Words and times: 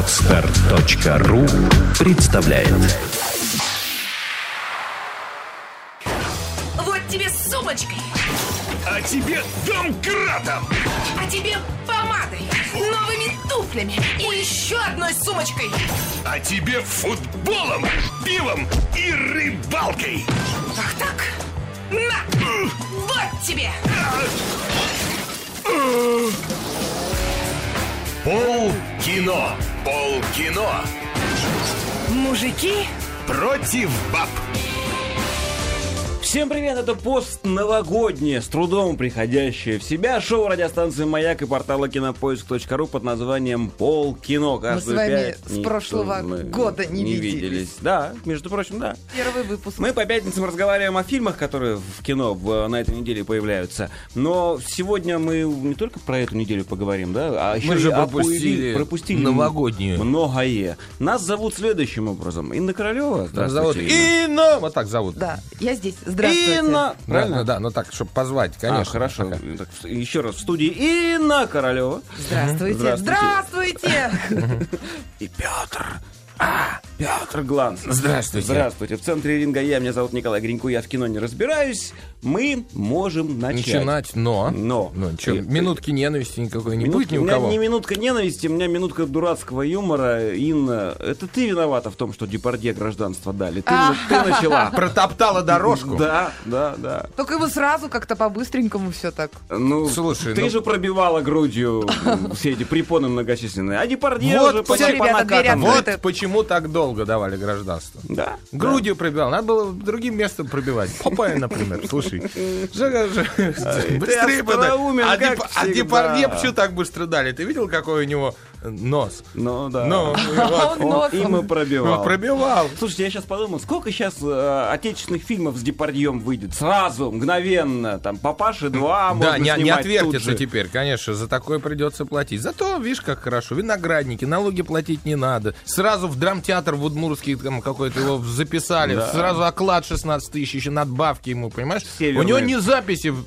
Отстар.ру 0.00 1.46
представляет 1.98 2.72
Вот 6.78 7.00
тебе 7.10 7.28
сумочкой, 7.28 7.98
А 8.88 9.02
тебе 9.02 9.42
домкратом! 9.66 10.66
а 11.18 11.30
тебе 11.30 11.58
помадой, 11.86 12.40
новыми 12.72 13.36
туфлями 13.46 14.00
и 14.18 14.38
еще 14.38 14.78
одной 14.78 15.12
сумочкой. 15.12 15.70
А 16.24 16.40
тебе 16.40 16.80
футболом, 16.80 17.84
пивом 18.24 18.66
и 18.96 19.12
рыбалкой! 19.12 20.24
Ах 20.78 20.94
так? 20.94 21.26
На! 21.90 22.22
Вот 22.90 23.46
тебе! 23.46 23.70
Пол 28.24 28.70
кино! 29.02 29.56
Пол 29.82 30.20
кино! 30.36 30.70
Мужики, 32.10 32.86
Против 33.26 33.90
баб! 34.12 34.28
Всем 36.30 36.48
привет, 36.48 36.78
это 36.78 36.94
пост 36.94 37.40
новогоднее, 37.42 38.40
с 38.40 38.46
трудом 38.46 38.96
приходящее 38.96 39.80
в 39.80 39.82
себя 39.82 40.20
шоу 40.20 40.46
радиостанции 40.46 41.04
«Маяк» 41.04 41.42
и 41.42 41.44
портала 41.44 41.88
кинопоиск.ру 41.88 42.86
под 42.86 43.02
названием 43.02 43.68
«Полкино». 43.68 44.58
Каждую 44.58 44.96
вами 44.96 45.10
пятницу 45.10 45.60
с 45.60 45.64
прошлого 45.64 46.20
мы 46.22 46.44
года 46.44 46.86
не 46.86 47.16
виделись. 47.16 47.70
Да, 47.80 48.12
между 48.26 48.48
прочим, 48.48 48.78
да. 48.78 48.94
Первый 49.12 49.42
выпуск. 49.42 49.80
Мы 49.80 49.92
по 49.92 50.04
пятницам 50.06 50.44
разговариваем 50.44 50.96
о 50.98 51.02
фильмах, 51.02 51.36
которые 51.36 51.78
в 51.78 52.00
кино 52.04 52.34
в- 52.34 52.68
на 52.68 52.80
этой 52.80 52.94
неделе 52.94 53.24
появляются. 53.24 53.90
Но 54.14 54.60
сегодня 54.64 55.18
мы 55.18 55.42
не 55.42 55.74
только 55.74 55.98
про 55.98 56.20
эту 56.20 56.36
неделю 56.36 56.64
поговорим, 56.64 57.12
да, 57.12 57.50
а 57.52 57.56
еще 57.56 57.66
Мы 57.66 57.76
же 57.78 57.90
пропустили 57.90 58.72
пропустили 58.74 59.20
новогоднюю. 59.20 59.98
Многое. 60.04 60.76
Нас 61.00 61.22
зовут 61.22 61.54
следующим 61.54 62.06
образом. 62.06 62.54
Инна 62.54 62.72
Королева. 62.72 63.28
Нас 63.32 63.50
зовут 63.50 63.74
Здравствуйте, 63.74 64.24
Инна. 64.26 64.30
Инна. 64.30 64.58
Вот 64.60 64.74
так 64.74 64.86
зовут. 64.86 65.16
Да, 65.16 65.40
я 65.58 65.74
здесь. 65.74 65.96
Здравствуйте. 66.20 66.56
Инна. 66.58 66.94
Да, 67.06 67.12
Правильно? 67.12 67.36
ну 67.38 67.44
да, 67.44 67.60
ну 67.60 67.70
так, 67.70 67.86
чтобы 67.92 68.10
позвать, 68.12 68.56
конечно. 68.58 68.80
А, 68.82 68.84
хорошо. 68.84 69.30
Так, 69.58 69.68
еще 69.84 70.20
раз 70.20 70.36
в 70.36 70.40
студии 70.40 70.68
Инна 71.14 71.46
Королева 71.46 72.02
Здравствуйте. 72.18 72.78
Здравствуйте. 72.96 73.78
Здравствуйте. 73.78 74.10
и 75.18 75.28
Петр. 75.28 75.86
А, 76.38 76.80
Петр 76.96 77.42
Гланс. 77.42 77.80
Здравствуйте. 77.84 78.46
Здравствуйте. 78.46 78.96
В 78.96 79.02
центре 79.02 79.38
ринга 79.38 79.60
я, 79.60 79.78
меня 79.78 79.92
зовут 79.92 80.14
Николай 80.14 80.40
Гринько, 80.40 80.68
я 80.68 80.80
в 80.80 80.86
кино 80.88 81.06
не 81.06 81.18
разбираюсь. 81.18 81.92
Мы 82.22 82.66
можем 82.74 83.38
начать. 83.40 83.66
Начинать, 83.66 84.14
но... 84.14 84.50
Но. 84.50 84.92
Ну, 84.94 85.16
чё, 85.16 85.36
И- 85.36 85.40
минутки 85.40 85.90
ненависти 85.90 86.40
никакой 86.40 86.76
не 86.76 86.84
Минутка- 86.84 86.98
будет 86.98 87.10
ни 87.12 87.16
у 87.18 87.20
у 87.22 87.24
меня 87.24 87.34
кого. 87.34 87.50
не 87.50 87.56
минутка 87.58 87.94
ненависти, 87.98 88.46
у 88.46 88.52
меня 88.52 88.66
минутка 88.66 89.06
дурацкого 89.06 89.62
юмора. 89.62 90.34
Инна, 90.34 90.94
это 90.98 91.26
ты 91.26 91.48
виновата 91.48 91.90
в 91.90 91.96
том, 91.96 92.12
что 92.12 92.26
Депардье 92.26 92.74
гражданство 92.74 93.32
дали. 93.32 93.62
Ты, 93.62 93.72
ты 94.08 94.14
начала. 94.22 94.70
Протоптала 94.76 95.40
дорожку. 95.42 95.96
Да, 95.96 96.32
да, 96.44 96.74
да. 96.76 97.06
Только 97.16 97.34
его 97.34 97.48
сразу 97.48 97.88
как-то 97.88 98.16
по-быстренькому 98.16 98.90
все 98.90 99.10
так. 99.12 99.30
Ну, 99.48 99.88
Слушай, 99.88 100.34
ты 100.34 100.42
ну- 100.42 100.50
же 100.50 100.60
пробивала 100.60 101.22
грудью 101.22 101.88
все 102.34 102.50
эти 102.50 102.64
препоны 102.64 103.08
многочисленные. 103.08 103.78
А 103.78 103.86
Депардье 103.86 104.38
Вот 104.38 104.54
уже 104.54 104.62
по, 104.62 104.74
всё, 104.74 104.88
по 104.98 105.06
ребята. 105.22 105.56
Вот 105.56 106.00
почему 106.02 106.42
так 106.42 106.70
долго 106.70 107.06
давали 107.06 107.36
гражданство. 107.38 108.00
Да. 108.04 108.36
Грудью 108.52 108.94
пробивал. 108.94 109.30
Надо 109.30 109.46
было 109.46 109.72
другим 109.72 110.18
местом 110.18 110.48
пробивать. 110.48 110.90
Попая, 111.02 111.38
например. 111.38 111.80
Слушай. 111.88 112.09
Жека, 112.18 113.08
же- 113.14 113.98
Быстрее 113.98 114.42
остроумен, 114.42 115.04
А 115.04 115.16
А. 115.56 115.68
Депардье 115.68 116.28
почему 116.28 116.52
так 116.52 116.72
быстро 116.72 117.06
дали? 117.06 117.32
Ты 117.32 117.44
видел, 117.44 117.68
какой 117.68 118.04
у 118.04 118.06
него 118.06 118.34
нос? 118.62 119.22
Ну 119.34 119.68
да. 119.70 119.84
Ну, 119.86 120.14
вот. 120.34 120.80
Он 120.80 120.88
носом. 120.88 121.18
Им 121.18 121.36
и 121.36 121.46
пробивал. 121.46 121.98
Ну, 121.98 122.04
пробивал. 122.04 122.68
Слушайте, 122.78 123.04
я 123.04 123.10
сейчас 123.10 123.24
подумал, 123.24 123.60
сколько 123.60 123.90
сейчас 123.90 124.16
отечественных 124.22 125.22
фильмов 125.22 125.56
с 125.56 125.62
Депардьем 125.62 126.20
выйдет? 126.20 126.54
Сразу, 126.54 127.10
мгновенно. 127.10 127.98
Там 127.98 128.16
«Папаши 128.18 128.66
2» 128.66 128.70
Да, 128.70 129.14
можно 129.14 129.36
не, 129.56 129.64
не 129.64 129.70
отвертится 129.70 130.30
же. 130.32 130.36
теперь, 130.36 130.68
конечно, 130.68 131.14
за 131.14 131.28
такое 131.28 131.58
придется 131.58 132.04
платить. 132.06 132.40
Зато, 132.40 132.76
видишь, 132.78 133.00
как 133.00 133.20
хорошо, 133.20 133.54
виноградники, 133.54 134.24
налоги 134.24 134.62
платить 134.62 135.04
не 135.04 135.16
надо. 135.16 135.54
Сразу 135.64 136.08
в 136.08 136.18
драмтеатр 136.18 136.74
в 136.74 136.84
Удмуртский 136.84 137.36
там 137.36 137.60
какой-то 137.62 138.00
его 138.00 138.18
записали, 138.18 138.94
Да. 138.94 139.08
сразу 139.12 139.44
оклад 139.44 139.84
16 139.86 140.30
тысяч, 140.30 140.54
еще 140.54 140.70
надбавки 140.70 141.30
ему, 141.30 141.50
понимаешь? 141.50 141.82
Северные. 141.98 142.24
У 142.24 142.28
него 142.28 142.38
не 142.38 142.60
записи 142.60 143.08
в, 143.08 143.24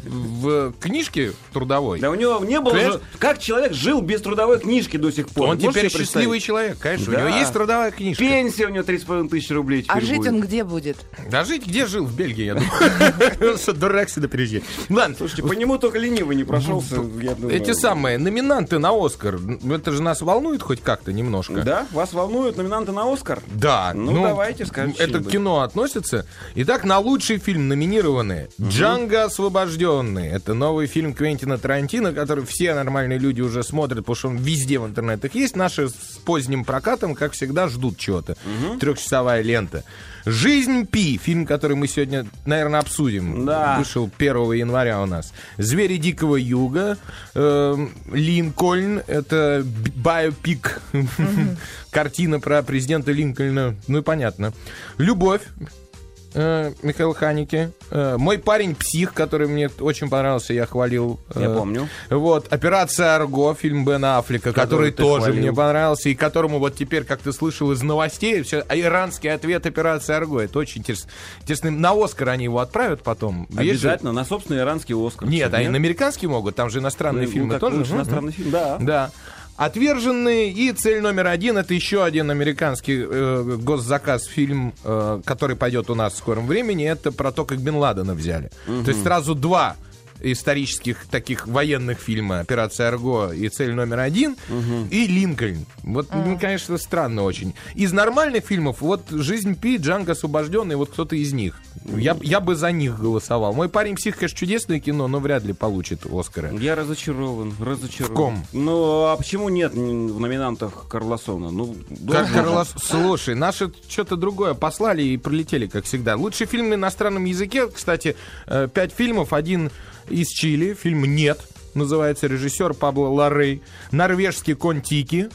в 0.70 0.74
книжке 0.80 1.34
трудовой. 1.54 2.00
Да 2.00 2.10
у 2.10 2.16
него 2.16 2.40
не 2.44 2.60
было 2.60 2.78
же... 2.78 3.02
Как 3.20 3.40
человек 3.40 3.74
жил 3.74 4.02
без 4.02 4.22
трудовой 4.22 4.60
книжки 4.60 4.98
до 4.98 5.12
сих 5.12 5.23
пор? 5.30 5.50
Он 5.50 5.58
теперь 5.58 5.90
счастливый 5.92 6.40
человек, 6.40 6.78
конечно. 6.80 7.12
Да. 7.14 7.26
У 7.26 7.28
него 7.28 7.38
есть 7.38 7.54
трудовая 7.54 7.92
книжка. 7.92 8.24
Пенсия 8.24 8.66
у 8.68 8.70
него 8.70 8.84
3,5 8.84 9.30
тысячи 9.30 9.54
рублей 9.54 9.86
А 9.88 10.00
жить 10.02 10.18
будет. 10.18 10.34
он 10.34 10.40
где 10.42 10.64
будет? 10.64 10.98
Да 11.30 11.44
жить 11.44 11.66
где 11.68 11.86
жил? 11.86 12.06
В 12.06 12.16
Бельгии, 12.16 12.46
я 12.46 12.54
думаю. 12.56 13.58
Что 13.58 13.74
дурак 13.74 14.10
сюда 14.10 14.28
приезжает. 14.28 14.64
Ладно, 14.90 15.16
Слушайте, 15.18 15.44
по 15.44 15.54
нему 15.54 15.78
только 15.78 16.00
ленивый 16.00 16.36
не 16.36 16.44
прошелся, 16.44 16.96
я 17.22 17.36
думаю. 17.36 17.56
эти 17.56 17.74
самые 17.74 18.18
номинанты 18.18 18.80
на 18.80 18.92
Оскар, 18.94 19.40
это 19.72 19.92
же 19.92 20.02
нас 20.02 20.22
волнует 20.22 20.62
хоть 20.62 20.82
как-то 20.82 21.14
немножко. 21.14 21.62
Да? 21.62 21.88
Вас 21.92 22.14
волнуют 22.14 22.58
номинанты 22.58 22.92
на 22.92 23.12
Оскар? 23.12 23.40
Да. 23.48 23.92
Ну, 23.94 24.24
давайте, 24.24 24.66
скажите 24.66 24.98
Это 25.02 25.10
что-нибудь. 25.14 25.32
кино 25.32 25.62
относится. 25.62 26.26
Итак, 26.56 26.84
на 26.84 27.00
лучший 27.00 27.38
фильм 27.38 27.68
номинированы 27.68 28.50
«Джанго 28.62 29.24
освобожденный». 29.24 30.28
Это 30.30 30.54
новый 30.54 30.88
фильм 30.88 31.14
Квентина 31.14 31.58
Тарантино, 31.58 32.14
который 32.14 32.46
все 32.46 32.74
нормальные 32.74 33.20
люди 33.20 33.42
уже 33.42 33.64
смотрят, 33.64 34.00
потому 34.00 34.16
что 34.16 34.28
он 34.30 34.38
везде 34.38 34.80
в 34.80 34.86
интернетах 35.14 35.36
есть. 35.36 35.56
Наши 35.56 35.90
с 35.90 36.20
поздним 36.26 36.66
прокатом, 36.66 37.16
как 37.16 37.34
всегда, 37.34 37.68
ждут 37.68 37.98
чего-то. 37.98 38.36
Трехчасовая 38.80 39.42
лента. 39.42 39.84
«Жизнь 40.26 40.86
Пи», 40.86 41.18
фильм, 41.18 41.46
который 41.46 41.76
мы 41.76 41.88
сегодня, 41.88 42.26
наверное, 42.46 42.80
обсудим. 42.80 43.46
Да. 43.46 43.78
Вышел 43.78 44.10
1 44.18 44.54
января 44.54 45.02
у 45.02 45.06
нас. 45.06 45.34
«Звери 45.58 45.98
Дикого 45.98 46.38
Юга», 46.38 46.98
эм, 47.36 47.92
«Линкольн», 48.10 49.02
это 49.06 49.66
биопик, 49.66 50.82
картина 51.92 52.40
про 52.40 52.64
президента 52.64 53.12
Линкольна, 53.12 53.76
ну 53.88 53.98
и 53.98 54.02
понятно. 54.02 54.54
«Любовь», 54.98 55.42
э, 56.34 56.74
Михаил 56.82 57.14
Ханики. 57.14 57.72
Э, 57.92 58.18
Мой 58.18 58.38
парень 58.40 58.76
псих, 58.76 59.14
который 59.14 59.48
мне 59.48 59.70
очень 59.80 60.10
понравился, 60.10 60.54
я 60.54 60.66
хвалил. 60.66 61.20
Я 61.36 61.48
Э, 61.48 61.56
помню. 61.56 61.88
Вот, 62.10 62.52
Операция 62.52 63.16
Арго, 63.16 63.54
фильм 63.54 63.86
Бена 63.86 64.18
Аффлека, 64.18 64.54
который, 64.54 64.92
ты 64.92 65.04
тоже 65.04 65.26
хвалил. 65.26 65.40
мне 65.42 65.54
понравился, 65.54 66.10
и 66.10 66.16
которому 66.16 66.60
вот 66.60 66.76
теперь, 66.76 67.04
как 67.04 67.20
ты 67.22 67.32
слышал 67.34 67.72
из 67.72 67.82
новостей, 67.82 68.42
все, 68.44 68.64
а 68.68 68.76
иранский 68.78 69.32
ответ 69.32 69.66
Операции 69.66 70.14
Арго. 70.14 70.40
Это 70.42 70.60
очень 70.60 70.82
интересно. 70.82 71.10
Интересно, 71.42 71.72
на 71.72 71.92
Оскар 72.04 72.30
они 72.30 72.46
его 72.46 72.60
отправят 72.60 73.04
потом. 73.04 73.48
Есть 73.50 73.82
же- 73.82 73.88
Обязательно, 73.90 74.12
на 74.12 74.26
собственный 74.26 74.60
иранский 74.62 74.96
Оскар. 74.96 75.28
Нет, 75.30 75.54
они 75.54 75.68
на 75.70 75.76
американский 75.78 76.28
могут, 76.28 76.56
там 76.56 76.70
же 76.70 76.80
иностранные 76.80 77.26
Ну, 77.28 77.32
фильмы 77.32 77.52
как 77.52 77.60
тоже. 77.62 77.78
лучше 77.78 77.92
иностранный 77.94 78.32
фильм, 78.32 78.52
да. 78.52 78.78
Да. 78.80 79.12
Отверженные 79.56 80.52
и 80.52 80.72
цель 80.72 81.02
номер 81.02 81.28
один 81.28 81.58
это 81.58 81.74
еще 81.74 82.04
один 82.04 82.32
американский 82.32 83.06
э, 83.08 83.58
госзаказ 83.62 84.26
фильм, 84.26 84.74
э, 84.84 85.22
который 85.26 85.56
пойдет 85.56 85.90
у 85.90 85.96
нас 85.96 86.14
в 86.14 86.18
скором 86.18 86.48
времени. 86.48 86.86
Это 86.86 87.12
про 87.12 87.32
то, 87.32 87.46
как 87.46 87.60
Бен 87.60 87.76
Ладена 87.76 88.16
взяли. 88.16 88.50
То 88.66 88.90
есть 88.90 89.04
сразу 89.04 89.36
два 89.36 89.76
исторических 90.24 91.06
таких 91.08 91.48
военных 91.48 92.00
фильма 92.00 92.40
«Операция 92.40 92.88
Арго» 92.88 93.32
и 93.32 93.50
«Цель 93.50 93.74
номер 93.74 94.00
один» 94.00 94.36
и 94.90 95.08
«Линкольн». 95.08 95.66
Вот, 95.84 96.08
ну, 96.14 96.38
конечно, 96.40 96.78
странно 96.78 97.24
очень. 97.24 97.54
Из 97.76 97.92
нормальных 97.92 98.46
фильмов 98.46 98.82
вот 98.82 99.10
«Жизнь 99.10 99.56
Пи», 99.56 99.78
«Джанго 99.78 100.14
освобожденный», 100.14 100.76
вот 100.76 100.90
кто-то 100.92 101.16
из 101.16 101.34
них. 101.34 101.60
Я, 101.86 102.18
я 102.22 102.40
бы 102.40 102.56
за 102.56 102.72
них 102.72 103.00
голосовал. 103.00 103.54
«Мой 103.54 103.70
парень 103.70 103.96
псих», 103.96 104.18
конечно, 104.18 104.38
чудесное 104.38 104.80
кино, 104.80 105.08
но 105.08 105.20
вряд 105.20 105.44
ли 105.44 105.54
получит 105.54 106.06
«Оскара». 106.06 106.52
Я 106.58 106.76
разочарован, 106.76 107.54
разочарован. 107.60 108.14
В 108.14 108.16
ком? 108.16 108.46
Ну, 108.54 109.06
а 109.06 109.18
почему 109.18 109.50
нет 109.50 109.74
в 109.74 110.20
номинантах 110.20 110.88
Карлосона? 110.88 111.52
Ну, 111.52 111.76
Как 111.90 112.06
должен 112.06 112.34
Карлос... 112.34 112.74
Слушай, 112.78 113.36
наши 113.36 113.72
что-то 113.88 114.16
другое 114.16 114.54
послали 114.54 115.04
и 115.04 115.18
пролетели, 115.18 115.68
как 115.68 115.86
всегда. 115.86 116.16
Лучший 116.16 116.48
фильм 116.48 116.70
на 116.70 116.76
иностранном 116.76 117.26
языке, 117.26 117.68
кстати, 117.68 118.16
э, 118.48 118.68
пять 118.74 118.94
фильмов. 118.94 119.34
Один 119.34 119.72
из 120.14 120.30
Чили, 120.30 120.74
фильм 120.74 121.04
«Нет», 121.06 121.40
называется 121.74 122.28
режиссер 122.28 122.74
Пабло 122.74 123.08
Ларрей. 123.08 123.62
Норвежский 123.92 124.56
«Контики». 124.56 125.30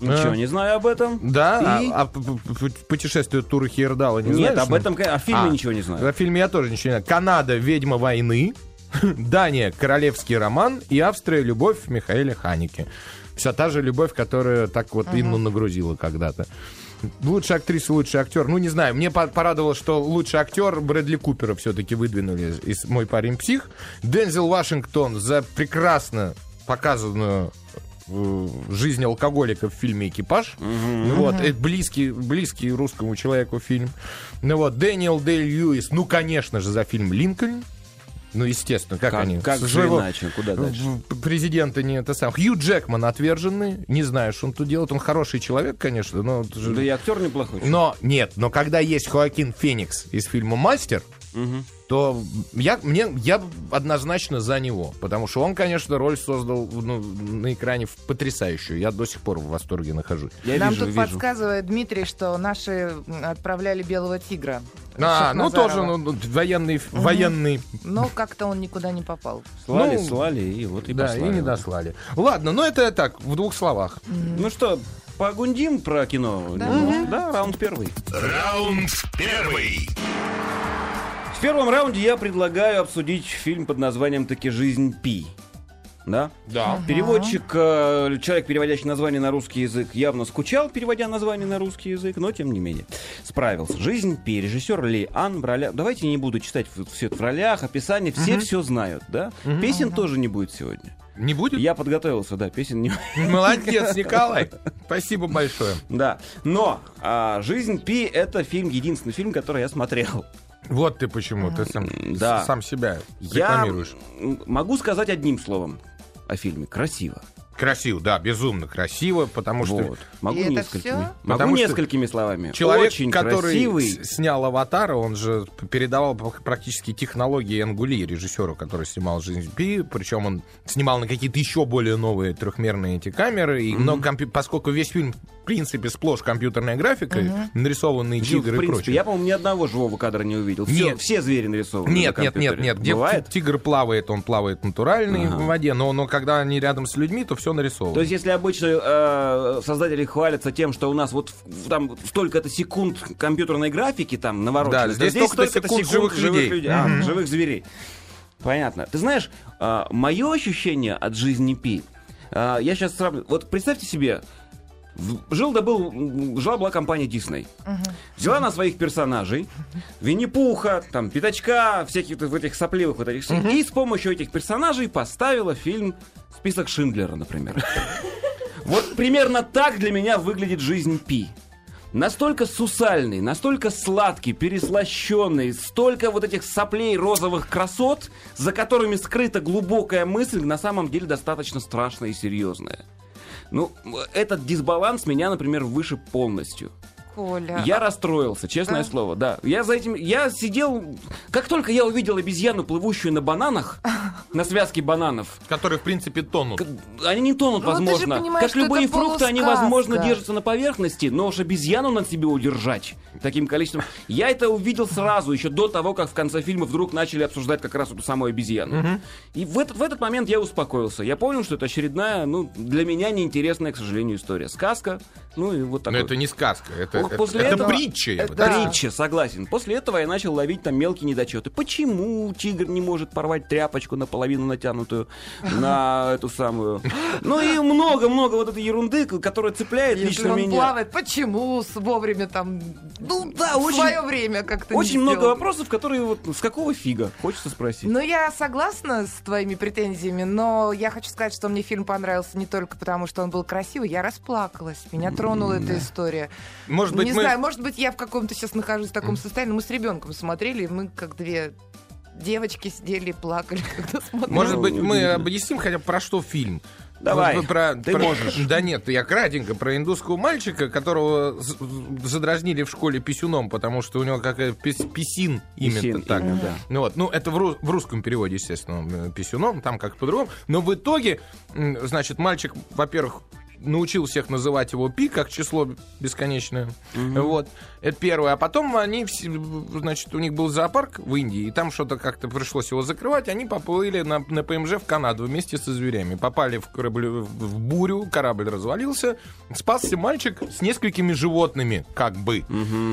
Ничего 0.00 0.30
А. 0.30 0.36
не 0.36 0.46
знаю 0.46 0.76
об 0.76 0.86
этом. 0.86 1.20
Да, 1.30 1.80
И? 1.82 1.90
а, 1.92 2.02
а 2.02 2.06
путешествие 2.88 3.42
Тура 3.42 3.68
Хейердала 3.68 4.20
не 4.20 4.30
Нет, 4.30 4.52
знаешь, 4.54 4.58
об 4.60 4.70
ну? 4.70 4.76
этом, 4.76 4.94
о 4.94 5.18
фильме 5.18 5.40
А, 5.42 5.48
ничего 5.50 5.72
не 5.72 5.82
знаю. 5.82 6.08
О 6.08 6.12
фильме 6.12 6.40
я 6.40 6.48
тоже 6.48 6.70
ничего 6.70 6.94
не 6.94 7.00
знаю. 7.00 7.04
Канада 7.06 7.56
«Ведьма 7.56 7.98
войны». 7.98 8.54
Дания 9.02 9.72
«Королевский 9.78 10.38
роман» 10.38 10.80
и 10.88 10.98
Австрия 11.00 11.42
«Любовь» 11.42 11.88
Михаэля 11.88 12.34
Ханики. 12.34 12.86
Вся 13.36 13.52
та 13.52 13.68
же 13.68 13.82
любовь, 13.82 14.14
которая 14.14 14.66
так 14.68 14.94
вот 14.94 15.08
Инну 15.12 15.36
нагрузила 15.38 15.96
когда-то. 15.96 16.46
Лучшая 17.22 17.58
актриса, 17.58 17.92
лучший 17.92 18.20
актер. 18.20 18.46
Ну, 18.48 18.58
не 18.58 18.68
знаю, 18.68 18.94
мне 18.94 19.10
по- 19.10 19.26
порадовало, 19.26 19.74
что 19.74 20.02
лучший 20.02 20.40
актер 20.40 20.80
Брэдли 20.80 21.16
Купера 21.16 21.54
все-таки 21.54 21.94
выдвинули 21.94 22.54
из 22.64 22.84
«Мой 22.84 23.06
парень 23.06 23.36
псих». 23.36 23.70
Дензел 24.02 24.48
Вашингтон 24.48 25.18
за 25.20 25.42
прекрасно 25.42 26.34
показанную 26.66 27.52
э, 28.08 28.48
жизнь 28.70 29.04
алкоголика 29.04 29.68
в 29.68 29.74
фильме 29.74 30.08
«Экипаж». 30.08 30.54
Ну 30.58 31.14
Вот, 31.16 31.36
это 31.40 31.54
близкий, 31.58 32.10
близкий 32.10 32.70
русскому 32.70 33.16
человеку 33.16 33.58
фильм. 33.60 33.90
Ну 34.42 34.56
вот, 34.56 34.78
Дэниел 34.78 35.20
Дэй 35.20 35.42
Льюис, 35.42 35.90
ну, 35.90 36.04
конечно 36.04 36.60
же, 36.60 36.70
за 36.70 36.84
фильм 36.84 37.12
«Линкольн». 37.12 37.64
Ну, 38.32 38.44
естественно, 38.44 38.98
как, 38.98 39.10
Как, 39.10 39.22
они? 39.24 39.40
как 39.40 39.58
же 39.60 39.68
Своего 39.68 39.98
иначе? 40.00 40.30
Куда 40.36 40.54
дальше? 40.54 40.82
в- 40.82 41.20
Президента 41.20 41.82
не 41.82 41.94
это 41.98 42.14
сам. 42.14 42.32
Хью 42.32 42.56
Джекман 42.56 43.04
отверженный. 43.04 43.78
Не 43.88 44.02
знаю, 44.02 44.32
что 44.32 44.46
он 44.46 44.52
тут 44.52 44.68
делает. 44.68 44.92
Он 44.92 44.98
хороший 44.98 45.40
человек, 45.40 45.78
конечно, 45.78 46.22
но... 46.22 46.44
Да 46.44 46.82
и 46.82 46.88
актер 46.88 47.18
неплохой. 47.20 47.60
но 47.64 47.96
нет, 48.02 48.32
но 48.36 48.50
когда 48.50 48.78
есть 48.78 49.08
Хоакин 49.08 49.52
Феникс 49.58 50.06
из 50.12 50.26
фильма 50.26 50.56
Мастер, 50.56 51.02
то 51.88 52.22
я, 52.52 52.78
мне, 52.82 53.06
я 53.16 53.42
однозначно 53.70 54.40
за 54.40 54.60
него. 54.60 54.94
Потому 55.00 55.26
что 55.26 55.42
он, 55.42 55.54
конечно, 55.54 55.98
роль 55.98 56.16
создал 56.16 56.68
ну, 56.70 57.00
на 57.00 57.52
экране 57.52 57.86
потрясающую. 58.06 58.78
Я 58.78 58.90
до 58.92 59.04
сих 59.04 59.20
пор 59.20 59.38
в 59.38 59.48
восторге 59.48 59.92
нахожусь. 59.92 60.32
Я 60.44 60.58
Нам 60.58 60.70
вижу, 60.70 60.86
тут 60.86 60.94
вижу. 60.94 61.00
подсказывает 61.00 61.66
Дмитрий, 61.66 62.04
что 62.04 62.36
наши 62.38 62.94
отправляли 63.22 63.82
белого 63.82 64.18
тигра. 64.18 64.62
А, 64.98 65.32
ну 65.34 65.50
тоже 65.50 65.82
ну, 65.82 65.96
ну, 65.96 66.16
военный, 66.28 66.80
военный. 66.92 67.60
Но 67.84 68.10
как-то 68.12 68.46
он 68.46 68.60
никуда 68.60 68.92
не 68.92 69.02
попал. 69.02 69.42
Слали, 69.64 69.96
ну, 69.96 70.04
слали, 70.04 70.40
и 70.40 70.66
вот 70.66 70.88
и 70.88 70.92
да, 70.92 71.06
послали. 71.06 71.30
и 71.30 71.34
не 71.34 71.42
дослали. 71.42 71.94
Ладно, 72.16 72.52
ну 72.52 72.62
это 72.62 72.90
так, 72.92 73.20
в 73.20 73.34
двух 73.34 73.54
словах. 73.54 73.98
Ну 74.06 74.50
что, 74.50 74.78
погундим 75.18 75.80
про 75.80 76.06
кино? 76.06 76.54
Да. 76.56 76.68
немножко? 76.68 77.10
Да, 77.10 77.32
раунд 77.32 77.58
первый. 77.58 77.88
Раунд 78.10 78.90
первый. 79.16 79.88
В 81.40 81.42
первом 81.42 81.70
раунде 81.70 82.02
я 82.02 82.18
предлагаю 82.18 82.82
обсудить 82.82 83.24
фильм 83.24 83.64
под 83.64 83.78
названием 83.78 84.26
«Таки 84.26 84.50
жизнь 84.50 84.94
Пи». 85.02 85.26
Да? 86.04 86.30
Да. 86.48 86.82
Переводчик, 86.86 87.44
э, 87.54 88.18
человек, 88.20 88.44
переводящий 88.44 88.84
название 88.84 89.22
на 89.22 89.30
русский 89.30 89.62
язык, 89.62 89.88
явно 89.94 90.26
скучал, 90.26 90.68
переводя 90.68 91.08
название 91.08 91.46
на 91.46 91.58
русский 91.58 91.88
язык, 91.88 92.18
но 92.18 92.30
тем 92.30 92.52
не 92.52 92.60
менее 92.60 92.84
справился. 93.24 93.78
«Жизнь 93.78 94.18
Пи», 94.22 94.42
режиссер 94.42 94.84
Ли 94.84 95.08
Ан 95.14 95.40
в 95.40 95.44
ролях. 95.46 95.72
Давайте 95.74 96.08
не 96.08 96.18
буду 96.18 96.40
читать 96.40 96.66
все 96.92 97.06
это 97.06 97.16
в 97.16 97.20
ролях, 97.22 97.62
описание, 97.62 98.12
все 98.12 98.38
все 98.38 98.60
знают, 98.60 99.04
да? 99.08 99.32
Песен 99.62 99.92
тоже 99.92 100.18
не 100.18 100.28
будет 100.28 100.52
сегодня. 100.52 100.94
Не 101.16 101.32
будет? 101.32 101.58
Я 101.58 101.74
подготовился, 101.74 102.36
да, 102.36 102.50
песен 102.50 102.82
не 102.82 102.92
Молодец, 103.16 103.96
Николай. 103.96 104.50
Спасибо 104.84 105.26
большое. 105.26 105.74
Да, 105.88 106.18
но 106.44 106.82
а, 107.00 107.40
«Жизнь 107.40 107.82
Пи»— 107.82 108.04
это 108.12 108.44
фильм, 108.44 108.68
единственный 108.68 109.12
фильм, 109.12 109.32
который 109.32 109.62
я 109.62 109.70
смотрел. 109.70 110.26
Вот 110.68 110.98
ты 110.98 111.08
почему, 111.08 111.50
ты 111.50 111.64
сам, 111.64 111.88
Да. 112.16 112.44
сам 112.44 112.62
себя 112.62 112.98
Я 113.20 113.48
рекламируешь. 113.50 113.94
м, 114.20 114.40
могу 114.46 114.76
сказать 114.76 115.08
одним 115.08 115.38
словом 115.38 115.80
о 116.28 116.36
фильме. 116.36 116.66
Красиво. 116.66 117.20
Красиво, 117.58 118.00
да, 118.00 118.18
безумно 118.18 118.66
красиво, 118.66 119.26
потому 119.26 119.66
что 119.66 119.76
Вот. 119.76 119.98
Могу 120.22 120.38
И 120.38 120.42
это 120.44 120.50
несколькими. 120.52 120.92
Могу 120.92 121.10
Потому 121.26 121.56
что 121.58 121.66
несколькими 121.68 122.06
словами. 122.06 122.52
человек, 122.52 122.86
Очень 122.86 123.10
который 123.10 123.40
красивый. 123.52 124.02
снял 124.02 124.42
«Аватара», 124.46 124.94
он 124.96 125.14
же 125.14 125.44
передавал 125.70 126.14
практически 126.14 126.94
технологии 126.94 127.60
Энгули, 127.62 128.06
режиссеру, 128.06 128.54
который 128.56 128.86
снимал 128.86 129.20
«Жизнь 129.20 129.52
Пи», 129.54 129.82
причем 129.82 130.24
он 130.24 130.42
снимал 130.64 131.00
на 131.00 131.06
какие-то 131.06 131.38
еще 131.38 131.66
более 131.66 131.96
новые 131.96 132.32
трехмерные 132.32 132.96
эти 132.96 133.10
камеры, 133.10 133.62
и 133.62 133.74
много 133.74 134.04
компью- 134.04 134.30
поскольку 134.30 134.70
весь 134.70 134.88
фильм, 134.88 135.12
принципе, 135.50 135.90
сплошь 135.90 136.22
компьютерная 136.22 136.76
графика, 136.76 137.50
нарисованные 137.54 138.22
Жил, 138.22 138.40
тигры 138.40 138.52
в 138.52 138.54
и 138.54 138.58
принципе, 138.58 138.76
прочее. 138.76 138.94
я, 138.94 139.02
по-моему, 139.02 139.24
ни 139.26 139.30
одного 139.32 139.66
живого 139.66 139.96
кадра 139.96 140.22
не 140.22 140.36
увидел. 140.36 140.64
Все, 140.64 140.84
Нет. 140.90 141.00
все 141.00 141.20
звери 141.22 141.48
нарисованы. 141.48 141.92
Нет, 141.92 142.16
на 142.16 142.22
нет, 142.22 142.36
нет, 142.36 142.60
нет. 142.60 142.78
Где 142.78 142.94
Бывает? 142.94 143.24
ти- 143.26 143.40
тигр 143.40 143.58
плавает, 143.58 144.10
он 144.10 144.22
плавает 144.22 144.62
натуральный 144.62 145.26
Ага. 145.26 145.36
в 145.38 145.46
воде, 145.46 145.74
но, 145.74 145.92
но 145.92 146.06
когда 146.06 146.38
они 146.38 146.60
рядом 146.60 146.86
с 146.86 146.96
людьми, 146.96 147.24
то 147.24 147.34
все 147.34 147.52
нарисовано. 147.52 147.94
То 147.94 148.00
есть, 148.00 148.12
если 148.12 148.30
обычно 148.30 148.66
э, 148.80 149.60
создатели 149.66 150.04
хвалятся 150.04 150.52
тем, 150.52 150.72
что 150.72 150.88
у 150.88 150.94
нас 150.94 151.10
вот 151.10 151.34
там 151.68 151.96
столько-то 152.06 152.48
секунд 152.48 152.98
компьютерной 153.18 153.70
графики 153.70 154.16
там 154.16 154.44
наворочено, 154.44 154.82
Да, 154.82 154.86
то 154.86 154.94
здесь 154.94 155.12
столько-то 155.14 155.46
секунд 155.48 155.88
живых 155.88 156.16
людей. 156.16 156.68
А, 156.70 156.86
Мгм. 156.86 157.02
живых 157.02 157.26
зверей. 157.26 157.64
Понятно. 158.40 158.86
Ты 158.90 158.98
знаешь, 158.98 159.28
мое 159.90 160.32
ощущение 160.32 160.94
от 160.94 161.14
жизни 161.16 161.54
Пи, 161.54 161.82
а, 162.30 162.58
я 162.58 162.74
сейчас 162.76 162.96
сравню. 162.96 163.24
Вот 163.28 163.50
представьте 163.50 163.84
себе, 163.86 164.22
жил 165.30 165.52
да 165.52 165.62
был, 165.62 166.38
жила 166.40 166.56
была 166.56 166.70
компания 166.70 167.06
Дисней. 167.06 167.46
Взяла 168.16 168.40
на 168.40 168.50
своих 168.50 168.78
персонажей, 168.78 169.48
Винни-Пуха, 170.00 170.82
там, 170.92 171.10
Пятачка, 171.10 171.84
всяких 171.86 172.18
в 172.18 172.34
этих 172.34 172.54
сопливых 172.54 172.98
вот 172.98 173.08
этих 173.08 173.24
всех, 173.24 173.44
и 173.44 173.62
с 173.62 173.68
помощью 173.68 174.12
этих 174.12 174.30
персонажей 174.30 174.88
поставила 174.88 175.54
фильм 175.54 175.94
«Список 176.36 176.68
Шиндлера», 176.68 177.16
например. 177.16 177.64
Вот 178.64 178.94
примерно 178.94 179.42
так 179.42 179.78
для 179.78 179.90
меня 179.90 180.18
выглядит 180.18 180.60
жизнь 180.60 180.98
Пи. 180.98 181.28
Настолько 181.92 182.46
сусальный, 182.46 183.20
настолько 183.20 183.70
сладкий, 183.70 184.32
переслащенный, 184.32 185.52
столько 185.52 186.12
вот 186.12 186.22
этих 186.22 186.44
соплей 186.44 186.96
розовых 186.96 187.48
красот, 187.48 188.12
за 188.36 188.52
которыми 188.52 188.94
скрыта 188.94 189.40
глубокая 189.40 190.06
мысль, 190.06 190.44
на 190.44 190.56
самом 190.56 190.88
деле 190.88 191.06
достаточно 191.06 191.58
страшная 191.58 192.10
и 192.10 192.12
серьезная. 192.12 192.84
Ну, 193.50 193.72
этот 194.12 194.46
дисбаланс 194.46 195.06
меня, 195.06 195.30
например, 195.30 195.64
выше 195.64 195.96
полностью. 195.96 196.70
Коля. 197.16 197.62
Я 197.66 197.80
расстроился, 197.80 198.46
честное 198.46 198.82
А? 198.82 198.84
слово, 198.84 199.16
да. 199.16 199.38
Я 199.42 199.64
за 199.64 199.74
этим, 199.74 199.94
я 199.94 200.30
сидел, 200.30 200.84
как 201.32 201.48
только 201.48 201.72
я 201.72 201.84
увидел 201.84 202.16
обезьяну, 202.16 202.62
плывущую 202.62 203.12
на 203.12 203.20
бананах, 203.20 203.80
на 204.32 204.44
связке 204.44 204.80
бананов, 204.80 205.40
Которые, 205.48 205.80
в 205.80 205.82
принципе, 205.82 206.22
тонут. 206.22 206.60
к- 206.60 207.04
они 207.04 207.20
не 207.20 207.34
тонут, 207.34 207.64
Ну, 207.64 207.72
ты 207.72 207.84
же 207.98 208.06
возможно. 208.06 208.40
как 208.40 208.50
что 208.50 208.58
любые 208.60 208.84
это 208.84 208.92
фрукты, 208.96 209.24
они, 209.24 209.40
полусказка. 209.40 209.62
возможно, 209.62 209.98
держатся 209.98 210.32
на 210.32 210.40
поверхности, 210.40 211.06
но 211.06 211.26
уж 211.26 211.40
обезьяну 211.40 211.90
на 211.90 212.04
себе 212.04 212.26
удержать 212.28 212.94
таким 213.22 213.46
количеством. 213.46 213.82
Я 214.08 214.30
это 214.30 214.48
увидел 214.48 214.86
сразу, 214.88 215.32
еще 215.32 215.48
до 215.48 215.68
того, 215.68 215.94
как 215.94 216.08
в 216.10 216.14
конце 216.14 216.42
фильма 216.42 216.66
вдруг 216.66 216.92
начали 216.92 217.22
обсуждать 217.22 217.60
как 217.60 217.74
раз 217.74 217.90
эту 217.92 218.02
самую 218.02 218.30
обезьяну. 218.30 219.00
И 219.34 219.44
в 219.44 219.58
этот, 219.58 219.76
в 219.76 219.82
этот 219.82 220.00
момент 220.00 220.28
я 220.28 220.40
успокоился. 220.40 221.02
Я 221.02 221.16
понял, 221.16 221.44
что 221.44 221.54
это 221.56 221.66
очередная, 221.66 222.26
ну, 222.26 222.50
для 222.56 222.84
меня 222.84 223.10
неинтересная, 223.10 223.72
к 223.72 223.76
сожалению, 223.76 224.16
история. 224.16 224.48
Сказка, 224.48 225.00
ну 225.36 225.52
и 225.52 225.62
вот 225.62 225.80
Но 225.86 225.92
такой. 225.92 226.00
это 226.00 226.16
не 226.16 226.26
сказка, 226.26 226.72
это, 226.78 227.00
Ох, 227.00 227.06
это- 227.08 227.16
после 227.16 227.40
это 227.40 227.54
этого- 227.54 227.68
притча. 227.68 228.12
Это 228.12 228.34
так 228.34 228.46
сказал. 228.48 228.64
притча, 228.70 228.90
согласен. 228.90 229.46
После 229.46 229.74
этого 229.76 229.98
я 229.98 230.06
начал 230.06 230.34
ловить 230.34 230.62
там 230.62 230.74
мелкие 230.76 231.08
недочеты. 231.08 231.50
Почему 231.50 232.32
тигр 232.36 232.66
не 232.66 232.80
может 232.80 233.10
порвать 233.10 233.48
тряпочку 233.48 233.96
наполовину 233.96 234.46
натянутую 234.46 235.08
на 235.42 236.12
эту 236.14 236.28
самую? 236.28 236.80
Ну 237.22 237.40
и 237.40 237.58
много-много 237.58 238.34
вот 238.36 238.48
этой 238.48 238.62
ерунды, 238.62 239.06
которая 239.06 239.52
цепляет 239.52 239.98
Если 239.98 240.08
лично 240.08 240.32
он 240.32 240.38
меня. 240.38 240.50
плавает, 240.56 240.90
почему 240.90 241.62
с 241.62 241.74
вовремя 241.74 242.26
там... 242.26 242.60
Ну 243.10 243.32
да, 243.32 243.58
в 243.58 243.62
очень- 243.62 243.76
свое 243.78 244.00
время 244.02 244.42
как-то 244.42 244.74
не 244.74 244.80
Очень 244.80 245.00
много 245.00 245.18
сделал? 245.20 245.34
вопросов, 245.34 245.68
которые 245.68 246.02
вот 246.02 246.20
с 246.34 246.40
какого 246.40 246.72
фига, 246.72 247.10
хочется 247.20 247.50
спросить. 247.50 247.90
Ну, 247.90 247.98
я 248.00 248.30
согласна 248.30 249.06
с 249.06 249.10
твоими 249.24 249.54
претензиями, 249.56 250.22
но 250.22 250.72
я 250.72 250.90
хочу 250.90 251.10
сказать, 251.10 251.34
что 251.34 251.48
мне 251.48 251.62
фильм 251.62 251.84
понравился 251.84 252.38
не 252.38 252.46
только 252.46 252.76
потому, 252.76 253.06
что 253.06 253.22
он 253.22 253.30
был 253.30 253.44
красивый, 253.44 253.88
я 253.88 254.02
расплакалась. 254.02 254.84
Меня 254.92 255.10
тронула 255.10 255.54
эта 255.54 255.76
история. 255.78 256.30
Может 256.68 256.94
быть, 256.96 257.06
не 257.06 257.12
мы... 257.12 257.22
знаю, 257.22 257.38
может 257.40 257.60
быть, 257.60 257.76
я 257.78 257.92
в 257.92 257.96
каком-то 257.96 258.34
сейчас 258.34 258.54
нахожусь 258.54 258.88
в 258.90 258.92
таком 258.92 259.16
состоянии. 259.16 259.52
Мы 259.52 259.62
с 259.62 259.70
ребенком 259.70 260.12
смотрели, 260.12 260.64
и 260.64 260.68
мы 260.68 260.88
как 260.88 261.16
две 261.16 261.52
девочки 262.14 262.68
сидели 262.68 263.10
и 263.10 263.12
плакали, 263.12 263.60
когда 263.76 264.00
смотрели. 264.06 264.34
Может 264.34 264.54
Ну, 264.56 264.62
быть, 264.62 264.74
мы 264.74 265.04
объясним 265.12 265.58
хотя 265.58 265.78
бы 265.78 265.84
про 265.84 266.00
что 266.00 266.22
фильм. 266.22 266.60
Давай, 267.00 267.36
Вот 267.36 267.46
про- 267.46 267.74
ты 267.74 267.92
про- 267.92 268.02
можешь. 268.02 268.36
Да 268.46 268.60
нет, 268.60 268.88
я 268.88 269.04
кратенько 269.04 269.54
про 269.54 269.76
индусского 269.76 270.16
мальчика, 270.16 270.68
которого 270.68 271.40
задразнили 272.04 272.62
в 272.62 272.70
школе 272.70 273.00
писюном, 273.00 273.48
потому 273.48 273.82
что 273.82 274.00
у 274.00 274.04
него 274.04 274.18
какая 274.18 274.52
пис- 274.52 274.86
писин 274.90 275.40
именно 275.56 275.80
Писин, 275.80 276.02
так. 276.02 276.20
именно, 276.22 276.36
да. 276.42 276.54
Ну, 276.68 276.80
вот, 276.80 276.96
ну, 276.96 277.08
это 277.08 277.30
в, 277.30 277.36
ру- 277.36 277.58
в 277.62 277.70
русском 277.70 278.02
переводе, 278.02 278.34
естественно, 278.34 278.86
э, 279.08 279.10
писюном, 279.10 279.60
там 279.60 279.78
как 279.78 279.96
по-другому. 279.96 280.28
Но 280.48 280.60
в 280.60 280.74
итоге, 280.74 281.20
значит, 281.54 282.18
мальчик, 282.18 282.52
во-первых, 282.72 283.22
научил 283.60 284.06
всех 284.06 284.30
называть 284.30 284.72
его 284.72 284.88
пи, 284.88 285.08
как 285.08 285.30
число 285.30 285.68
бесконечное. 286.00 286.70
Вот. 286.94 287.48
Это 287.80 287.96
первое. 287.98 288.32
А 288.32 288.36
потом 288.36 288.76
они, 288.76 289.06
значит, 289.06 290.14
у 290.14 290.18
них 290.18 290.34
был 290.34 290.48
зоопарк 290.48 290.98
в 290.98 291.14
Индии, 291.14 291.48
и 291.48 291.50
там 291.50 291.70
что-то 291.70 291.96
как-то 291.96 292.28
пришлось 292.28 292.70
его 292.70 292.82
закрывать. 292.82 293.28
Они 293.28 293.46
поплыли 293.46 294.02
на, 294.02 294.24
на 294.28 294.42
ПМЖ 294.42 294.72
в 294.72 294.86
Канаду 294.86 295.24
вместе 295.24 295.58
со 295.58 295.72
зверями. 295.72 296.14
Попали 296.14 296.58
в, 296.58 296.68
корабль, 296.68 297.08
в 297.08 297.58
бурю, 297.58 298.08
корабль 298.10 298.48
развалился. 298.48 299.16
Спасся 299.54 299.96
мальчик 299.96 300.42
с 300.42 300.60
несколькими 300.60 301.12
животными, 301.12 301.84
как 301.94 302.14
бы. 302.16 302.44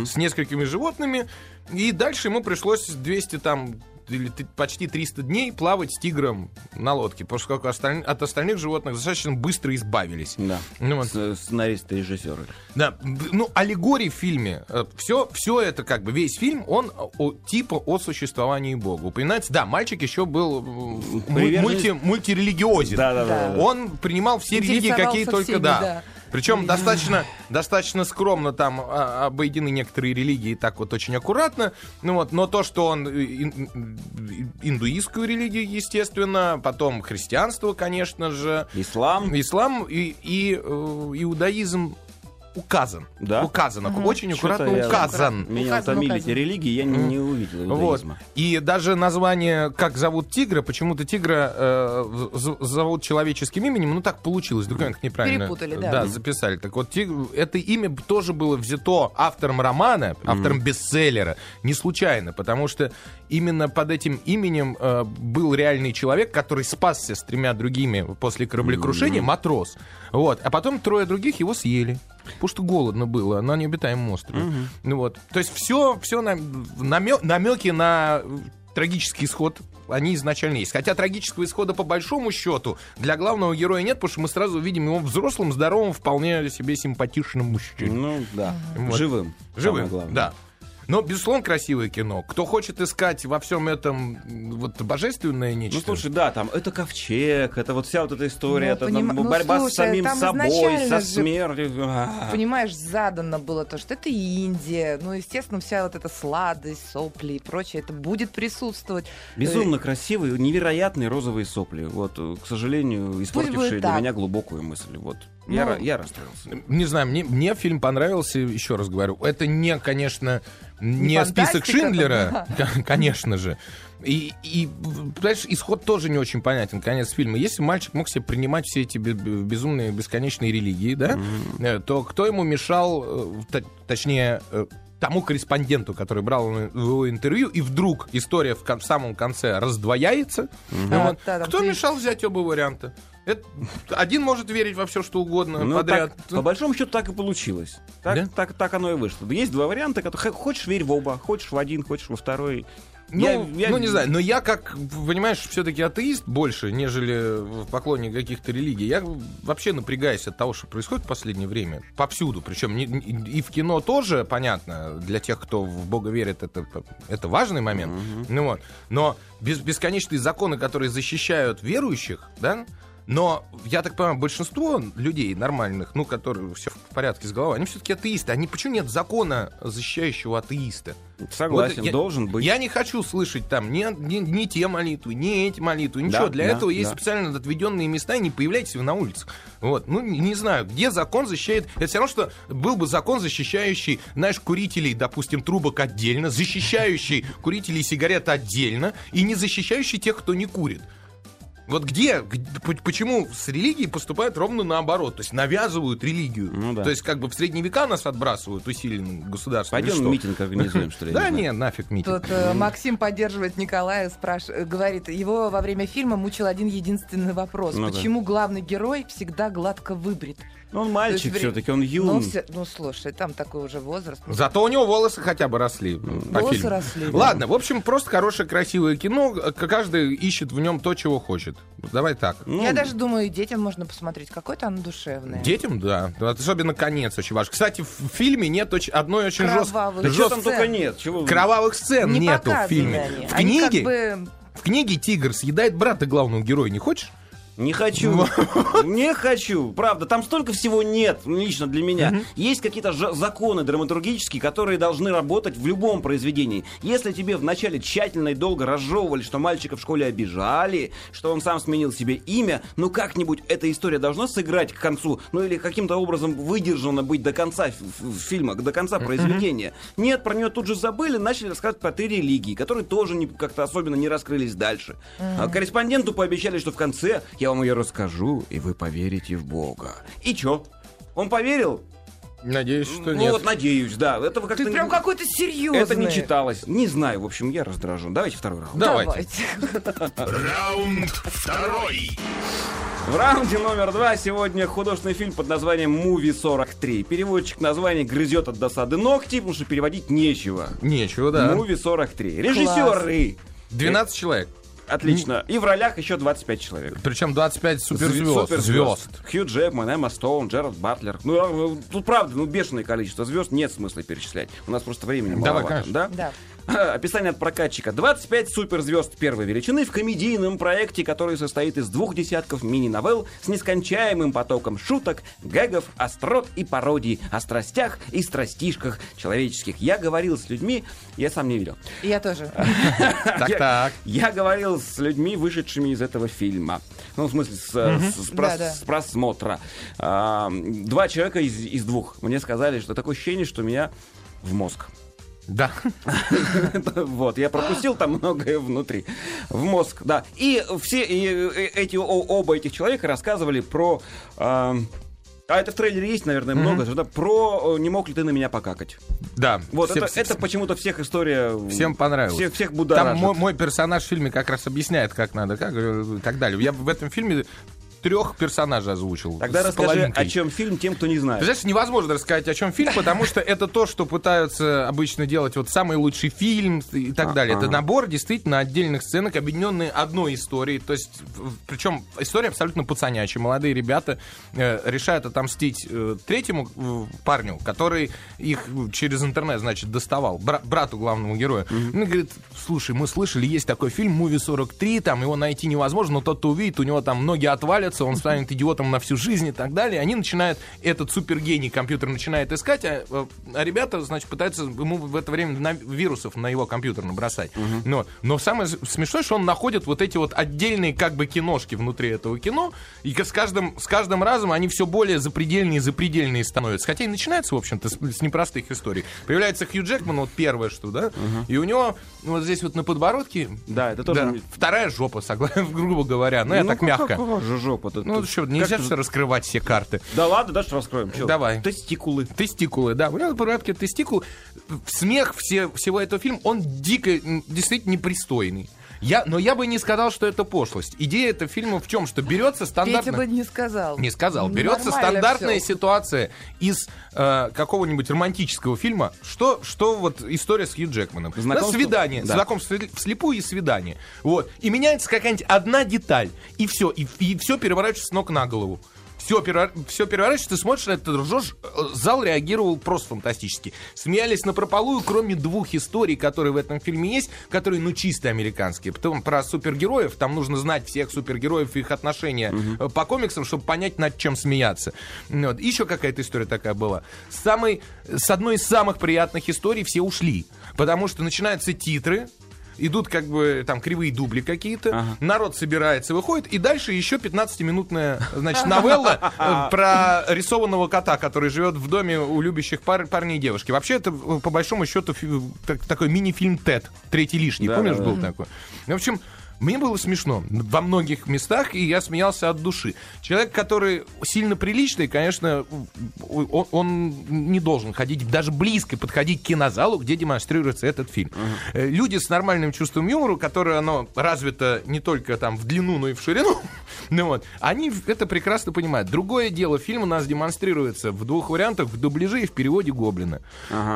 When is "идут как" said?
482.77-483.25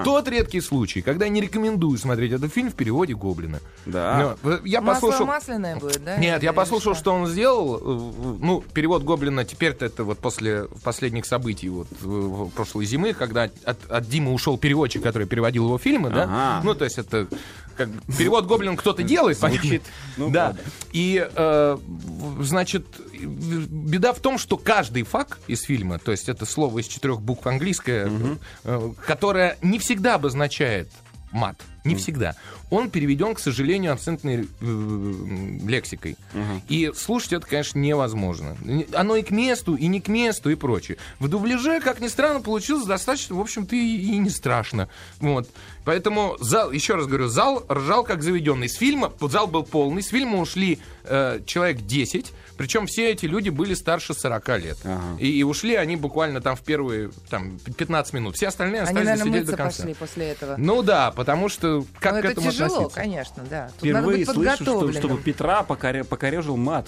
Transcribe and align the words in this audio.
Тот 0.04 0.28
редкий 0.28 0.62
случай, 0.62 1.02
когда 1.02 1.26
я 1.26 1.32
не 1.32 1.42
рекомендую 1.42 1.98
смотреть 1.98 2.32
этот 2.32 2.52
фильм 2.52 2.72
в 2.72 2.76
переводе 2.76 3.14
Гоблина. 3.14 3.60
Да. 3.86 4.38
Ну, 4.44 4.60
я 4.66 4.82
Масло 4.82 5.10
послушал... 5.10 5.26
масляное 5.52 5.76
будет, 5.78 6.04
да? 6.04 6.18
Нет, 6.18 6.44
я 6.44 6.54
послушал, 6.54 6.94
что? 6.94 7.02
что 7.02 7.14
он 7.14 7.28
сделал. 7.28 7.78
э, 7.78 8.38
Ну, 8.40 8.62
перевод 8.74 9.04
Гоблина 9.04 9.46
теперь-то 9.46 9.86
это 9.86 10.04
вот 10.04 10.20
после 10.20 10.66
последних 10.84 11.26
событий 11.26 11.70
вот 11.70 11.88
э, 12.02 12.46
прошлой 12.56 12.86
зимы, 12.86 13.14
когда 13.14 13.50
от, 13.64 13.92
от 13.92 14.10
Димы 14.10 14.34
ушел 14.34 14.58
переводчик, 14.58 15.04
который 15.04 15.28
переводил 15.28 15.66
его 15.66 15.78
фильмы, 15.78 16.10
да? 16.10 16.24
Ага. 16.24 16.62
Ну, 16.64 16.76
то 16.76 16.86
есть 16.86 16.98
это 16.98 17.28
как 17.78 17.90
перевод 18.18 18.46
Гоблина 18.46 18.76
кто-то 18.76 19.02
делает, 19.04 19.38
Звучит, 19.38 19.84
ну, 20.18 20.30
да. 20.30 20.48
правда. 20.48 20.62
И, 20.92 21.28
э, 21.34 21.78
значит, 22.42 22.86
беда 23.14 24.14
в 24.14 24.20
том, 24.20 24.38
что 24.38 24.58
каждый 24.58 25.04
факт 25.04 25.40
из 25.48 25.62
фильма, 25.62 26.00
то 26.00 26.12
есть 26.12 26.30
это 26.30 26.46
слово 26.46 26.80
из 26.80 26.88
четырех 26.88 27.22
букв 27.22 27.48
английское, 27.48 28.12
э, 28.64 28.92
которое 29.06 29.58
не 29.62 29.80
всегда 29.80 30.16
обозначает 30.16 30.90
мат, 31.32 31.62
не 31.84 31.96
всегда. 31.96 32.36
Он 32.70 32.90
переведен, 32.90 33.34
к 33.34 33.40
сожалению, 33.40 33.94
абсолютной 33.94 34.48
э, 34.62 35.58
лексикой. 35.68 36.16
И 36.70 36.92
слушать 36.96 37.34
это, 37.34 37.46
конечно, 37.48 37.80
невозможно. 37.80 38.56
Не- 38.64 38.88
Оно 38.94 39.16
и 39.16 39.24
к 39.24 39.32
месту, 39.32 39.76
и 39.76 39.88
не 39.88 40.00
к 40.02 40.08
месту, 40.08 40.50
и 40.50 40.56
прочее. 40.56 40.98
В 41.20 41.28
дубляже, 41.28 41.80
как 41.82 42.00
ни 42.00 42.08
странно, 42.08 42.42
получилось 42.42 42.86
достаточно, 42.86 43.36
в 43.36 43.42
общем-то, 43.42 43.76
и, 43.76 44.18
не 44.18 44.30
страшно. 44.30 44.90
Вот. 45.20 45.50
Поэтому 45.84 46.38
зал, 46.40 46.72
еще 46.72 46.96
раз 46.96 47.08
говорю, 47.08 47.28
зал 47.28 47.66
ржал 47.70 48.04
как 48.04 48.22
заведенный. 48.24 48.70
С 48.70 48.76
фильма, 48.76 49.12
зал 49.20 49.48
был 49.48 49.64
полный, 49.64 50.04
с 50.04 50.08
фильма 50.10 50.38
ушли 50.40 50.80
э, 51.04 51.40
человек 51.46 51.82
10, 51.82 52.32
причем 52.62 52.86
все 52.86 53.12
эти 53.12 53.26
люди 53.26 53.50
были 53.50 53.74
старше 53.74 54.14
40 54.14 54.48
лет. 54.60 54.78
И, 55.20 55.28
и 55.40 55.44
ушли 55.44 55.76
они 55.76 55.96
буквально 55.96 56.42
там 56.42 56.56
в 56.56 56.62
первые 56.62 57.10
там, 57.30 57.58
15 57.78 58.14
минут. 58.14 58.36
Все 58.36 58.48
остальные 58.50 58.82
Они, 58.82 58.90
остались 58.90 59.06
наверное, 59.08 59.24
сидеть 59.26 59.40
мыться 59.42 59.52
до 59.52 59.58
конца. 59.58 59.78
пошли 59.80 59.94
после 59.96 60.28
этого. 60.30 60.56
Ну 60.58 60.84
да, 60.84 61.12
потому 61.12 61.50
что 61.50 61.86
как 62.00 62.14
Ну, 62.14 62.22
к 62.22 62.26
это 62.26 62.32
этому 62.34 62.52
тяжело, 62.52 62.76
относиться? 62.76 62.96
конечно, 63.02 63.44
да. 63.50 63.68
Тут 63.68 63.78
Впервые 63.80 63.94
надо 63.94 64.18
быть 64.18 64.30
слышу, 64.58 64.64
что, 64.64 64.92
чтобы 64.94 65.18
Петра 65.22 65.64
покоре- 65.64 66.04
покорежил 66.04 66.58
мат. 66.58 66.88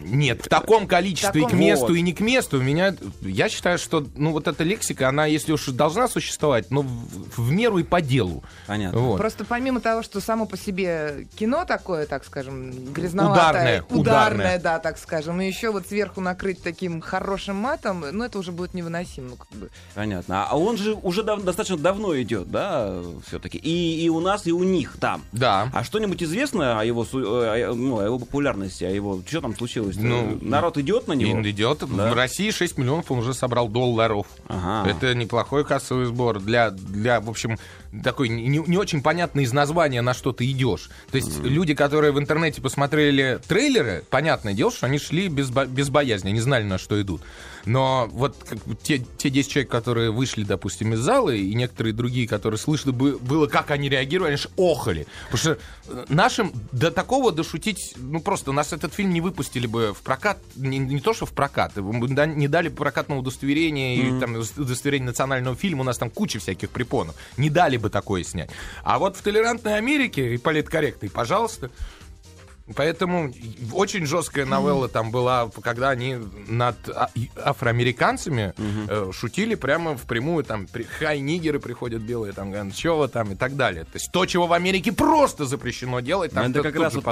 Нет, 0.00 0.42
в 0.44 0.48
таком 0.48 0.86
количестве 0.86 1.42
В 1.42 1.44
таком- 1.44 1.48
и 1.48 1.52
к 1.52 1.54
месту, 1.66 1.86
Вот. 1.88 1.94
и 1.94 2.02
не 2.02 2.12
к 2.12 2.20
месту. 2.20 2.58
У 2.58 2.62
меня, 2.62 2.94
я 3.22 3.48
считаю, 3.48 3.78
что, 3.78 4.06
ну, 4.16 4.32
вот 4.32 4.48
эта 4.48 4.64
лексика, 4.64 5.08
она, 5.08 5.26
если 5.26 5.52
уж 5.52 5.66
должна 5.66 6.08
существовать, 6.08 6.70
ну, 6.70 6.82
в, 6.82 7.40
в 7.40 7.50
меру 7.50 7.78
и 7.78 7.82
по 7.82 8.00
делу. 8.00 8.42
Понятно. 8.66 8.98
Вот. 9.00 9.18
Просто 9.18 9.44
помимо 9.44 9.80
того, 9.80 10.02
что 10.02 10.20
само 10.20 10.46
по 10.46 10.56
себе 10.56 11.26
кино 11.36 11.64
такое, 11.64 12.06
так 12.06 12.24
скажем, 12.24 12.92
грязноватое, 12.92 13.82
Ударное, 13.82 14.00
ударное. 14.00 14.58
да, 14.58 14.78
так 14.78 14.98
скажем, 14.98 15.40
и 15.40 15.46
еще 15.46 15.70
вот 15.70 15.86
сверху 15.86 16.20
накрыть 16.20 16.62
таким 16.62 17.00
хорошим 17.00 17.56
матом, 17.56 18.04
ну 18.12 18.24
это 18.24 18.38
уже 18.38 18.52
будет 18.52 18.74
невыносимо. 18.74 19.30
ну, 19.30 19.36
как 19.36 19.48
бы. 19.58 19.70
Понятно. 19.94 20.46
А 20.48 20.56
он 20.58 20.76
же 20.76 20.94
уже 20.94 21.22
дав- 21.22 21.42
достаточно 21.42 21.76
давно 21.76 22.20
идет, 22.20 22.50
да, 22.50 23.00
все-таки. 23.26 23.58
И, 23.58 24.04
и 24.04 24.08
у 24.08 24.20
нас, 24.20 24.46
и 24.46 24.52
у 24.52 24.62
них 24.64 24.96
там. 25.00 25.22
Да. 25.32 25.70
А 25.72 25.84
что-нибудь 25.84 26.22
известно 26.22 26.80
о 26.80 26.84
его, 26.84 27.04
э, 27.12 27.70
о- 27.70 27.74
ну, 27.74 27.98
о 28.00 28.04
его 28.04 28.18
популярности, 28.18 28.84
о 28.84 28.90
его... 28.90 29.20
Что 29.26 29.40
там 29.40 29.54
случилось? 29.56 29.83
Ну, 29.94 30.38
Народ 30.40 30.78
идет 30.78 31.08
на 31.08 31.12
него? 31.12 31.42
Идет. 31.42 31.78
Да. 31.80 32.10
В 32.10 32.14
России 32.14 32.50
6 32.50 32.78
миллионов 32.78 33.10
он 33.10 33.18
уже 33.18 33.34
собрал 33.34 33.68
долларов. 33.68 34.26
Ага. 34.48 34.90
Это 34.90 35.14
неплохой 35.14 35.64
кассовый 35.64 36.06
сбор 36.06 36.40
для, 36.40 36.70
для 36.70 37.20
в 37.20 37.28
общем, 37.28 37.58
такой 38.02 38.28
не, 38.28 38.58
не 38.58 38.76
очень 38.76 39.02
понятно 39.02 39.40
из 39.40 39.52
названия, 39.52 40.02
на 40.02 40.14
что 40.14 40.32
ты 40.32 40.50
идешь. 40.50 40.90
То 41.10 41.16
есть 41.16 41.40
люди, 41.42 41.74
которые 41.74 42.12
в 42.12 42.18
интернете 42.18 42.60
посмотрели 42.60 43.40
трейлеры, 43.46 44.04
понятное 44.10 44.54
дело, 44.54 44.70
что 44.72 44.86
они 44.86 44.98
шли 44.98 45.28
без, 45.28 45.50
без 45.50 45.90
боязни, 45.90 46.30
они 46.30 46.40
знали, 46.40 46.64
на 46.64 46.78
что 46.78 47.00
идут. 47.00 47.22
Но 47.66 48.08
вот 48.12 48.36
как 48.46 48.58
те, 48.82 48.98
те 49.16 49.30
10 49.30 49.50
человек, 49.50 49.70
которые 49.70 50.10
вышли, 50.10 50.44
допустим, 50.44 50.92
из 50.94 50.98
зала, 50.98 51.30
и 51.30 51.54
некоторые 51.54 51.92
другие, 51.94 52.28
которые 52.28 52.58
слышно 52.58 52.92
бы- 52.92 53.18
было, 53.18 53.46
как 53.46 53.70
они 53.70 53.88
реагировали, 53.88 54.32
они 54.32 54.36
же 54.38 54.50
охали. 54.56 55.06
Потому 55.30 55.38
что 55.38 55.58
э, 55.88 56.04
нашим 56.08 56.52
до 56.72 56.90
такого 56.90 57.32
дошутить, 57.32 57.94
ну 57.96 58.20
просто 58.20 58.52
нас 58.52 58.72
этот 58.72 58.92
фильм 58.92 59.12
не 59.14 59.20
выпустили 59.20 59.66
бы 59.66 59.94
в 59.94 60.02
прокат, 60.02 60.38
не, 60.56 60.78
не 60.78 61.00
то 61.00 61.14
что 61.14 61.24
в 61.26 61.32
прокат, 61.32 61.72
да- 61.74 62.26
не 62.26 62.48
дали 62.48 62.68
прокатного 62.68 63.20
удостоверения, 63.20 63.96
и 63.96 64.20
там 64.20 64.36
удостоверение 64.36 65.06
национального 65.06 65.56
фильма, 65.56 65.80
у 65.82 65.84
нас 65.84 65.96
там 65.96 66.10
куча 66.10 66.38
всяких 66.38 66.68
препонов. 66.70 67.14
Не 67.38 67.48
дали 67.50 67.76
бы 67.78 67.83
такое 67.90 68.24
снять. 68.24 68.50
А 68.82 68.98
вот 68.98 69.16
в 69.16 69.22
толерантной 69.22 69.76
Америке 69.76 70.34
и 70.34 70.38
политкорректной, 70.38 71.10
пожалуйста, 71.10 71.70
Поэтому 72.74 73.32
очень 73.72 74.06
жесткая 74.06 74.46
новелла 74.46 74.88
там 74.88 75.10
была, 75.10 75.50
когда 75.62 75.90
они 75.90 76.16
над 76.48 76.76
а- 76.88 77.10
афроамериканцами 77.36 78.54
э, 78.88 79.10
шутили 79.12 79.54
прямо 79.54 79.96
впрямую, 79.96 80.44
там, 80.44 80.66
при- 80.66 80.84
хай-нигеры 80.84 81.58
приходят 81.58 82.00
белые, 82.02 82.32
там, 82.32 82.50
вы 82.50 83.08
там 83.08 83.32
и 83.32 83.34
так 83.34 83.56
далее. 83.56 83.84
То 83.84 83.90
есть 83.94 84.10
то, 84.12 84.24
чего 84.24 84.46
в 84.46 84.52
Америке 84.54 84.92
просто 84.92 85.44
запрещено 85.44 86.00
делать, 86.00 86.32
там 86.32 86.44
это 86.44 86.62
тут- 86.62 86.72
как 86.72 86.80
раз 86.80 86.94
вот 86.94 87.04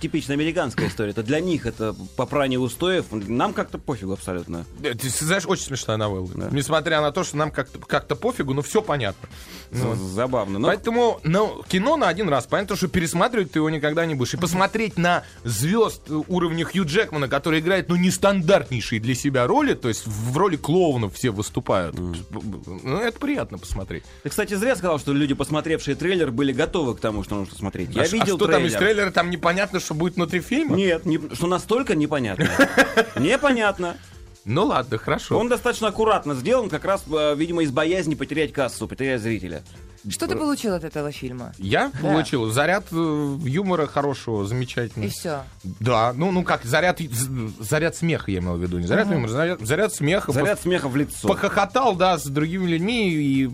типичная 0.00 0.36
американская 0.36 0.88
история. 0.88 1.10
Это 1.10 1.22
для 1.22 1.40
них 1.40 1.66
это 1.66 1.94
попрание 2.16 2.58
устоев. 2.60 3.06
Нам 3.10 3.52
как-то 3.52 3.78
пофигу 3.78 4.12
абсолютно. 4.12 4.64
Э, 4.82 4.94
Ты 4.94 5.08
знаешь, 5.08 5.44
очень 5.46 5.64
смешная 5.64 5.96
новелла. 5.96 6.48
Несмотря 6.52 7.00
на 7.00 7.10
то, 7.10 7.24
что 7.24 7.36
нам 7.36 7.50
как-то 7.50 7.78
как 7.80 8.06
пофигу, 8.16 8.54
но 8.54 8.62
все 8.62 8.82
понятно. 8.82 9.28
Ну, 9.70 9.94
Забавно. 9.94 10.58
Но 10.58 10.68
Поэтому 10.68 11.20
ну, 11.22 11.62
кино 11.68 11.96
на 11.96 12.08
один 12.08 12.28
раз. 12.28 12.46
Понятно, 12.46 12.76
что 12.76 12.88
пересматривать 12.88 13.52
ты 13.52 13.58
его 13.58 13.70
никогда 13.70 14.06
не 14.06 14.14
будешь. 14.14 14.34
И 14.34 14.36
посмотреть 14.36 14.96
на 15.00 15.24
звезд 15.44 16.02
уровня 16.28 16.64
Хью 16.64 16.84
Джекмана, 16.84 17.28
который 17.28 17.60
играет, 17.60 17.88
ну, 17.88 17.96
нестандартнейшие 17.96 19.00
для 19.00 19.14
себя 19.14 19.46
роли, 19.46 19.74
то 19.74 19.88
есть 19.88 20.06
в 20.06 20.36
роли 20.36 20.56
клоунов 20.56 21.14
все 21.14 21.30
выступают. 21.30 21.96
Ну, 21.98 22.98
это 22.98 23.18
приятно 23.18 23.58
посмотреть. 23.58 24.04
Ты, 24.22 24.28
кстати, 24.28 24.54
зря 24.54 24.76
сказал, 24.76 24.98
что 24.98 25.12
люди, 25.12 25.34
посмотревшие 25.34 25.94
трейлер, 25.94 26.30
были 26.30 26.52
готовы 26.52 26.94
к 26.94 27.00
тому, 27.00 27.24
что 27.24 27.36
нужно 27.36 27.56
смотреть. 27.56 27.90
Я 27.94 28.02
а, 28.02 28.04
а 28.04 28.08
видел 28.08 28.36
что 28.36 28.46
там 28.46 28.64
из 28.64 28.72
трейлер. 28.72 28.94
трейлера, 28.94 29.10
там 29.10 29.30
непонятно, 29.30 29.80
что 29.80 29.94
будет 29.94 30.16
внутри 30.16 30.40
фильма? 30.40 30.76
Нет, 30.76 31.06
не- 31.06 31.34
что 31.34 31.46
настолько 31.46 31.94
непонятно. 31.94 32.48
Непонятно. 33.16 33.96
Ну 34.44 34.64
ладно, 34.64 34.98
хорошо. 34.98 35.38
Он 35.38 35.48
достаточно 35.48 35.88
аккуратно 35.88 36.34
сделан, 36.34 36.70
как 36.70 36.84
раз, 36.84 37.04
э, 37.10 37.34
видимо, 37.36 37.62
из 37.62 37.70
боязни 37.70 38.14
потерять 38.14 38.52
кассу, 38.52 38.88
потерять 38.88 39.20
зрителя. 39.20 39.62
Что 40.08 40.26
ты 40.26 40.36
получил 40.36 40.74
от 40.74 40.84
этого 40.84 41.12
фильма? 41.12 41.52
Я 41.58 41.90
Да. 42.00 42.08
получил 42.08 42.50
заряд 42.50 42.84
э, 42.90 43.36
юмора 43.44 43.86
хорошего, 43.86 44.46
замечательного. 44.46 45.08
И 45.08 45.10
все. 45.10 45.42
Да, 45.80 46.12
ну, 46.14 46.30
ну 46.32 46.42
как, 46.42 46.64
заряд, 46.64 47.00
заряд 47.58 47.96
смеха 47.96 48.30
я 48.30 48.38
имел 48.38 48.54
в 48.56 48.62
виду, 48.62 48.78
не 48.78 48.86
заряд 48.86 49.10
юмора, 49.10 49.28
заряд, 49.30 49.60
заряд 49.60 49.92
смеха. 49.94 50.32
Заряд 50.32 50.60
смеха 50.60 50.88
в 50.88 50.96
лицо. 50.96 51.28
Похохотал, 51.28 51.94
да, 51.96 52.18
с 52.18 52.24
другими 52.26 52.66
людьми 52.66 53.10
и, 53.12 53.50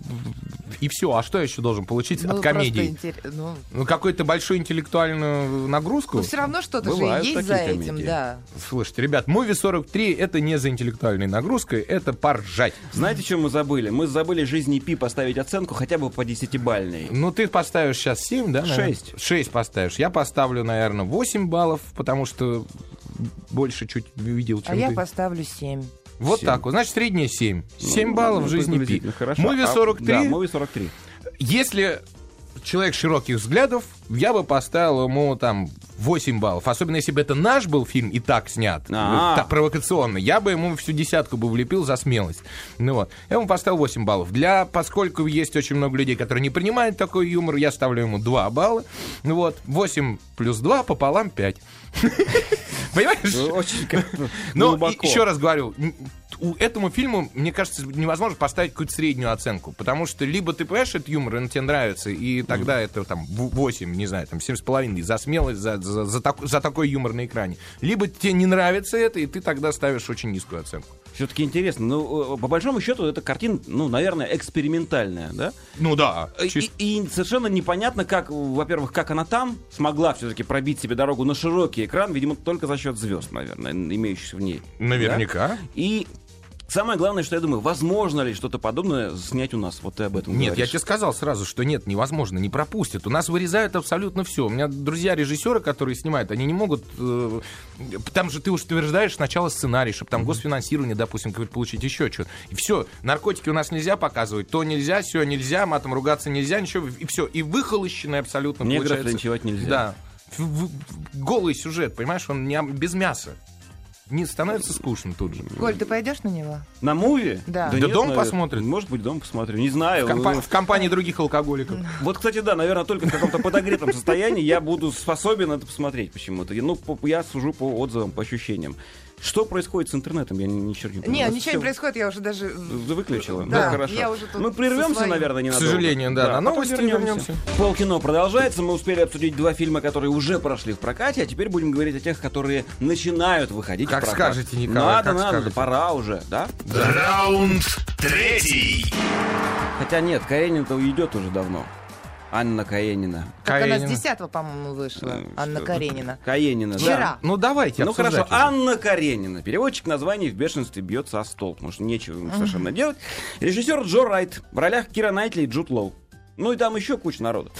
и 0.81 0.89
все. 0.89 1.13
А 1.15 1.23
что 1.23 1.39
я 1.39 1.45
еще 1.45 1.63
должен 1.63 1.85
получить 1.85 2.23
Ну, 2.23 2.35
от 2.37 2.41
комедии? 2.41 2.97
Ну, 3.25 3.55
Ну, 3.73 3.85
какую-то 3.85 4.25
большую 4.25 4.59
интеллектуальную 4.59 5.67
нагрузку? 5.69 6.23
все 6.23 6.37
равно 6.37 6.63
что-то 6.63 6.95
же 6.95 7.03
есть 7.03 7.47
за 7.47 7.55
такие 7.55 7.71
этим, 7.75 7.87
комедии. 7.87 8.07
да. 8.07 8.39
Слушайте, 8.69 9.03
ребят, 9.03 9.27
Movie 9.27 9.55
43 9.55 10.13
это 10.13 10.41
не 10.41 10.59
за 10.59 10.69
интеллектуальной 10.69 11.27
нагрузкой, 11.27 11.81
это 11.81 12.13
поржать. 12.13 12.75
Знаете, 12.93 13.23
что 13.23 13.37
мы 13.39 13.51
забыли? 13.51 13.91
Мы 13.91 14.07
забыли 14.07 14.45
жизни 14.45 14.79
Пи 14.79 14.95
поставить 14.95 15.39
оценку 15.39 15.75
хотя 15.75 15.99
бы 15.99 16.11
по 16.11 16.25
десятибальной. 16.40 17.09
Ну, 17.11 17.33
ты 17.33 17.49
поставишь 17.49 17.96
сейчас 17.99 18.20
7, 18.20 18.53
да? 18.53 18.62
наверное? 18.62 18.87
Шесть. 18.94 19.14
6 19.20 19.51
поставишь. 19.51 19.99
Я 19.99 20.11
поставлю, 20.11 20.64
наверное, 20.64 21.05
8 21.05 21.46
баллов, 21.49 21.81
потому 21.96 22.27
что 22.27 22.64
больше 23.51 23.87
чуть 23.87 24.07
видел, 24.16 24.62
чем 24.62 24.72
А 24.72 24.77
я 24.77 24.88
ты. 24.90 24.94
поставлю 24.94 25.44
7. 25.44 25.83
Вот 26.18 26.40
Семь. 26.40 26.46
так 26.46 26.64
вот. 26.64 26.70
Значит, 26.70 26.92
средняя 26.94 27.29
7. 27.29 27.62
7 27.79 28.14
баллов 28.14 28.44
в 28.44 28.46
Ну, 28.46 28.49
жизни 28.49 28.85
Пи. 28.85 29.01
Хорошо. 29.18 29.42
А, 29.51 29.66
43. 29.66 30.07
Да, 30.07 30.25
Movie 30.25 30.49
43. 30.51 30.88
Если 31.38 32.01
человек 32.62 32.94
широких 32.94 33.37
взглядов, 33.37 33.85
я 34.09 34.33
бы 34.33 34.42
поставил 34.44 35.05
ему 35.05 35.37
там 35.37 35.68
8 35.99 36.39
баллов. 36.41 36.69
Особенно 36.69 36.97
если 36.97 37.13
бы 37.13 37.21
это 37.21 37.35
наш 37.35 37.67
был 37.67 37.87
фильм 37.87 38.11
и 38.11 38.21
так 38.21 38.49
снят, 38.49 38.83
А. 38.91 39.35
э, 39.35 39.37
так 39.37 39.49
провокационно, 39.49 40.19
я 40.19 40.41
бы 40.41 40.51
ему 40.51 40.77
всю 40.77 40.93
десятку 40.93 41.37
бы 41.37 41.49
влепил 41.49 41.85
за 41.85 41.97
смелость. 41.97 42.43
Ну 42.79 42.95
вот. 42.95 43.11
Я 43.31 43.37
ему 43.37 43.47
поставил 43.47 43.79
8 43.79 44.05
баллов. 44.05 44.33
Для, 44.33 44.65
поскольку 44.67 45.27
есть 45.27 45.57
очень 45.57 45.77
много 45.77 45.97
людей, 45.99 46.17
которые 46.17 46.43
не 46.43 46.51
принимают 46.51 46.97
такой 46.97 47.29
юмор, 47.29 47.57
я 47.57 47.71
ставлю 47.73 48.03
ему 48.03 48.19
2 48.19 48.51
балла. 48.51 48.85
Ну 49.23 49.35
вот. 49.37 49.57
8 49.67 50.19
плюс 50.37 50.59
2 50.59 50.83
пополам 50.83 51.31
5. 51.31 51.57
Понимаешь? 52.95 53.35
Очень 53.53 53.89
Но 54.55 54.71
глубоко. 54.71 55.07
еще 55.07 55.25
раз 55.25 55.39
говорю, 55.39 55.75
у 56.40 56.55
этому 56.57 56.90
фильму, 56.90 57.31
мне 57.35 57.53
кажется, 57.53 57.87
невозможно 57.87 58.37
поставить 58.37 58.72
какую-то 58.72 58.92
среднюю 58.92 59.33
оценку. 59.33 59.72
Потому 59.72 60.07
что 60.07 60.25
либо 60.25 60.53
ты 60.53 60.64
понимаешь 60.64 60.94
этот 60.94 61.09
юмор, 61.09 61.37
и 61.37 61.38
он 61.38 61.49
тебе 61.49 61.62
нравится, 61.62 62.11
и 62.11 62.42
тогда 62.42 62.81
это 62.81 63.05
там 63.05 63.25
в- 63.27 63.55
8, 63.55 63.94
не 63.94 64.07
знаю, 64.07 64.27
там 64.27 64.40
7,5 64.40 65.03
за 65.03 65.18
смелость, 65.18 65.61
за, 65.61 65.81
за, 65.81 66.05
за, 66.05 66.20
так- 66.20 66.44
за 66.46 66.61
такой 66.61 66.88
юмор 66.88 67.12
на 67.12 67.27
экране. 67.27 67.57
Либо 67.81 68.07
тебе 68.09 68.33
не 68.33 68.46
нравится 68.46 68.96
это, 68.96 69.20
и 69.20 69.27
ты 69.27 69.40
тогда 69.40 69.72
ставишь 69.72 70.09
очень 70.11 70.31
низкую 70.31 70.61
оценку. 70.61 70.88
Все-таки 71.14 71.42
интересно. 71.44 71.87
Ну, 71.87 72.35
э, 72.35 72.38
по 72.38 72.46
большому 72.49 72.81
счету, 72.81 73.07
эта 73.07 73.22
картина, 73.22 73.59
ну, 73.66 73.88
наверное, 73.88 74.27
экспериментальная, 74.27 75.31
да? 75.33 75.53
Ну 75.79 75.96
да. 75.96 76.31
И, 76.42 76.46
чис- 76.49 76.70
и 76.79 77.07
совершенно 77.11 77.46
непонятно, 77.46 78.05
как, 78.05 78.31
во-первых, 78.31 78.92
как 78.92 79.11
она 79.11 79.25
там 79.25 79.59
смогла 79.70 80.12
все-таки 80.14 80.42
пробить 80.42 80.81
себе 80.81 80.94
дорогу 80.94 81.25
на 81.25 81.35
широкий 81.35 81.85
экран, 81.87 82.12
видимо, 82.12 82.37
только 82.37 82.66
за 82.66 82.77
счет 82.77 82.99
звезд, 82.99 83.33
наверное, 83.33 83.72
имеющихся 83.72 84.37
в 84.37 84.40
ней. 84.40 84.61
Наверняка. 84.79 85.49
Да? 85.49 85.59
И 85.75 86.07
самое 86.68 86.98
главное, 86.98 87.22
что 87.22 87.35
я 87.37 87.40
думаю, 87.40 87.61
возможно 87.61 88.20
ли 88.22 88.35
что-то 88.35 88.59
подобное 88.59 89.14
снять 89.16 89.55
у 89.55 89.59
нас? 89.59 89.81
Вот 89.83 89.94
ты 89.96 90.05
об 90.05 90.16
этом 90.16 90.35
Нет, 90.35 90.42
я 90.42 90.50
говоришь. 90.50 90.70
тебе 90.70 90.79
сказал 90.81 91.14
сразу, 91.14 91.44
что 91.44 91.62
нет, 91.62 91.87
невозможно, 91.87 92.38
не 92.38 92.48
пропустят. 92.48 93.07
У 93.07 93.11
нас 93.11 93.29
вырезают 93.29 93.76
абсолютно 93.76 94.24
все. 94.24 94.46
У 94.46 94.48
меня 94.48 94.68
друзья-режиссеры, 94.68 95.61
которые 95.61 95.94
снимают, 95.94 96.31
они 96.31 96.44
не 96.44 96.52
могут... 96.52 96.85
э, 96.98 97.40
там 98.12 98.31
же 98.31 98.40
ты 98.40 98.50
уж 98.50 98.64
утверждаешь 98.64 99.14
сначала 99.14 99.48
сценарий, 99.48 99.92
чтобы 99.92 100.11
там 100.11 100.24
госфинансирование, 100.24 100.94
допустим, 100.96 101.33
получить, 101.33 101.83
еще 101.83 102.11
что-то. 102.11 102.31
И 102.50 102.55
все, 102.55 102.87
наркотики 103.02 103.48
у 103.48 103.52
нас 103.55 103.70
нельзя 103.70 103.96
показывать, 103.96 104.48
то 104.50 104.64
нельзя, 104.64 105.02
все 105.02 105.22
нельзя, 105.24 105.66
матом 105.66 105.94
ругаться 105.94 106.31
нельзя, 106.31 106.61
ничего, 106.61 106.88
и 106.88 107.07
все. 107.07 107.26
И 107.26 107.42
выхолощенное 107.42 108.20
абсолютно 108.20 108.64
Негров 108.64 108.88
получается. 108.88 109.11
линчевать 109.12 109.44
нельзя. 109.44 109.68
Да. 109.68 109.94
В- 110.38 110.66
в- 110.66 110.70
голый 111.14 111.55
сюжет, 111.55 111.94
понимаешь, 111.94 112.29
он 112.29 112.46
не, 112.48 112.61
без 112.62 112.94
мяса. 112.94 113.37
Не 114.09 114.25
становится 114.25 114.73
скучно 114.73 115.14
тут 115.19 115.35
же. 115.35 115.42
Коль, 115.59 115.75
ты 115.75 115.85
пойдешь 115.85 116.23
на 116.23 116.29
него? 116.29 116.59
На 116.81 116.95
муви? 116.95 117.40
Да. 117.49 117.71
Да 117.71 117.79
нет, 117.79 117.90
дом 117.92 118.07
наверное. 118.09 118.25
посмотрит. 118.25 118.62
Может 118.62 118.88
быть, 118.88 119.03
дом 119.03 119.19
посмотрю. 119.19 119.59
Не 119.59 119.69
знаю. 119.69 120.07
В, 120.07 120.09
компа- 120.09 120.40
в 120.40 120.49
компании 120.49 120.88
других 120.88 121.19
алкоголиков. 121.19 121.77
Вот, 122.03 122.19
кстати, 122.19 122.40
да, 122.40 122.55
наверное, 122.55 122.85
только 122.85 123.07
в 123.07 123.11
каком-то 123.12 123.38
подогретом 123.40 123.92
состоянии 123.92 124.42
я 124.42 124.61
буду 124.61 124.92
способен 124.92 125.51
это 125.51 125.66
посмотреть 125.66 126.12
почему-то. 126.12 126.55
Ну, 126.55 126.79
я 127.03 127.25
сужу 127.25 127.53
по 127.53 127.64
отзывам, 127.64 128.12
по 128.12 128.23
ощущениям. 128.23 128.77
Что 129.20 129.44
происходит 129.44 129.90
с 129.90 129.94
интернетом? 129.94 130.38
Я 130.38 130.46
ни, 130.46 130.72
черт 130.74 130.94
не 130.94 131.00
понимаю. 131.00 131.31
Не, 131.31 131.37
ничего 131.37 131.52
не 131.55 131.59
происходит, 131.61 131.96
я 131.96 132.09
уже 132.09 132.20
даже... 132.20 132.48
Выключила? 132.48 133.44
Да, 133.46 133.66
ну, 133.66 133.70
хорошо. 133.70 133.94
я 133.94 134.11
уже 134.11 134.26
тут 134.26 134.40
Мы 134.40 134.52
прервемся, 134.52 135.07
наверное, 135.07 135.42
К 135.42 135.46
ненадолго. 135.46 135.66
сожалению, 135.66 136.14
да. 136.14 136.22
На 136.26 136.33
потом 136.35 136.44
новости 136.44 136.72
вернемся. 136.83 137.35
Полкино 137.57 137.98
продолжается. 137.98 138.62
Мы 138.62 138.72
успели 138.74 139.00
обсудить 139.00 139.35
два 139.35 139.55
фильма, 139.55 139.81
которые 139.81 140.11
уже 140.11 140.38
прошли 140.38 140.74
в 140.74 140.79
прокате, 140.79 141.22
а 141.22 141.26
теперь 141.26 141.48
будем 141.48 141.70
говорить 141.70 141.96
о 141.96 142.00
тех, 142.00 142.20
которые 142.20 142.64
начинают 142.79 143.50
выходить 143.50 143.88
Как 143.88 144.05
в 144.05 144.07
прокат. 144.11 144.35
скажете, 144.35 144.57
Николай, 144.59 144.96
Надо, 144.96 145.09
как 145.11 145.18
надо, 145.18 145.29
скажете. 145.38 145.55
пора 145.55 145.92
уже, 145.92 146.22
да? 146.29 146.46
Раунд 146.74 147.62
третий. 147.98 148.85
Хотя 149.79 150.00
нет, 150.00 150.22
Каренин-то 150.29 150.74
уйдет 150.74 151.14
уже 151.14 151.31
давно. 151.31 151.66
Анна 152.33 152.65
Каренина. 152.65 153.27
Как 153.45 153.62
она 153.62 153.77
с 153.79 153.81
Каренина. 153.83 153.89
10 153.89 154.31
по-моему, 154.31 154.75
вышла. 154.75 155.09
Э, 155.09 155.25
Анна 155.37 155.59
что- 155.59 155.67
Каренина. 155.67 156.19
Каренина, 156.25 156.77
Вчера. 156.79 156.97
да. 156.99 157.19
Ну 157.23 157.37
давайте 157.37 157.85
Ну 157.85 157.93
хорошо, 157.93 158.23
уже. 158.25 158.27
Анна 158.31 158.77
Каренина. 158.77 159.43
Переводчик 159.43 159.87
названий 159.87 160.31
в 160.31 160.35
бешенстве 160.35 160.83
бьется 160.83 161.21
о 161.21 161.25
стол, 161.25 161.55
потому 161.55 161.73
что 161.73 161.85
нечего 161.85 162.19
ему 162.19 162.33
совершенно 162.33 162.73
делать. 162.73 162.97
Режиссер 163.41 163.83
Джо 163.83 164.05
Райт. 164.05 164.43
В 164.53 164.59
ролях 164.59 164.89
Кира 164.89 165.12
Найтли 165.12 165.43
и 165.43 165.47
Джуд 165.47 165.71
Лоу. 165.71 165.95
Ну 166.37 166.53
и 166.53 166.57
там 166.57 166.77
еще 166.77 166.99
куча 166.99 167.22
народу. 167.22 167.51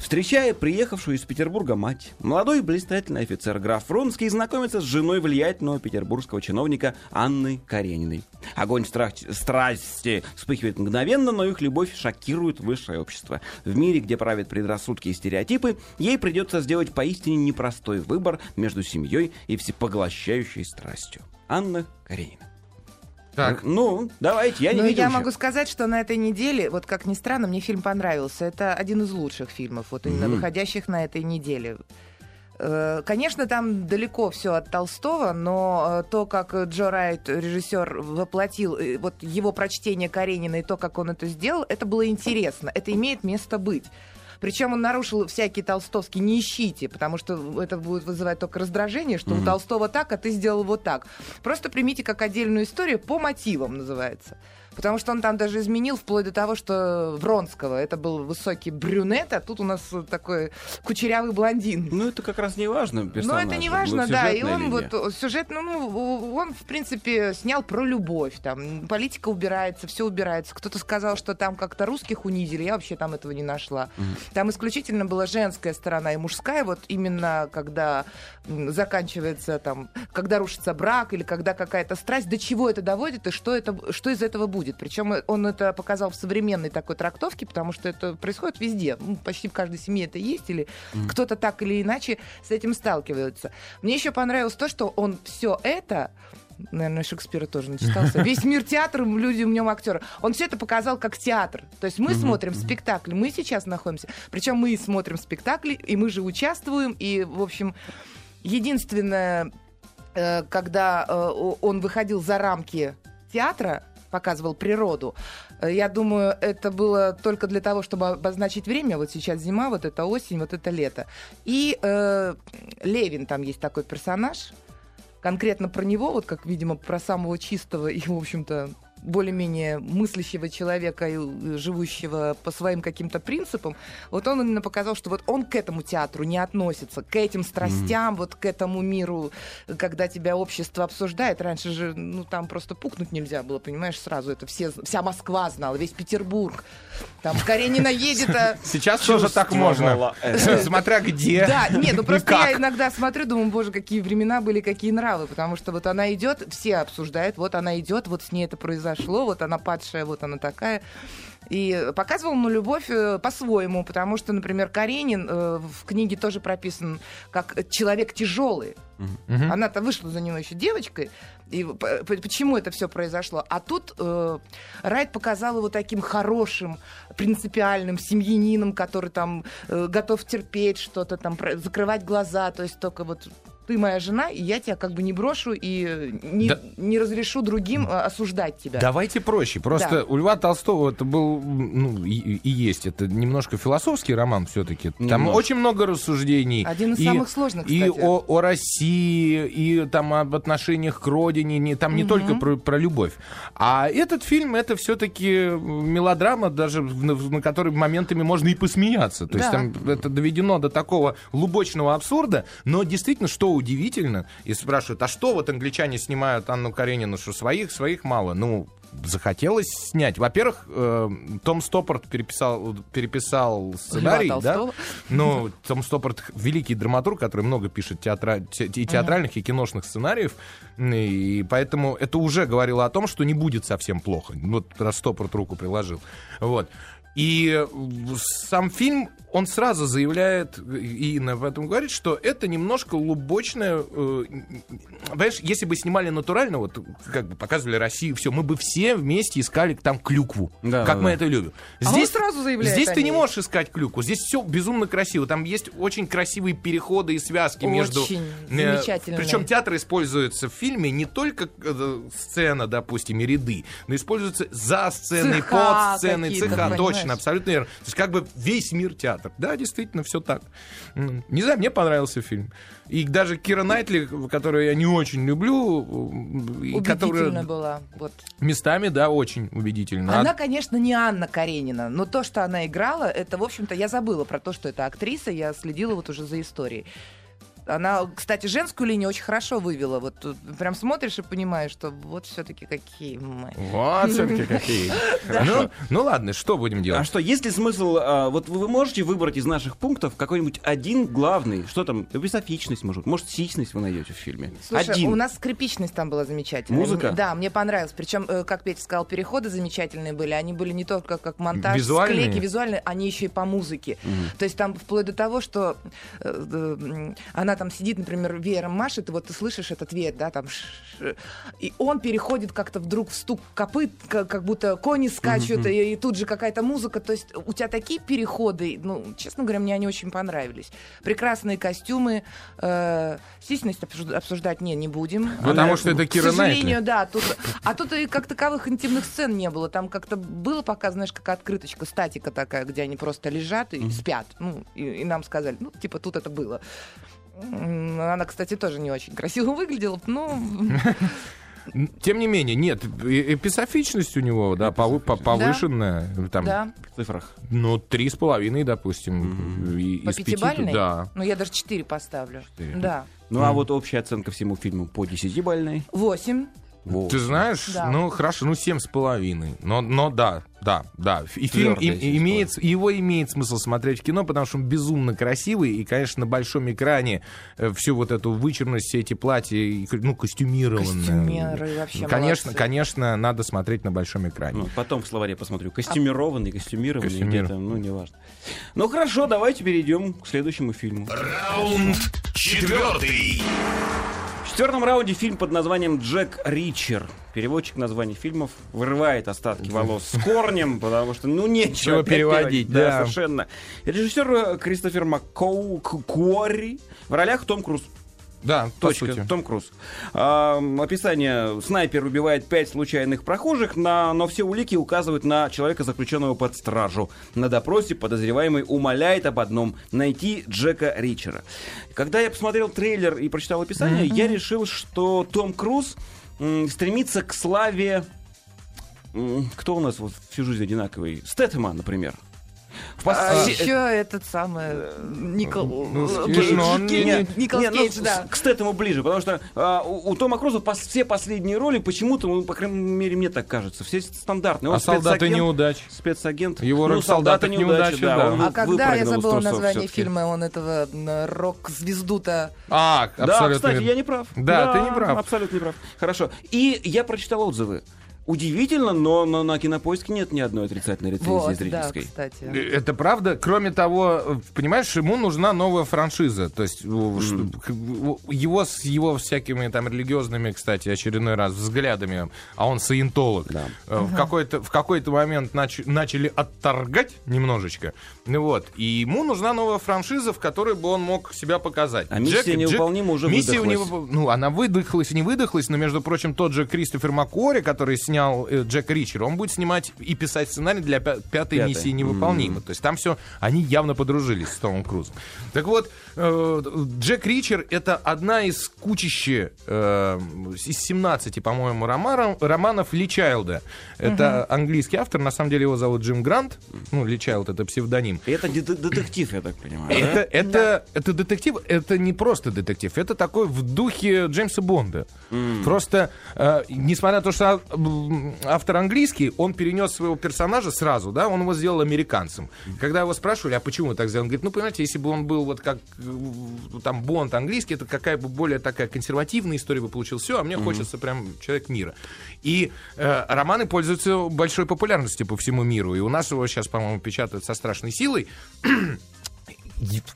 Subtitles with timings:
[0.00, 6.40] Встречая приехавшую из Петербурга мать, молодой блистательный офицер граф Вронский знакомится с женой влиятельного петербургского
[6.40, 8.22] чиновника Анны Карениной.
[8.54, 13.40] Огонь страх- страсти вспыхивает мгновенно, но их любовь шокирует высшее общество.
[13.64, 19.32] В мире, где правят предрассудки и стереотипы, ей придется сделать поистине непростой выбор между семьей
[19.46, 21.22] и всепоглощающей страстью.
[21.48, 22.55] Анна Каренина.
[23.36, 25.18] Так, Ну, давайте, я не Ну, видел я еще.
[25.18, 28.46] могу сказать, что на этой неделе, вот как ни странно, мне фильм понравился.
[28.46, 30.36] Это один из лучших фильмов, вот именно Мгм.
[30.36, 31.76] выходящих на этой неделе.
[32.58, 38.76] Э, Конечно, там далеко все от Толстого, но э, то, как Джо Райт, режиссер, воплотил
[38.76, 42.70] э, вот его прочтение Каренина и то, как он это сделал, это было интересно.
[42.74, 43.84] Это имеет место быть.
[44.40, 49.34] Причем он нарушил всякие толстовские «не ищите», потому что это будет вызывать только раздражение, что
[49.34, 51.06] у Толстого так, а ты сделал вот так.
[51.42, 54.38] Просто примите как отдельную историю по мотивам, называется.
[54.76, 59.32] Потому что он там даже изменил вплоть до того, что Вронского это был высокий брюнет,
[59.32, 60.52] а тут у нас такой
[60.84, 61.88] кучерявый блондин.
[61.90, 63.46] Ну, это как раз не важно, Но персонаж.
[63.46, 64.30] это не важно, да.
[64.30, 68.34] И он вот сюжет, ну, ну, он, в принципе, снял про любовь.
[68.42, 70.54] Там политика убирается, все убирается.
[70.54, 72.64] Кто-то сказал, что там как-то русских унизили.
[72.64, 73.88] Я вообще там этого не нашла.
[74.34, 76.64] Там исключительно была женская сторона и мужская.
[76.64, 78.04] Вот именно когда
[78.46, 83.54] заканчивается там, когда рушится брак или когда какая-то страсть, до чего это доводит и что,
[83.54, 84.65] это, что из этого будет.
[84.74, 88.96] Причем он это показал в современной такой трактовке, потому что это происходит везде.
[88.98, 90.66] Ну, почти в каждой семье это есть, или
[91.08, 93.52] кто-то так или иначе с этим сталкивается.
[93.82, 96.10] Мне еще понравилось то, что он все это
[96.72, 98.22] Наверное, Шекспира тоже начитался.
[98.22, 100.00] Весь мир театр, люди в нем актеры.
[100.22, 101.64] Он все это показал как театр.
[101.80, 104.08] То есть мы смотрим спектакль, мы сейчас находимся.
[104.30, 106.96] Причем мы смотрим спектакли, и мы же участвуем.
[106.98, 107.74] И, в общем,
[108.42, 109.52] единственное,
[110.14, 112.94] э, когда э, он выходил за рамки
[113.32, 113.82] театра,
[114.16, 115.14] показывал природу.
[115.60, 118.96] Э, Я думаю, это было только для того, чтобы обозначить время.
[118.96, 121.04] Вот сейчас зима, вот это осень, вот это лето.
[121.44, 122.34] И э,
[122.82, 124.52] Левин там есть такой персонаж.
[125.20, 128.70] Конкретно про него, вот как, видимо, про самого чистого и, в общем-то,
[129.02, 133.76] более-менее мыслящего человека, и, э, живущего по своим каким-то принципам,
[134.10, 138.16] вот он именно показал, что вот он к этому театру не относится, к этим страстям,
[138.16, 139.30] вот к этому миру,
[139.78, 141.40] когда тебя общество обсуждает.
[141.40, 145.76] Раньше же, ну, там просто пукнуть нельзя было, понимаешь, сразу это все, вся Москва знала,
[145.76, 146.64] весь Петербург.
[147.22, 150.14] Там Каренина едет, а Сейчас тоже так можно.
[150.62, 151.46] Смотря где.
[151.48, 155.56] да, нет, ну просто я иногда смотрю, думаю, боже, какие времена были, какие нравы, потому
[155.56, 158.85] что вот она идет, все обсуждают, вот она идет, вот с ней это произошло,
[159.24, 160.82] вот она падшая, вот она такая.
[161.48, 166.98] И показывал ну, любовь э, по-своему, потому что, например, Каренин э, в книге тоже прописан
[167.30, 168.74] как человек тяжелый.
[168.98, 169.52] Мгм.
[169.52, 171.10] Она-то вышла за него еще девочкой.
[171.50, 173.44] И почему это все произошло?
[173.48, 174.38] А тут э,
[174.82, 176.78] Райт показал его таким хорошим,
[177.16, 183.28] принципиальным семьянином, который там э, готов терпеть что-то, там закрывать глаза, то есть только вот
[183.66, 186.60] ты моя жена, и я тебя как бы не брошу и э, не, Да.
[186.76, 188.78] не разрешу другим э, осуждать тебя.
[188.80, 189.60] Давайте проще.
[189.60, 190.04] Просто Да.
[190.04, 194.90] у Льва Толстого это был, ну, и, и есть, это немножко философский роман все-таки.
[194.90, 195.36] Там Немножко.
[195.36, 196.64] очень много рассуждений.
[196.64, 198.00] Один из И- самых сложных, И кстати.
[198.04, 202.08] о, о России, и там об отношениях к родине, не, там не Мгм.
[202.08, 203.12] только про, про любовь.
[203.54, 209.26] А этот фильм это все-таки мелодрама, даже на, на которой моментами можно и посмеяться.
[209.26, 209.58] То есть Да.
[209.58, 215.34] там это доведено до такого лубочного абсурда, но действительно, что удивительно, и спрашивают, а что
[215.34, 218.34] вот англичане снимают Анну Каренину, что своих, своих мало?
[218.34, 218.68] Ну,
[219.04, 220.18] захотелось снять.
[220.18, 221.10] Во-первых, э,
[221.44, 224.70] Том Стоппорт переписал, переписал сценарий, Льва да?
[225.10, 228.40] Ну, Том Стоппорт великий драматург, который много пишет театра...
[228.50, 230.34] те- и театральных, и киношных сценариев,
[230.78, 234.34] и поэтому это уже говорило о том, что не будет совсем плохо.
[234.36, 236.00] Вот раз Стоппорт руку приложил.
[236.40, 236.68] Вот.
[237.16, 237.66] И э,
[238.18, 243.78] сам фильм, он сразу заявляет, и Инна об этом говорит, что это немножко лубочное...
[243.78, 244.24] э,
[245.08, 246.78] Понимаешь, если бы снимали натурально, вот
[247.12, 251.02] как бы показывали Россию, все, мы бы все вместе искали там клюкву, Да, как да,
[251.02, 251.14] мы да.
[251.14, 251.52] это любим.
[251.84, 254.02] А он сразу заявляет Здесь ты не можешь искать клюкву.
[254.02, 255.26] Здесь все безумно красиво.
[255.26, 258.02] Там есть очень красивые переходы и связки между...
[258.02, 259.18] Очень замечательные.
[259.18, 264.90] Причем театр используется в фильме не только э, сцена, допустим, и ряды, но используется за
[264.90, 267.05] сценой, Цеха под сценой, цеха, точно.
[267.06, 267.66] Совершенно, абсолютно верно.
[267.66, 269.32] То есть как бы весь мир театр.
[269.38, 270.42] Да, действительно, все так.
[270.94, 272.52] Не знаю, мне понравился фильм.
[272.88, 275.82] И даже Кира Найтли, которую я не очень люблю,
[276.62, 277.80] и которая Убедительно была.
[277.98, 278.12] Вот.
[278.40, 280.20] местами, да, очень убедительно.
[280.20, 284.24] Она, конечно, не Анна Каренина, но то, что она играла, это, в общем-то, я забыла
[284.24, 286.86] про то, что это актриса, я следила вот уже за историей.
[287.66, 289.98] Она, кстати, женскую линию очень хорошо вывела.
[289.98, 293.50] Вот тут прям смотришь и понимаешь, что вот все-таки какие мы.
[293.56, 294.92] Вот все-таки какие.
[295.44, 297.06] Ну, ну ладно, что будем А делать?
[297.06, 301.66] что, есть ли смысл, а, вот вы можете выбрать из наших пунктов какой-нибудь один главный,
[301.66, 304.52] что там, эписофичность, может, может, сисьность вы найдете в фильме?
[304.66, 305.12] Слушай, один.
[305.12, 306.80] у нас скрипичность там была замечательная.
[306.80, 307.12] Музыка?
[307.12, 307.92] Да, мне понравилось.
[307.96, 310.32] Причем, э, как Петя сказал, переходы замечательные были.
[310.32, 312.22] Они были не только как монтаж, Визуальные?
[312.26, 313.98] склейки визуальные, они еще и по музыке.
[314.38, 315.76] То есть там вплоть до того, что
[316.20, 317.16] э, э, м,
[317.56, 320.46] она там сидит, например, веером машет, и вот ты слышишь этот веер, да, там,
[321.58, 326.16] и он переходит как-то вдруг в стук копыт, как, будто кони скачут, и, и тут
[326.16, 327.00] же какая-то музыка.
[327.00, 330.70] То есть у тебя такие переходы, ну, честно говоря, мне они очень понравились.
[331.02, 332.22] Прекрасные костюмы.
[332.58, 335.30] Э, стесность обсуж- обсуждать не, не будем.
[335.42, 337.06] Потому что это к Кира сожалению, да.
[337.06, 337.22] Тут,
[337.62, 339.68] а тут и как таковых интимных сцен не было.
[339.68, 344.26] Там как-то было пока, знаешь, как открыточка, статика такая, где они просто лежат и спят.
[344.38, 346.60] Ну, и, и нам сказали, ну, типа, тут это было.
[347.42, 350.00] Она, кстати, тоже не очень красиво выглядела.
[350.06, 350.30] Ну,
[352.00, 356.08] Тем не менее, нет, эписофичность у него, да, повы- по- повышенная.
[356.30, 356.72] Там, да.
[356.92, 357.34] В цифрах.
[357.50, 359.76] Ну, три с половиной, допустим.
[359.76, 360.36] и- По из пяти?
[360.72, 361.10] Да.
[361.16, 362.42] Ну, я даже четыре поставлю.
[362.76, 363.04] Да.
[363.30, 365.82] Ну, а вот общая оценка всему фильму по 10-бальной.
[365.90, 366.46] Восемь.
[366.86, 367.10] Вот.
[367.10, 367.90] Ты знаешь, Да.
[367.90, 369.56] ну хорошо, ну семь с половиной.
[369.60, 371.24] Но, но да, да, да.
[371.34, 375.72] И фильм с имеет, его имеет смысл смотреть в кино, потому что он безумно красивый,
[375.72, 377.22] и, конечно, на большом экране
[377.58, 380.86] э, всю вот эту вычурность, все эти платья, и, ну, костюмированные.
[380.86, 382.54] Костюмеры вообще Конечно, молодцы.
[382.58, 384.58] конечно, надо смотреть на большом экране.
[384.60, 385.72] Ну, потом в словаре посмотрю.
[385.72, 387.44] Костюмированный, костюмированный, Костюмир.
[387.46, 388.16] где-то, ну, неважно.
[388.76, 391.08] Ну, хорошо, давайте перейдем к следующему фильму.
[391.10, 391.96] Раунд
[392.32, 393.42] четвертый.
[394.56, 397.06] В четвертом раунде фильм под названием «Джек Ричер».
[397.34, 402.98] Переводчик названий фильмов вырывает остатки волос с корнем, потому что, ну, нечего переводить, Да, да.
[403.00, 403.48] совершенно.
[403.84, 407.82] Режиссер э, Кристофер Маккоу Куори в ролях Том Круз.
[408.46, 409.06] Да, по Точка.
[409.06, 409.24] сути.
[409.28, 409.70] Том Круз.
[410.14, 411.60] А, описание.
[411.60, 417.10] Снайпер убивает пять случайных прохожих, на- но все улики указывают на человека, заключенного под стражу.
[417.34, 421.42] На допросе подозреваемый умоляет об одном— найти Джека Ричера.
[421.94, 425.96] Когда я посмотрел трейлер и прочитал описание, я решил, что Том Круз
[426.38, 428.04] м, стремится к славе...
[429.14, 431.22] м, Кто у нас вот всю жизнь одинаковый?
[431.26, 432.14] Стэтема, например.
[433.06, 435.88] В А пос- еще этот самый э, Никол...
[435.92, 438.26] Ну, э, Кейдж, но он Кейдж, не- нет, Николас Не, ну, Кейдж, с- да.
[438.28, 442.26] К Стэтому ближе, потому что а, у, у Тома Круза пос- все последние роли почему-то,
[442.26, 444.70] ну, по крайней мере, мне так кажется, все стандартные.
[444.70, 445.76] Он А солдаты неудач.
[445.88, 446.62] Спецагент.
[446.64, 448.32] Его роль ну, в «Солдатах неудачи», да.
[448.32, 450.88] он А когда, я забыла название фильма, он этого
[451.26, 452.50] рок-звезду-то...
[452.68, 453.54] А, Да, абсолютно.
[453.56, 453.86] кстати, верно.
[453.88, 454.26] я не прав.
[454.34, 455.18] Да, ты не прав.
[455.18, 455.74] Абсолютно не прав.
[456.00, 456.30] Хорошо.
[456.50, 457.84] И я прочитал отзывы.
[458.26, 462.02] Удивительно, но, но на кинопоиске нет ни одной отрицательной рецензии Вот, да, зрительской.
[462.02, 462.44] кстати.
[462.44, 463.36] Это правда.
[463.36, 466.50] Кроме того, понимаешь, ему нужна новая франшиза.
[466.50, 472.66] То есть у- у- его с его всякими там религиозными, кстати, очередной раз взглядами, а
[472.66, 473.66] он саентолог, Да.
[473.86, 477.92] э, в какой-то в какой-то момент нач- начали отторгать немножечко.
[478.26, 482.08] Ну вот, и ему нужна новая франшиза, в которой бы он мог себя показать.
[482.10, 483.88] А «Миссия невыполнима» уже миссия выдохлась.
[483.88, 488.15] невып- ну, она выдохлась, не выдохлась, но, между прочим, тот же Кристофер Маккори, который снял
[488.18, 491.68] э, Джека Ричера, он будет снимать и писать сценарий для пя- пятой Пятой.
[491.68, 492.60] миссии невыполнима.
[492.60, 495.14] То есть там все, они явно подружились с Томом Крузом.
[495.52, 500.20] Так вот, Джек Ричер это одна из кучищи, э,
[500.66, 503.62] из 17, по-моему, романов, романов Ли Чайлда.
[503.98, 506.58] Это английский автор, на самом деле его зовут Джим Грант.
[506.92, 508.20] Ну, Ли Чайлд это псевдоним.
[508.26, 509.88] И это де- детектив, я так понимаю.
[509.88, 509.94] да?
[509.96, 515.06] Это, это, это детектив, это не просто детектив, это такой в духе Джеймса Бонда.
[515.64, 517.60] Просто, э, несмотря на то, что
[518.44, 522.48] автор английский, он перенес своего персонажа сразу, да, он его сделал американцем.
[522.80, 525.44] Когда его спрашивали, а почему так сделали, он говорит, ну, понимаете, если бы он был
[525.44, 526.05] вот как э,
[526.82, 530.22] там Бонд английский, это какая бы более такая консервативная история бы получилась.
[530.22, 531.94] Все, а мне хочется прям человек мира.
[532.42, 535.94] И э, романы пользуются большой популярностью по всему миру.
[535.94, 538.26] И у нас его сейчас, по-моему, печатают со страшной силой.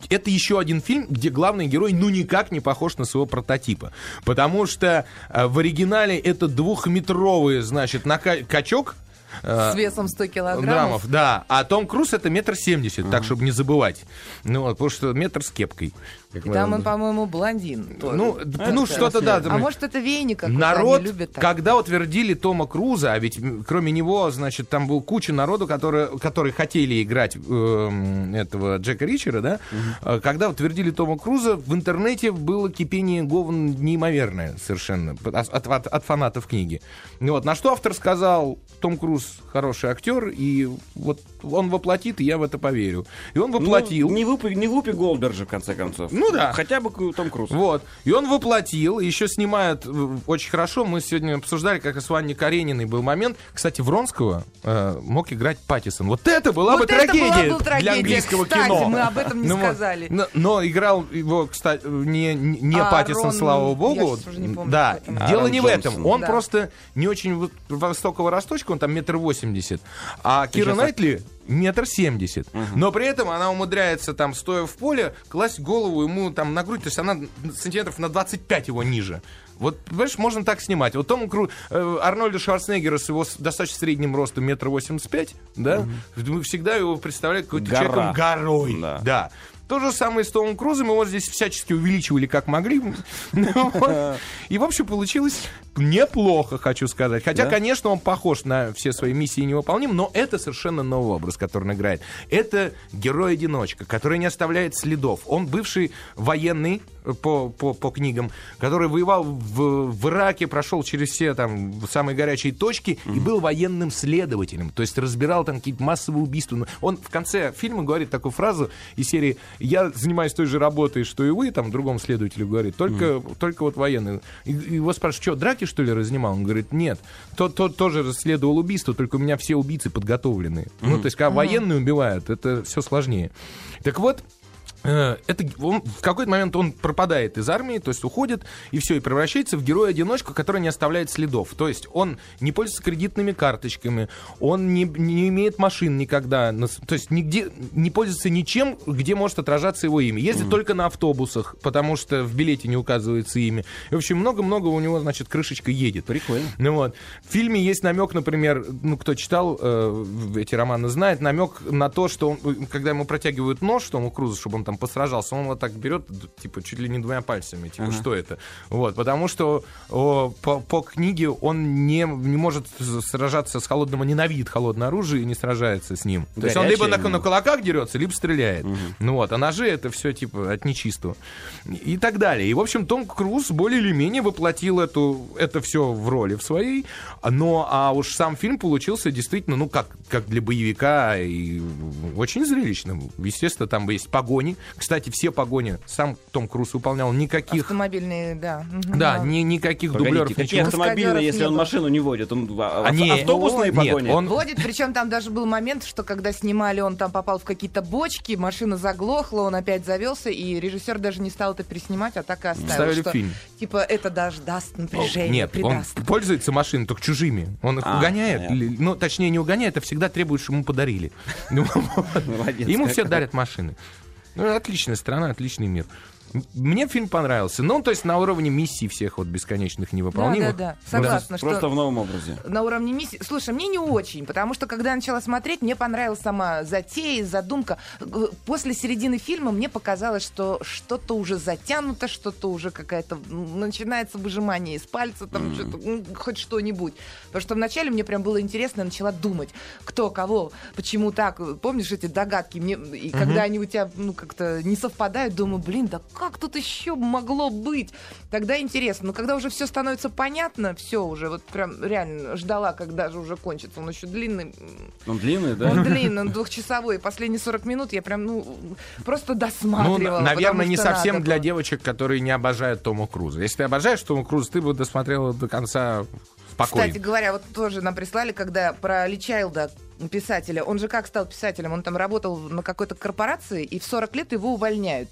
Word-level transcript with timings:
Это 0.09 0.31
еще 0.31 0.59
один 0.59 0.81
фильм, 0.81 1.07
где 1.11 1.29
главный 1.29 1.66
герой 1.66 1.92
ну 1.92 2.09
никак 2.09 2.50
не 2.50 2.61
похож 2.61 2.96
на 2.96 3.05
своего 3.05 3.26
прототипа. 3.26 3.92
Потому 4.24 4.66
что 4.66 5.05
э, 5.29 5.46
в 5.46 5.59
оригинале 5.59 6.18
это 6.18 6.48
двухметровый, 6.48 7.61
значит, 7.61 8.07
нака- 8.07 8.42
качок, 8.44 8.96
С 9.42 9.74
весом 9.74 10.09
100 10.09 10.26
килограммов. 10.29 10.64
граммов, 10.64 11.09
да. 11.09 11.44
А 11.48 11.64
Том 11.64 11.87
Круз 11.87 12.12
это 12.12 12.31
метр 12.31 12.55
семьдесят, 12.57 13.11
так, 13.11 13.24
чтобы 13.24 13.44
не 13.44 13.50
забывать. 13.50 14.03
Ну 14.44 14.62
вот, 14.62 14.72
потому 14.72 14.90
что 14.90 15.12
метр 15.12 15.42
с 15.42 15.50
кепкой. 15.50 15.92
как 16.33 16.46
И 16.46 16.48
мы- 16.48 16.55
там 16.55 16.72
он, 16.74 16.83
по-моему, 16.83 17.26
блондин. 17.26 17.96
тоже. 18.00 18.16
ну, 18.16 18.38
д- 18.44 18.70
ну 18.70 18.87
что-то, 18.87 19.20
да. 19.20 19.42
а 19.44 19.59
может, 19.59 19.83
это 19.83 19.98
веник 19.98 20.44
Народ, 20.46 21.03
любят 21.03 21.33
так. 21.33 21.42
когда 21.42 21.76
утвердили 21.76 22.35
Тома 22.35 22.66
Круза, 22.66 23.12
а 23.14 23.18
ведь 23.18 23.40
кроме 23.66 23.90
него, 23.90 24.31
значит, 24.31 24.68
там 24.68 24.87
был 24.87 25.00
куча 25.03 25.33
народу, 25.33 25.66
которые, 25.66 26.07
которые 26.18 26.53
хотели 26.53 27.03
играть 27.03 27.35
эм, 27.37 28.35
этого 28.35 28.76
Джека 28.79 29.05
Ричера, 29.07 29.40
да, 29.40 29.59
э, 30.03 30.20
когда 30.22 30.48
утвердили 30.48 30.90
Тома 30.92 31.18
Круза, 31.18 31.57
в 31.57 31.74
интернете 31.74 32.31
было 32.31 32.71
кипение 32.71 33.23
говн 33.25 33.67
неимоверное 33.67 34.54
совершенно 34.64 35.17
от, 35.25 35.35
от- 35.35 35.67
от- 35.67 35.87
от 35.88 36.04
фанатов 36.04 36.46
книги. 36.46 36.81
Ну 37.19 37.33
Вот, 37.33 37.44
на 37.44 37.54
что 37.54 37.73
автор 37.73 37.92
сказал, 37.94 38.58
Том 38.81 38.96
Круз 38.96 39.38
хороший 39.52 39.90
актер, 39.90 40.28
и 40.28 40.68
вот 40.94 41.20
он 41.42 41.68
воплотит, 41.70 42.20
и 42.20 42.24
я 42.24 42.38
в 42.38 42.42
это 42.42 42.58
поверю. 42.58 43.06
И 43.35 43.38
он 43.38 43.52
воплотил. 43.52 44.08
Ну, 44.08 44.14
не 44.16 44.24
глупый, 44.24 44.54
не 44.54 44.66
глупый 44.68 44.94
Голдберджи, 44.94 45.44
в 45.44 45.48
конце 45.48 45.74
концов. 45.74 46.12
Ну 46.12 46.31
да. 46.33 46.52
Хотя 46.52 46.81
бы 46.81 46.90
Том 47.12 47.31
Круз. 47.31 47.50
Вот. 47.50 47.83
И 48.04 48.12
он 48.12 48.28
воплотил, 48.28 48.98
еще 49.00 49.28
снимает 49.28 49.87
э, 49.87 50.08
очень 50.26 50.50
хорошо. 50.50 50.85
Мы 50.85 51.00
сегодня 51.00 51.35
обсуждали, 51.37 51.78
как 51.78 51.96
и 51.96 52.00
с 52.00 52.08
Анной 52.10 52.35
Карениной 52.35 52.85
был 52.87 53.02
момент. 53.02 53.37
Кстати, 53.54 53.81
Вронского 53.81 54.44
э, 54.62 54.98
мог 55.02 55.33
играть 55.33 55.58
Паттисон. 55.58 56.08
Вот 56.08 56.26
это 56.26 56.52
была 56.52 56.72
Вот 56.76 56.81
бы 56.88 56.94
это 56.94 57.04
трагедия, 57.06 57.48
была 57.48 57.58
бы 57.58 57.64
трагедия. 57.64 57.90
для 57.90 57.92
английского 58.00 58.44
Кстати, 58.44 58.64
кино. 58.64 58.88
мы 58.88 59.00
об 59.00 59.18
этом 59.18 59.42
не 59.42 59.48
Ну 59.48 59.56
сказали. 59.58 60.06
Но, 60.10 60.26
но 60.35 60.64
играл 60.66 61.04
его, 61.12 61.46
кстати, 61.46 61.87
не, 61.87 62.35
не 62.35 62.78
А, 62.81 62.90
Паттисон, 62.90 63.24
Рон, 63.24 63.33
слава 63.33 63.68
я 63.70 63.74
богу. 63.74 64.16
щас 64.16 64.26
уже 64.26 64.40
не 64.40 64.54
помню, 64.54 64.70
да, 64.70 65.00
дело 65.06 65.20
Аарон 65.42 65.50
не 65.50 65.60
в 65.60 65.66
этом. 65.66 65.92
Джонсон. 65.94 66.06
Он 66.12 66.20
Да. 66.20 66.26
просто 66.26 66.70
не 66.94 67.08
очень 67.08 67.50
высокого 67.68 68.31
росточка, 68.31 68.69
он 68.71 68.79
там 68.79 68.92
метр 68.92 69.16
восемьдесят. 69.16 69.81
А 70.23 70.46
Кира 70.46 70.71
щас 70.71 70.79
Найтли 70.79 71.23
метр 71.46 71.87
семьдесят. 71.87 72.48
Но 72.75 72.92
при 72.92 73.06
этом 73.06 73.31
она 73.31 73.50
умудряется 73.50 74.14
там, 74.14 74.35
стоя 74.35 74.66
в 74.66 74.75
поле, 74.75 75.14
класть 75.29 75.60
голову 75.60 76.02
ему 76.02 76.31
там 76.31 76.54
на 76.54 76.62
грудь, 76.62 76.83
то 76.83 76.88
есть 76.88 76.98
она 76.98 77.18
сантиметров 77.54 77.98
на 77.98 78.08
25 78.08 78.68
его 78.68 78.83
ниже. 78.83 79.23
Вот, 79.60 79.79
понимаешь, 79.81 80.16
можно 80.16 80.42
так 80.42 80.62
снимать. 80.62 80.94
Вот 80.96 81.06
Тому 81.06 81.29
Кру... 81.29 81.50
э, 81.68 81.98
Арнольда 82.00 82.38
Шварценеггера 82.38 82.96
с 82.96 83.10
его 83.10 83.27
достаточно 83.38 83.79
средним 83.79 84.16
ростом 84.16 84.44
метр 84.44 84.71
восемьдесят 84.71 85.10
пять, 85.10 85.35
да, 85.54 85.87
мы 86.16 86.42
всегда 86.42 86.77
его 86.77 86.96
представляли 86.96 87.42
какой-то 87.42 87.71
человеком 87.71 88.12
горой. 88.14 88.81
Да. 88.81 89.00
Да. 89.02 89.31
То 89.68 89.79
же 89.79 89.92
самое 89.92 90.25
с 90.25 90.31
Томом 90.33 90.56
Крузом, 90.56 90.88
его 90.88 91.04
здесь 91.04 91.29
всячески 91.29 91.75
увеличивали 91.75 92.27
как 92.27 92.46
могли. 92.48 92.83
И, 94.48 94.58
в 94.58 94.64
общем, 94.64 94.87
получилось 94.87 95.46
неплохо, 95.81 96.58
хочу 96.58 96.87
сказать. 96.87 97.24
Хотя, 97.24 97.44
Да? 97.44 97.50
конечно, 97.50 97.90
он 97.90 97.98
похож 97.98 98.44
на 98.44 98.72
все 98.72 98.92
свои 98.92 99.12
миссии 99.12 99.40
невыполним, 99.42 99.96
но 99.96 100.10
это 100.14 100.38
совершенно 100.38 100.83
новый 100.83 101.16
образ, 101.16 101.37
который 101.37 101.64
он 101.64 101.72
играет. 101.72 102.00
Это 102.31 102.72
герой-одиночка, 102.92 103.85
который 103.85 104.18
не 104.18 104.26
оставляет 104.26 104.74
следов. 104.76 105.20
Он 105.26 105.46
бывший 105.46 105.92
военный 106.16 106.83
э, 107.04 107.12
по, 107.12 107.48
по, 107.48 107.74
по 107.74 107.90
книгам, 107.90 108.31
который 108.58 108.88
воевал 108.88 109.24
в, 109.24 109.90
в 109.90 110.08
Ираке, 110.08 110.46
прошел 110.46 110.83
через 110.83 111.10
все 111.10 111.35
там 111.35 111.72
самые 111.90 112.16
горячие 112.16 112.52
точки 112.52 112.98
и 113.06 113.20
был 113.20 113.40
военным 113.40 113.90
следователем. 113.90 114.70
То 114.70 114.83
есть 114.83 114.98
разбирал 114.98 115.44
там 115.44 115.56
какие-то 115.56 115.83
массовые 115.83 116.22
убийства. 116.22 116.56
Но 116.56 116.66
Он 116.81 116.96
в 116.96 117.08
конце 117.08 117.52
фильма 117.56 117.83
говорит 117.83 118.10
такую 118.10 118.33
фразу 118.33 118.70
из 118.96 119.08
серии 119.08 119.37
«Я 119.58 119.90
занимаюсь 119.90 120.33
той 120.35 120.46
же 120.46 120.58
работой, 120.58 121.04
что 121.04 121.24
и 121.24 121.31
вы», 121.31 121.50
там 121.50 121.70
другому 121.70 121.98
следователю 121.98 122.46
говорит, 122.46 122.76
только, 122.76 123.22
только 123.38 123.62
вот 123.62 123.76
военный. 123.76 124.20
И, 124.44 124.52
и 124.52 124.74
его 124.76 124.92
спрашивают, 124.92 125.22
что, 125.22 125.35
драки, 125.35 125.64
что 125.71 125.83
ли, 125.83 125.92
разнимал? 125.92 126.35
Он 126.35 126.44
говорит, 126.44 126.73
нет, 126.73 127.00
тот, 127.37 127.54
тот 127.54 127.77
тоже 127.77 128.02
расследовал 128.02 128.58
убийство, 128.58 128.92
только 128.92 129.16
у 129.16 129.18
меня 129.18 129.37
все 129.37 129.56
убийцы 129.56 129.88
подготовлены. 129.88 130.66
Ну, 130.83 130.98
то 130.98 131.06
есть, 131.06 131.16
когда 131.16 131.31
военные 131.31 131.79
убивают, 131.79 132.29
это 132.29 132.62
все 132.64 132.83
сложнее. 132.83 133.31
Так 133.83 133.98
вот, 133.98 134.23
это 134.83 135.44
он, 135.58 135.83
в 135.83 136.00
какой-то 136.00 136.31
момент 136.31 136.56
он 136.56 136.72
пропадает 136.72 137.38
из 137.38 137.48
армии, 137.48 137.78
то 137.78 137.90
есть 137.90 138.04
уходит, 138.04 138.44
и 138.70 138.78
все, 138.78 138.96
и 138.96 139.00
превращается 139.00 139.56
в 139.56 139.64
героя-одиночку, 139.64 140.35
который 140.35 140.60
не 140.60 140.68
оставляет 140.68 141.10
следов. 141.10 141.54
То 141.56 141.68
есть 141.68 141.87
он 141.92 142.18
не 142.40 142.52
пользуется 142.52 142.83
кредитными 142.83 143.33
карточками, 143.33 144.08
он 144.38 144.72
не, 144.72 144.85
не 144.85 145.28
имеет 145.28 145.58
машин 145.58 145.98
никогда, 145.98 146.52
то 146.52 146.92
есть 146.94 147.10
нигде 147.10 147.50
не 147.72 147.90
пользуется 147.90 148.31
ничем, 148.31 148.78
где 148.87 149.14
может 149.14 149.38
отражаться 149.38 149.87
его 149.87 150.00
имя. 150.00 150.20
Ездит 150.20 150.50
только 150.50 150.74
на 150.74 150.87
автобусах, 150.87 151.56
потому 151.62 151.96
что 151.96 152.24
в 152.24 152.35
билете 152.35 152.68
не 152.68 152.76
указывается 152.76 153.38
имя. 153.38 153.64
И, 153.90 153.94
в 153.94 153.98
общем, 153.98 154.18
много-много 154.18 154.66
у 154.68 154.81
него, 154.81 155.00
значит, 155.00 155.28
крышечка 155.28 155.70
едет. 155.70 156.04
Прикольно. 156.04 156.46
Ну 156.58 156.74
вот. 156.74 156.94
В 157.26 157.33
фильме 157.33 157.62
есть 157.62 157.83
намек, 157.83 158.14
например, 158.14 158.64
ну, 158.83 158.96
кто 158.96 159.14
читал 159.14 159.58
э, 159.60 160.04
эти 160.37 160.54
романы, 160.54 160.88
знает, 160.88 161.20
намек 161.20 161.60
на 161.62 161.88
то, 161.90 162.08
что 162.08 162.31
он, 162.31 162.38
э, 162.44 162.66
когда 162.70 162.90
ему 162.90 163.04
протягивают 163.04 163.62
нож 163.62 163.85
Тому 163.85 164.10
Крузу, 164.10 164.37
чтобы 164.40 164.56
он 164.56 164.64
там 164.71 164.79
посражался, 164.79 165.35
он 165.35 165.46
вот 165.46 165.58
так 165.58 165.73
берет, 165.73 166.06
типа, 166.40 166.62
чуть 166.62 166.79
ли 166.79 166.88
не 166.88 167.00
двумя 167.00 167.23
пальцами, 167.23 167.68
типа, 167.68 167.90
что 167.90 168.14
это? 168.14 168.38
Вот, 168.68 168.94
потому 168.94 169.27
что 169.27 169.64
о, 169.88 170.33
по, 170.42 170.60
по 170.60 170.81
книге 170.83 171.29
он 171.29 171.87
не, 171.87 172.04
не 172.04 172.37
может 172.37 172.66
сражаться 172.79 173.58
с 173.58 173.66
холодным, 173.66 174.02
он 174.02 174.06
ненавидит 174.06 174.48
холодное 174.48 174.88
оружие 174.88 175.23
и 175.23 175.27
не 175.27 175.35
сражается 175.35 175.96
с 175.96 176.04
ним. 176.04 176.27
То 176.37 176.46
есть 176.46 176.56
он 176.56 176.68
либо 176.68 176.85
на, 176.85 176.90
Горячее, 176.90 177.08
на 177.08 177.18
кулаках 177.18 177.62
дерется, 177.62 177.98
либо 177.98 178.12
стреляет. 178.12 178.64
Ну 179.00 179.14
вот, 179.14 179.33
а 179.33 179.38
ножи 179.38 179.66
это 179.66 179.90
все, 179.90 180.12
типа, 180.12 180.52
от 180.52 180.64
нечистого. 180.64 181.16
И 181.66 181.96
так 181.96 182.18
далее. 182.18 182.48
И, 182.48 182.54
в 182.54 182.60
общем, 182.60 182.87
Том 182.87 183.06
Круз 183.06 183.50
более 183.50 183.81
или 183.81 183.92
менее 183.92 184.23
воплотил 184.23 184.79
эту, 184.79 185.27
это 185.37 185.60
все 185.60 185.92
в 185.92 186.08
роли 186.08 186.37
в 186.37 186.42
своей. 186.42 186.87
Но, 187.29 187.66
а 187.68 187.90
уж 187.90 188.14
сам 188.14 188.37
фильм 188.37 188.58
получился 188.58 189.10
действительно, 189.10 189.56
ну, 189.56 189.68
как, 189.68 189.88
как 190.08 190.27
для 190.27 190.40
боевика, 190.40 191.18
и 191.18 191.60
очень 192.16 192.46
зрелищным. 192.46 193.10
Естественно, 193.18 193.66
там 193.66 193.88
есть 193.90 194.08
погони. 194.08 194.56
Кстати, 194.77 195.11
все 195.11 195.31
погони 195.31 195.79
сам 195.87 196.17
Том 196.33 196.48
Круз 196.48 196.75
выполнял. 196.75 197.13
Никаких... 197.13 197.63
Автомобильные, 197.63 198.35
да. 198.35 198.65
Да, 198.85 199.19
ни, 199.19 199.38
никаких 199.38 199.92
Погодите, 199.92 200.19
дублеров, 200.19 200.37
какие 200.37 200.61
автомобильные, 200.63 201.25
если 201.27 201.44
он 201.44 201.54
машину 201.54 201.88
не 201.88 202.00
водит? 202.00 202.33
Он 202.33 202.46
не, 202.92 203.11
автобусные 203.11 203.73
нет, 203.73 203.77
погони? 203.77 204.11
он- 204.11 204.29
Водит, 204.29 204.56
причем 204.56 204.92
там 204.92 205.08
даже 205.08 205.31
был 205.31 205.46
момент, 205.46 205.85
что 205.85 206.02
когда 206.02 206.33
снимали, 206.33 206.81
он 206.81 206.96
там 206.96 207.11
попал 207.11 207.38
в 207.38 207.44
какие-то 207.44 207.83
бочки, 207.83 208.35
машина 208.35 208.77
заглохла, 208.77 209.42
он 209.42 209.54
опять 209.54 209.85
завелся, 209.85 210.31
и 210.31 210.61
режиссер 210.61 210.98
даже 210.98 211.21
не 211.21 211.31
стал 211.31 211.52
это 211.52 211.65
переснимать, 211.65 212.17
а 212.17 212.23
так 212.23 212.44
и 212.44 212.48
оставил. 212.48 212.71
Вставили 212.71 213.00
в 213.00 213.02
что, 213.02 213.11
фильм. 213.13 213.35
Типа, 213.58 213.79
это 213.79 214.11
даже 214.11 214.40
даст 214.40 214.79
напряжение, 214.79 215.31
Нет, 215.31 215.50
он 215.56 215.63
придаст. 215.71 216.06
пользуется 216.06 216.52
машиной 216.52 216.87
только 216.87 217.02
чужими. 217.02 217.48
Он 217.63 217.79
их 217.79 217.85
А, 217.87 217.98
угоняет. 217.98 218.48
понятно. 218.48 218.77
Ну, 218.79 218.94
точнее, 218.96 219.31
не 219.31 219.38
угоняет, 219.38 219.77
а 219.77 219.81
всегда 219.81 220.08
требует, 220.08 220.40
чтобы 220.40 220.56
ему 220.58 220.65
подарили. 220.65 221.13
Ему 221.50 222.87
все 222.87 223.04
дарят 223.04 223.33
машины. 223.33 223.75
Ну, 224.35 224.54
отличная 224.54 224.96
страна, 224.96 225.31
отличный 225.31 225.66
мир. 225.66 225.87
Мне 226.54 226.87
фильм 226.87 227.08
понравился. 227.08 227.62
Ну, 227.62 227.83
то 227.83 227.90
есть 227.90 228.04
на 228.04 228.18
уровне 228.18 228.50
миссий 228.50 228.88
всех 228.88 229.18
вот 229.18 229.26
бесконечных 229.26 229.90
Да, 229.90 229.96
невыполнимых. 229.96 230.56
да, 230.56 230.76
да. 230.83 230.90
Согласна, 230.90 231.38
что... 231.38 231.46
Просто 231.46 231.68
в 231.68 231.74
новом 231.74 231.98
образе. 231.98 232.37
на 232.46 232.62
уровне 232.62 232.92
миссии. 232.92 233.20
Слушай, 233.22 233.52
мне 233.54 233.66
не 233.66 233.78
очень, 233.78 234.26
потому 234.26 234.54
что 234.54 234.66
когда 234.66 234.90
я 234.90 234.96
начала 234.96 235.20
смотреть, 235.20 235.62
мне 235.62 235.76
понравилась 235.76 236.20
сама 236.20 236.64
затея, 236.64 237.24
задумка. 237.24 237.78
После 238.46 238.74
середины 238.74 239.18
фильма 239.18 239.50
мне 239.52 239.68
показалось, 239.68 240.22
что 240.22 240.58
что-то 240.62 241.16
уже 241.16 241.37
затянуто, 241.37 242.08
что-то 242.08 242.50
уже 242.50 242.70
какая-то 242.70 243.18
начинается 243.28 244.18
выжимание 244.18 244.76
из 244.76 244.83
пальца, 244.83 245.26
там 245.26 245.54
что-то, 245.54 245.78
м, 245.78 246.04
хоть 246.14 246.38
что-нибудь. 246.38 246.94
Потому 247.26 247.40
что 247.42 247.54
вначале 247.54 247.90
мне 247.90 248.04
прям 248.04 248.22
было 248.22 248.40
интересно, 248.40 248.81
я 248.81 248.85
начала 248.85 249.12
думать, 249.12 249.50
кто, 249.85 250.10
кого, 250.10 250.52
почему 250.76 251.12
так. 251.12 251.40
Помнишь 251.60 251.92
эти 251.92 252.06
догадки? 252.06 252.58
Мне, 252.58 252.74
и 252.74 253.10
когда 253.10 253.42
они 253.42 253.58
у 253.58 253.64
тебя 253.64 253.90
ну, 253.96 254.12
как-то 254.12 254.62
не 254.62 254.76
совпадают, 254.76 255.35
думаю, 255.35 255.58
блин, 255.58 255.87
да 255.87 256.00
как 256.21 256.37
тут 256.38 256.54
еще 256.54 256.94
могло 256.94 257.48
быть? 257.48 257.90
Тогда 258.31 258.58
интересно. 258.60 259.08
Но 259.08 259.12
когда 259.14 259.35
уже 259.37 259.48
все 259.48 259.66
становится 259.66 260.10
понятно, 260.10 260.75
все 260.75 261.02
уже, 261.02 261.31
вот 261.31 261.42
прям 261.44 261.83
реально 261.83 262.37
ждала, 262.37 262.73
когда 262.75 263.08
же 263.08 263.18
уже 263.18 263.37
кончится. 263.37 263.81
Он 263.81 263.88
еще 263.88 264.06
длинный. 264.06 264.54
Он 265.06 265.18
длинный, 265.18 265.54
да? 265.54 265.71
Он 265.71 265.83
длинный, 265.85 266.21
он 266.23 266.29
двухчасовой. 266.31 266.98
Последние 266.98 267.40
40 267.40 267.64
минут 267.64 267.92
я 267.94 268.02
прям, 268.02 268.25
ну, 268.25 268.58
просто 269.04 269.33
Ну, 269.33 269.38
досматривала. 269.40 270.21
наверное, 270.21 270.52
потому 270.52 270.62
не 270.68 270.77
совсем 270.77 271.14
надо 271.14 271.25
для 271.25 271.35
было. 271.37 271.42
девочек, 271.42 271.83
которые 271.83 272.21
не 272.21 272.31
обожают 272.31 272.83
Тома 272.83 273.06
Круза. 273.06 273.40
Если 273.40 273.56
ты 273.56 273.62
обожаешь 273.64 274.02
Тома 274.02 274.25
Круза, 274.25 274.52
ты 274.52 274.60
бы 274.60 274.75
досмотрела 274.75 275.33
до 275.33 275.48
конца 275.48 276.04
спокойно. 276.52 276.88
Кстати 276.88 277.02
говоря, 277.02 277.33
вот 277.33 277.42
тоже 277.54 277.81
нам 277.81 277.94
прислали, 277.94 278.33
когда 278.33 278.75
про 278.75 279.06
Ли 279.06 279.18
Чайлда, 279.18 279.71
писателя, 280.10 280.62
он 280.64 280.79
же 280.79 280.88
как 280.88 281.06
стал 281.06 281.27
писателем? 281.27 281.73
Он 281.73 281.83
там 281.83 281.96
работал 281.96 282.37
на 282.37 282.62
какой-то 282.62 282.94
корпорации, 282.94 283.64
и 283.64 283.79
в 283.79 283.85
40 283.85 284.16
лет 284.16 284.33
его 284.33 284.54
увольняют. 284.54 285.10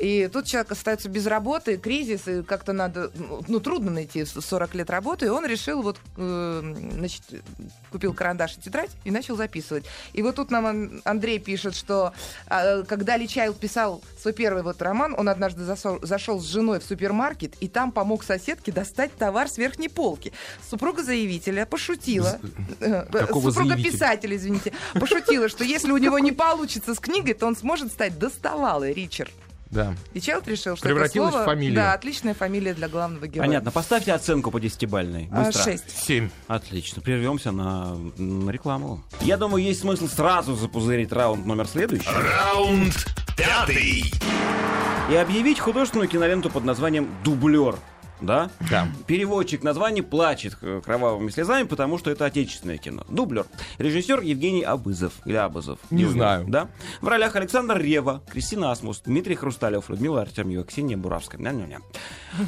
И 0.00 0.28
тут 0.32 0.46
человек 0.46 0.72
остается 0.72 1.10
без 1.10 1.26
работы, 1.26 1.76
кризис, 1.76 2.26
и 2.26 2.42
как-то 2.42 2.72
надо, 2.72 3.10
ну, 3.48 3.60
трудно 3.60 3.90
найти 3.90 4.24
40 4.24 4.74
лет 4.74 4.88
работы, 4.88 5.26
и 5.26 5.28
он 5.28 5.44
решил 5.44 5.82
вот, 5.82 5.98
э, 6.16 6.74
значит, 6.92 7.22
купил 7.92 8.14
карандаш 8.14 8.56
и 8.56 8.60
тетрадь 8.62 8.90
и 9.04 9.10
начал 9.10 9.36
записывать. 9.36 9.84
И 10.14 10.22
вот 10.22 10.36
тут 10.36 10.50
нам 10.50 10.64
Ан- 10.66 11.02
Андрей 11.04 11.38
пишет, 11.38 11.74
что 11.74 12.14
а, 12.46 12.82
когда 12.84 13.18
Ли 13.18 13.28
Чайлд 13.28 13.58
писал 13.58 14.02
свой 14.18 14.32
первый 14.32 14.62
вот 14.62 14.80
роман, 14.80 15.14
он 15.18 15.28
однажды 15.28 15.64
засол- 15.64 15.98
зашел 16.04 16.40
с 16.40 16.46
женой 16.46 16.80
в 16.80 16.84
супермаркет 16.84 17.54
и 17.60 17.68
там 17.68 17.92
помог 17.92 18.24
соседке 18.24 18.72
достать 18.72 19.14
товар 19.16 19.48
с 19.50 19.58
верхней 19.58 19.88
полки. 19.90 20.32
Супруга 20.70 21.02
заявителя 21.02 21.66
пошутила, 21.66 22.38
э, 22.80 23.04
Какого 23.04 23.50
супруга 23.50 23.74
заявителя? 23.74 23.92
писателя, 23.92 24.36
извините, 24.36 24.72
пошутила, 24.94 25.50
что 25.50 25.62
если 25.62 25.92
у 25.92 25.98
него 25.98 26.18
не 26.18 26.32
получится 26.32 26.94
с 26.94 26.98
книгой, 27.00 27.34
то 27.34 27.46
он 27.46 27.54
сможет 27.54 27.92
стать 27.92 28.18
доставалой, 28.18 28.94
Ричард. 28.94 29.32
Да. 29.70 29.94
И 30.14 30.20
Чайлд 30.20 30.48
решил, 30.48 30.76
что 30.76 30.84
Превратилась 30.86 31.28
это 31.28 31.38
слово, 31.38 31.42
в 31.44 31.46
фамилию. 31.46 31.76
Да, 31.76 31.92
отличная 31.92 32.34
фамилия 32.34 32.74
для 32.74 32.88
главного 32.88 33.26
героя. 33.28 33.46
Понятно. 33.46 33.70
Поставьте 33.70 34.12
оценку 34.12 34.50
по 34.50 34.60
десятибальной. 34.60 35.28
А, 35.30 35.44
Быстро. 35.44 35.62
Шесть. 35.62 35.96
Семь. 35.96 36.30
Отлично. 36.48 37.00
Прервемся 37.02 37.52
на, 37.52 37.94
на 38.16 38.50
рекламу. 38.50 39.02
Я 39.20 39.36
думаю, 39.36 39.62
есть 39.62 39.80
смысл 39.80 40.08
сразу 40.08 40.56
запузырить 40.56 41.12
раунд 41.12 41.46
номер 41.46 41.66
следующий 41.68 42.08
Раунд 42.10 43.06
пятый. 43.36 44.12
и 45.10 45.14
объявить 45.14 45.60
художественную 45.60 46.08
киноленту 46.08 46.50
под 46.50 46.64
названием 46.64 47.08
«Дублер». 47.24 47.76
Да? 48.20 48.50
Да. 48.70 48.88
Переводчик 49.06 49.62
названий 49.62 50.02
плачет 50.02 50.56
кровавыми 50.84 51.30
слезами, 51.30 51.66
потому 51.66 51.98
что 51.98 52.10
это 52.10 52.26
отечественное 52.26 52.76
кино. 52.78 53.04
Дублер. 53.08 53.46
Режиссер 53.78 54.20
Евгений 54.20 54.62
Абызов. 54.62 55.12
Или 55.24 55.36
Абызов. 55.36 55.78
Не 55.90 56.04
уверен. 56.04 56.12
знаю. 56.18 56.44
Да? 56.48 56.68
В 57.00 57.08
ролях 57.08 57.36
Александр 57.36 57.78
Рева, 57.78 58.22
Кристина 58.30 58.70
Асмус, 58.70 59.00
Дмитрий 59.04 59.34
Хрусталев, 59.34 59.88
Людмила 59.88 60.22
Артемьева, 60.22 60.64
Ксения 60.64 60.96
Буравская. 60.96 61.40
Ня-ня-ня. 61.40 61.78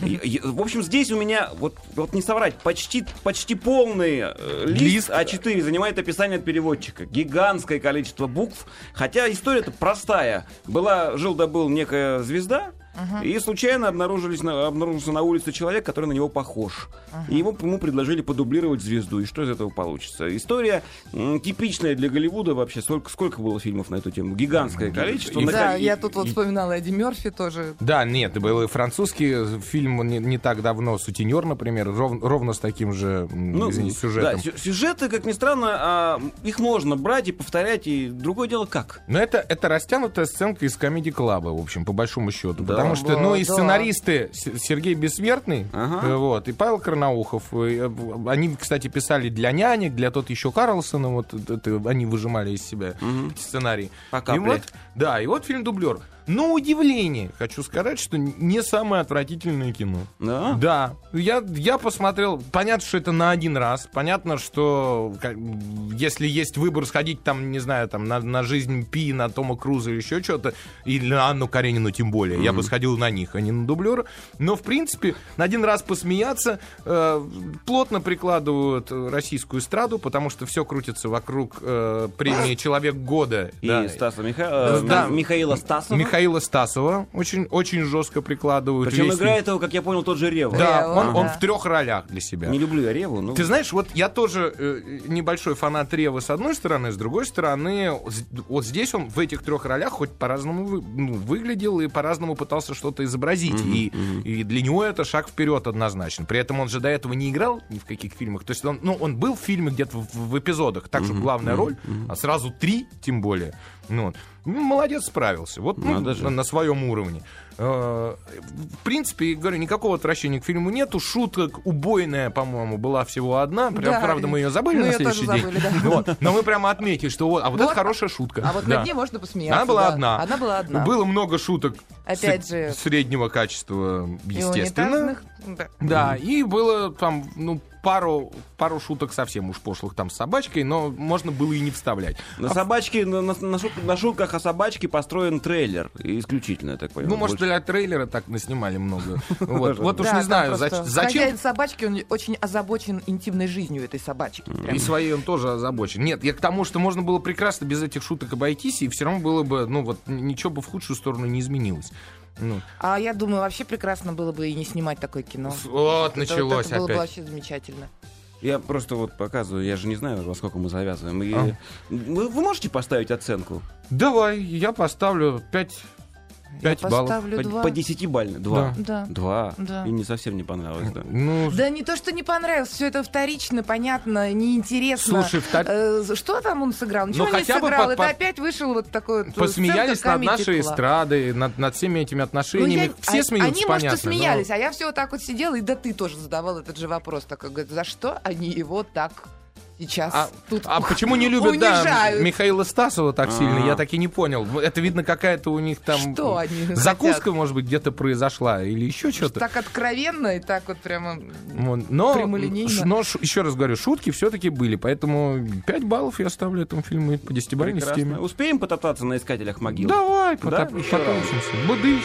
И- 0.05 0.14
и- 0.14 0.41
В 0.43 0.61
общем, 0.61 0.83
здесь 0.83 1.11
у 1.11 1.18
меня, 1.18 1.51
вот, 1.59 1.77
вот 1.97 2.12
не 2.12 2.23
соврать, 2.23 2.55
почти, 2.57 3.05
почти 3.23 3.55
полный 3.55 4.18
э, 4.23 4.64
лист 4.66 5.09
Лист. 5.09 5.11
А4 5.11 5.62
занимает 5.62 5.99
описание 5.99 6.39
от 6.39 6.45
переводчика. 6.45 7.05
Гигантское 7.07 7.81
количество 7.81 8.27
букв. 8.27 8.66
Хотя 8.95 9.31
история-то 9.31 9.70
простая. 9.70 10.47
Была, 10.66 11.16
жил-да 11.16 11.47
был 11.47 11.68
некая 11.68 12.20
звезда, 12.20 12.73
и 13.22 13.38
случайно 13.38 13.88
обнаружились 13.88 14.43
на, 14.43 14.66
обнаружился 14.66 15.12
на 15.12 15.22
улице 15.22 15.53
человек, 15.53 15.84
который 15.86 16.07
на 16.07 16.12
него 16.12 16.28
похож. 16.28 16.88
И 17.28 17.36
ему, 17.36 17.57
ему 17.61 17.78
предложили 17.78 18.20
подублировать 18.22 18.80
звезду. 18.82 19.20
И 19.20 19.24
что 19.26 19.43
из 19.43 19.49
этого 19.51 19.70
получится? 19.70 20.34
История 20.36 20.82
м, 21.12 21.40
типичная 21.40 21.95
для 21.95 22.09
Голливуда 22.09 22.55
вообще. 22.55 22.82
Сколько, 22.82 23.11
сколько 23.11 23.40
было 23.40 23.59
фильмов 23.61 23.90
на 23.90 23.97
эту 23.97 24.11
тему? 24.11 24.34
Гигантское 24.34 24.90
количество. 24.90 25.40
И- 25.40 25.45
На 25.45 25.53
Да, 25.53 25.72
ко- 25.72 25.78
я 25.78 25.97
тут 25.97 26.14
вот 26.14 26.28
вспоминала 26.28 26.72
Эдди 26.78 26.90
Мерфи 26.90 27.30
тоже. 27.30 27.74
Да, 27.80 28.05
нет, 28.05 28.38
был 28.40 28.62
и 28.62 28.66
французский 28.66 29.59
фильм 29.61 30.07
не, 30.07 30.18
не 30.18 30.38
так 30.38 30.62
давно, 30.62 30.99
«Сутенер», 30.99 31.45
например, 31.45 31.88
ров- 31.90 32.22
ровно 32.22 32.53
с 32.53 32.59
таким 32.59 32.93
же, 32.93 33.28
Ну, 33.32 33.70
извините, 33.70 33.97
сюжетом. 33.99 34.36
Да, 34.36 34.43
сю- 34.43 34.57
сюжеты, 34.59 35.09
как 35.09 35.24
ни 35.24 35.32
странно, 35.32 35.68
а, 35.78 36.22
их 36.45 36.59
можно 36.59 36.97
брать 36.97 37.28
и 37.28 37.32
повторять, 37.32 37.86
и 37.86 38.09
другое 38.09 38.49
дело 38.49 38.66
как. 38.66 39.01
Но 39.07 39.18
это, 39.18 39.45
это 39.49 39.68
растянутая 39.68 40.26
сценка 40.26 40.64
из 40.66 40.76
комедии 40.76 41.11
клаба, 41.11 41.49
в 41.49 41.61
общем, 41.61 41.84
по 41.84 41.93
большому 41.93 42.30
счету. 42.30 42.62
Да. 42.64 42.82
Потому 42.83 42.97
что, 42.97 43.18
ну, 43.18 43.35
и 43.35 43.45
сценаристы 43.45 44.30
Сергей 44.33 44.95
Бессмертный, 44.95 45.66
э, 45.72 46.14
вот, 46.16 46.49
и 46.49 46.53
Павел 46.53 46.78
Карнаухов. 46.78 47.45
э, 47.53 47.89
э, 47.89 48.28
Они, 48.28 48.55
кстати, 48.57 48.89
писали 48.89 49.28
для 49.28 49.53
нянек, 49.53 49.95
для 49.95 50.11
тот 50.11 50.30
еще 50.30 50.53
Карлсона, 50.53 51.09
вот 51.09 51.33
они 51.87 52.07
выжимали 52.07 52.51
из 52.51 52.62
себя. 52.62 52.95
По 54.11 54.18
И 54.35 54.39
вот, 54.39 54.62
да, 54.95 55.20
и 55.20 55.26
вот 55.26 55.45
фильм 55.45 55.64
«Дублер». 55.64 55.99
Но 56.27 56.53
удивление, 56.53 57.31
хочу 57.39 57.62
сказать, 57.62 57.99
что 57.99 58.16
не 58.18 58.62
самое 58.62 59.03
отвратительное 59.03 59.73
кино. 59.73 59.99
Да? 60.18 60.55
Да, 60.55 60.95
я, 61.12 61.43
я 61.55 61.79
посмотрел, 61.79 62.43
понятно, 62.53 62.87
что 62.87 62.99
это 62.99 63.12
на 63.12 63.31
один 63.31 63.57
раз, 63.57 63.89
понятно, 63.93 64.39
что 64.39 65.14
как, 65.20 65.37
если 65.93 66.27
есть 66.27 66.57
выбор 66.57 66.87
сходить 66.87 67.23
там, 67.23 67.51
не 67.51 67.59
знаю, 67.59 67.89
там 67.89 68.05
на, 68.05 68.20
на 68.20 68.43
жизнь 68.43 68.87
Пи, 68.87 69.12
на 69.12 69.29
Тома 69.29 69.57
Круза 69.57 69.91
или 69.91 69.99
еще 69.99 70.23
что-то, 70.23 70.55
или 70.85 71.07
на 71.12 71.29
Анну 71.29 71.49
Каренину 71.49 71.91
тем 71.91 72.11
более, 72.11 72.43
я 72.43 72.53
бы 72.53 72.62
сходил 72.62 72.97
на 72.97 73.11
них, 73.11 73.35
а 73.35 73.41
не 73.41 73.51
на 73.53 73.66
дублера. 73.66 74.05
Но, 74.39 74.57
в 74.57 74.62
принципе, 74.62 75.14
на 75.37 75.45
один 75.45 75.64
раз 75.64 75.83
посмеяться, 75.83 76.59
э, 76.85 77.25
плотно 77.66 78.01
прикладывают 78.01 78.91
российскую 78.91 79.61
эстраду, 79.61 79.99
потому 79.99 80.31
что 80.31 80.47
все 80.47 80.64
крутится 80.64 81.09
вокруг 81.09 81.59
э, 81.61 82.09
премии 82.16 82.55
«Человек 82.55 82.95
года». 82.95 83.51
И 83.61 83.66
да. 83.68 83.89
Стаса 83.89 84.23
Миха- 84.23 84.81
э, 84.83 84.87
Да. 84.87 85.07
Михаила 85.07 85.57
Стасова. 85.57 85.99
Михаила 85.99 86.12
Стасова 86.41 87.07
очень, 87.12 87.47
очень 87.51 87.85
жестко 87.85 88.23
прикладывают. 88.23 88.91
Причем 88.91 89.07
Весь 89.07 89.16
играет 89.16 89.47
его, 89.47 89.59
как 89.59 89.75
я 89.75 89.83
понял, 89.83 90.03
тот 90.03 90.18
же 90.18 90.31
Рева. 90.31 90.57
Да, 90.57 90.83
Рева, 90.83 90.93
он, 90.93 91.07
он 91.09 91.27
да. 91.27 91.33
в 91.33 91.41
трех 91.41 91.64
ролях 91.64 92.07
для 92.07 92.20
себя. 92.20 92.49
Не 92.49 92.59
люблю 92.59 92.83
я 92.83 92.93
Реву, 92.93 93.20
но... 93.20 93.35
Ты 93.35 93.45
знаешь, 93.45 93.73
вот 93.73 93.89
я 93.95 94.09
тоже 94.09 94.55
э, 94.57 95.01
небольшой 95.07 95.55
фанат 95.55 95.93
Ревы 95.95 96.20
с 96.20 96.31
одной 96.31 96.55
стороны, 96.55 96.93
с 96.93 96.97
другой 96.97 97.27
стороны, 97.27 97.93
вот 98.49 98.64
здесь 98.64 98.95
он 98.95 99.09
в 99.09 99.18
этих 99.18 99.43
трех 99.43 99.64
ролях 99.64 99.91
хоть 99.93 100.11
по-разному 100.11 100.64
вы- 100.64 100.83
ну, 100.83 101.14
выглядел 101.14 101.81
и 101.81 101.89
по-разному 101.89 102.35
пытался 102.35 102.75
что-то 102.75 103.05
изобразить. 103.05 103.61
и, 103.64 103.93
и 104.25 104.45
для 104.45 104.62
него 104.62 104.85
это 104.85 105.05
шаг 105.05 105.29
вперед 105.29 105.66
однозначно. 105.66 106.25
При 106.25 106.39
этом 106.39 106.61
он 106.61 106.68
же 106.68 106.81
до 106.81 106.89
этого 106.89 107.12
не 107.12 107.31
играл 107.31 107.62
ни 107.70 107.79
в 107.79 107.85
каких 107.85 108.12
фильмах. 108.12 108.45
То 108.45 108.53
есть 108.53 108.64
он, 108.64 108.79
ну, 108.83 108.95
он 108.95 109.16
был 109.16 109.35
в 109.35 109.41
фильме 109.41 109.70
где-то 109.70 109.99
в, 109.99 110.14
в 110.14 110.39
эпизодах, 110.39 110.89
так 110.89 111.05
что 111.05 111.14
главная 111.14 111.57
роль, 111.57 111.77
а 112.09 112.16
сразу 112.16 112.51
три, 112.51 112.87
тем 113.01 113.20
более. 113.20 113.55
Ну, 113.93 114.07
вот. 114.07 114.16
Ну, 114.45 114.61
молодец, 114.61 115.05
справился. 115.05 115.61
Вот 115.61 115.76
ну, 115.78 116.01
на, 116.01 116.30
на 116.30 116.45
своем 116.45 116.82
уровне. 116.84 117.22
Э, 117.59 118.14
В 118.72 118.78
принципе, 118.82 119.34
говорю, 119.34 119.59
никакого 119.59 119.95
отвращения 119.97 120.40
к 120.40 120.45
фильму 120.45 120.70
нету. 120.70 120.99
Шуток 120.99 121.61
убойная, 121.66 122.30
по-моему, 122.30 122.78
была 122.78 123.05
всего 123.05 123.36
одна. 123.38 123.70
Прям, 123.70 123.93
Да, 123.93 124.01
правда, 124.01 124.26
мы 124.26 124.38
ее 124.40 124.51
забыли 124.51 124.78
мы 124.78 124.86
на 124.86 124.93
тоже 124.99 125.14
следующий 125.20 125.26
день. 125.26 125.43
забыли, 125.61 125.61
да. 125.61 125.90
Вот. 125.90 126.16
Но 126.20 126.32
мы 126.32 126.43
прямо 126.43 126.70
отметили, 126.70 127.11
что 127.11 127.28
вот, 127.28 127.45
а 127.45 127.51
вот, 127.51 127.61
Вот. 127.61 127.66
это 127.66 127.74
хорошая 127.74 128.09
шутка. 128.09 128.43
А 128.49 128.53
вот 128.53 128.64
Да. 128.64 128.76
над 128.78 128.86
ней 128.86 128.95
можно 128.95 129.18
посмеяться. 129.20 129.57
Она 129.59 129.66
была 129.66 129.82
да. 129.82 129.88
одна. 129.93 130.20
Она 130.22 130.36
была 130.38 130.59
одна. 130.59 130.84
Было 130.84 131.05
много 131.05 131.38
шуток 131.38 131.76
Опять 132.07 132.47
с- 132.47 132.49
же. 132.49 132.72
среднего 132.72 133.28
качества, 133.28 134.09
И 134.28 134.34
естественно. 134.34 134.88
унитазных, 134.97 135.22
да. 135.47 135.68
Да, 135.80 136.16
и 136.16 136.43
было 136.43 136.90
там, 136.93 137.30
ну, 137.36 137.61
пару, 137.83 138.33
пару 138.57 138.80
шуток 138.80 139.12
совсем 139.12 139.51
уж 139.51 139.59
пошлых 139.59 139.95
там 139.95 140.09
с 140.09 140.14
собачкой, 140.16 140.62
но 140.64 140.89
можно 140.91 141.33
было 141.33 141.53
и 141.53 141.61
не 141.61 141.70
вставлять. 141.70 142.16
На 142.39 142.49
собачке, 142.49 143.05
на, 143.05 143.20
на- 143.20 143.35
на 143.35 143.57
шут- 143.57 143.85
на 143.85 143.97
шутках 143.97 144.35
о 144.35 144.41
собачке 144.41 144.89
построен 144.89 145.41
трейлер. 145.41 145.91
Исключительно, 145.99 146.72
я 146.72 146.76
так 146.76 146.93
понимаю. 146.93 147.11
Ну, 147.11 147.16
может, 147.16 147.39
Больше- 147.39 147.47
для 147.47 147.61
трейлера 147.61 148.07
так 148.07 148.28
наснимали 148.28 148.76
много. 148.76 149.20
Вот, 149.41 149.78
вот 149.78 150.01
уж 150.01 150.12
не 150.12 150.22
знаю, 150.22 150.57
зачем 150.57 150.85
Хозяин 150.85 151.39
собачки, 151.39 151.85
он 151.85 152.01
очень 152.09 152.37
озабочен 152.37 153.03
интимной 153.07 153.49
жизнью 153.49 153.85
этой 153.85 154.01
собачки. 154.01 154.45
И 154.72 154.78
своей 154.78 155.12
он 155.12 155.22
тоже 155.22 155.51
озабочен. 155.53 156.05
Нет, 156.05 156.24
я 156.24 156.33
к 156.33 156.41
тому, 156.41 156.64
что 156.64 156.78
можно 156.78 157.03
было 157.03 157.18
прекрасно 157.18 157.64
без 157.64 157.83
этих 157.83 158.03
шуток 158.03 158.33
обойтись, 158.33 158.83
и 158.83 158.89
все 158.89 159.05
равно 159.05 159.20
было 159.20 159.43
бы, 159.43 159.66
ну 159.66 159.83
вот, 159.85 159.99
ничего 160.07 160.51
бы 160.51 160.62
в 160.62 160.66
худшую 160.66 160.97
сторону 160.97 161.26
не 161.26 161.41
изменилось. 161.41 161.91
Ну, 162.41 162.61
А 162.78 162.99
я 162.99 163.14
думаю, 163.14 163.41
вообще 163.41 163.64
прекрасно 163.64 164.12
было 164.12 164.33
бы 164.33 164.49
и 164.49 164.55
не 164.55 164.64
снимать 164.64 164.99
такое 164.99 165.22
кино. 165.22 165.55
вот, 165.64 166.12
Это- 166.12 166.18
началось 166.18 166.66
это 166.66 166.76
было 166.76 166.89
бы 166.89 166.95
вообще 166.95 167.22
замечательно. 167.22 167.89
Я 168.41 168.59
просто 168.59 168.97
вот 168.97 169.16
показываю, 169.16 169.64
я 169.64 169.76
же 169.76 169.87
не 169.87 169.95
знаю, 169.95 170.22
во 170.22 170.35
сколько 170.35 170.59
мы 170.59 170.68
завязываем. 170.68 171.22
И... 171.22 171.33
А. 171.33 171.57
Вы, 171.91 172.28
вы 172.28 172.43
можете 172.43 172.68
поставить 172.68 173.12
оценку? 173.12 173.62
Давай, 173.91 174.41
я 174.41 174.72
поставлю 174.72 175.41
5, 175.53 175.80
Я 176.61 176.70
5 176.76 176.82
баллов. 176.82 177.09
поставлю 177.09 177.36
По, 177.38 177.42
два. 177.42 177.62
по 177.62 177.70
10 177.70 178.07
бально. 178.07 178.38
Два. 178.38 178.74
Да. 178.76 179.07
Два. 179.09 179.55
Да. 179.59 179.84
И 179.86 179.90
не 179.90 180.05
совсем 180.05 180.36
не 180.36 180.42
понравилось, 180.44 180.90
да. 180.92 181.03
Ну, 181.05 181.50
Да 181.50 181.68
не 181.70 181.82
то, 181.82 181.96
что 181.96 182.12
не 182.12 182.22
понравилось, 182.22 182.68
все 182.68 182.86
это 182.88 183.03
вторично, 183.03 183.62
понятно, 183.62 184.32
неинтересно. 184.32 185.22
Слушай, 185.22 185.40
втор- 185.40 185.66
Э, 185.68 186.14
что 186.14 186.40
там 186.40 186.62
он 186.62 186.72
сыграл? 186.72 187.07
Ничего 187.09 187.24
Ну, 187.24 187.30
не 187.32 187.38
хотя 187.38 187.59
бы 187.59 187.66
сыграл. 187.68 187.86
по- 187.86 187.90
Это 187.92 188.03
по- 188.03 188.09
опять 188.09 188.38
вышел 188.38 188.74
вот 188.74 188.90
такой 188.90 189.24
вот 189.24 189.34
посмеялись 189.34 190.05
над 190.05 190.22
нашей 190.22 190.59
Club. 190.59 190.61
эстрадой, 190.61 191.32
над, 191.32 191.59
над 191.59 191.74
всеми 191.74 192.00
этими 192.00 192.18
Ну, 192.18 192.24
отношениями. 192.24 192.86
я- 192.86 192.92
Все 193.00 193.20
а- 193.20 193.24
смеются, 193.24 193.53
Они, 193.53 193.62
понятно. 193.66 193.88
может, 193.90 194.05
и 194.05 194.09
но- 194.09 194.12
смеялись, 194.14 194.50
а 194.50 194.57
я 194.57 194.70
все 194.70 194.86
вот 194.86 194.94
так 194.94 195.12
вот 195.12 195.20
сидела, 195.22 195.55
и 195.57 195.61
да 195.61 195.74
ты 195.74 195.92
тоже 195.92 196.16
задавал 196.18 196.59
этот 196.59 196.76
же 196.78 196.86
вопрос. 196.88 197.24
Так, 197.24 197.40
говорит, 197.40 197.70
за 197.70 197.84
что 197.84 198.20
они 198.24 198.48
его 198.48 198.82
так 198.82 199.12
сейчас 199.87 200.12
А, 200.14 200.28
тут 200.49 200.62
а 200.66 200.80
почему 200.80 201.16
не 201.16 201.28
любят, 201.28 201.59
да? 201.59 202.11
Михаила 202.12 202.64
Стасова 202.64 203.12
так 203.12 203.30
сильно, 203.33 203.62
А. 203.64 203.66
я 203.66 203.76
так 203.76 203.93
и 203.93 203.99
не 203.99 204.09
понял. 204.09 204.47
Это 204.61 204.80
видно 204.80 205.05
какая-то 205.05 205.51
у 205.53 205.59
них 205.59 205.78
там... 205.80 205.99
Что 206.14 206.37
они 206.37 206.66
Закуска, 206.74 207.14
хотят? 207.20 207.35
может 207.35 207.55
быть, 207.55 207.66
где-то 207.66 207.93
произошла 207.93 208.62
или 208.62 208.85
еще 208.85 209.11
что-то. 209.12 209.41
Так 209.41 209.57
откровенно 209.57 210.37
и 210.37 210.41
так 210.41 210.64
вот 210.68 210.78
прямо... 210.78 211.18
Но, 211.89 212.14
Прямолинейно. 212.14 212.85
но 212.85 213.03
ш- 213.03 213.18
еще 213.20 213.43
раз 213.43 213.55
говорю, 213.55 213.76
шутки 213.76 214.11
все-таки 214.11 214.49
были, 214.49 214.76
поэтому 214.76 215.47
5 215.66 215.85
баллов 215.85 216.20
я 216.20 216.30
ставлю 216.30 216.62
этому 216.62 216.83
фильму 216.83 217.18
по 217.18 217.33
10-бальной 217.33 217.74
Прекрасно. 217.80 217.95
системе. 217.95 218.18
Успеем 218.18 218.59
потоптаться 218.59 219.05
на 219.05 219.16
искателях 219.16 219.61
могил? 219.61 219.89
Давай, 219.89 220.37
Да? 220.37 220.49
потоп- 220.66 220.78
Еще 220.78 220.91
потопчемся. 220.91 221.51
Будыщ. 221.66 222.03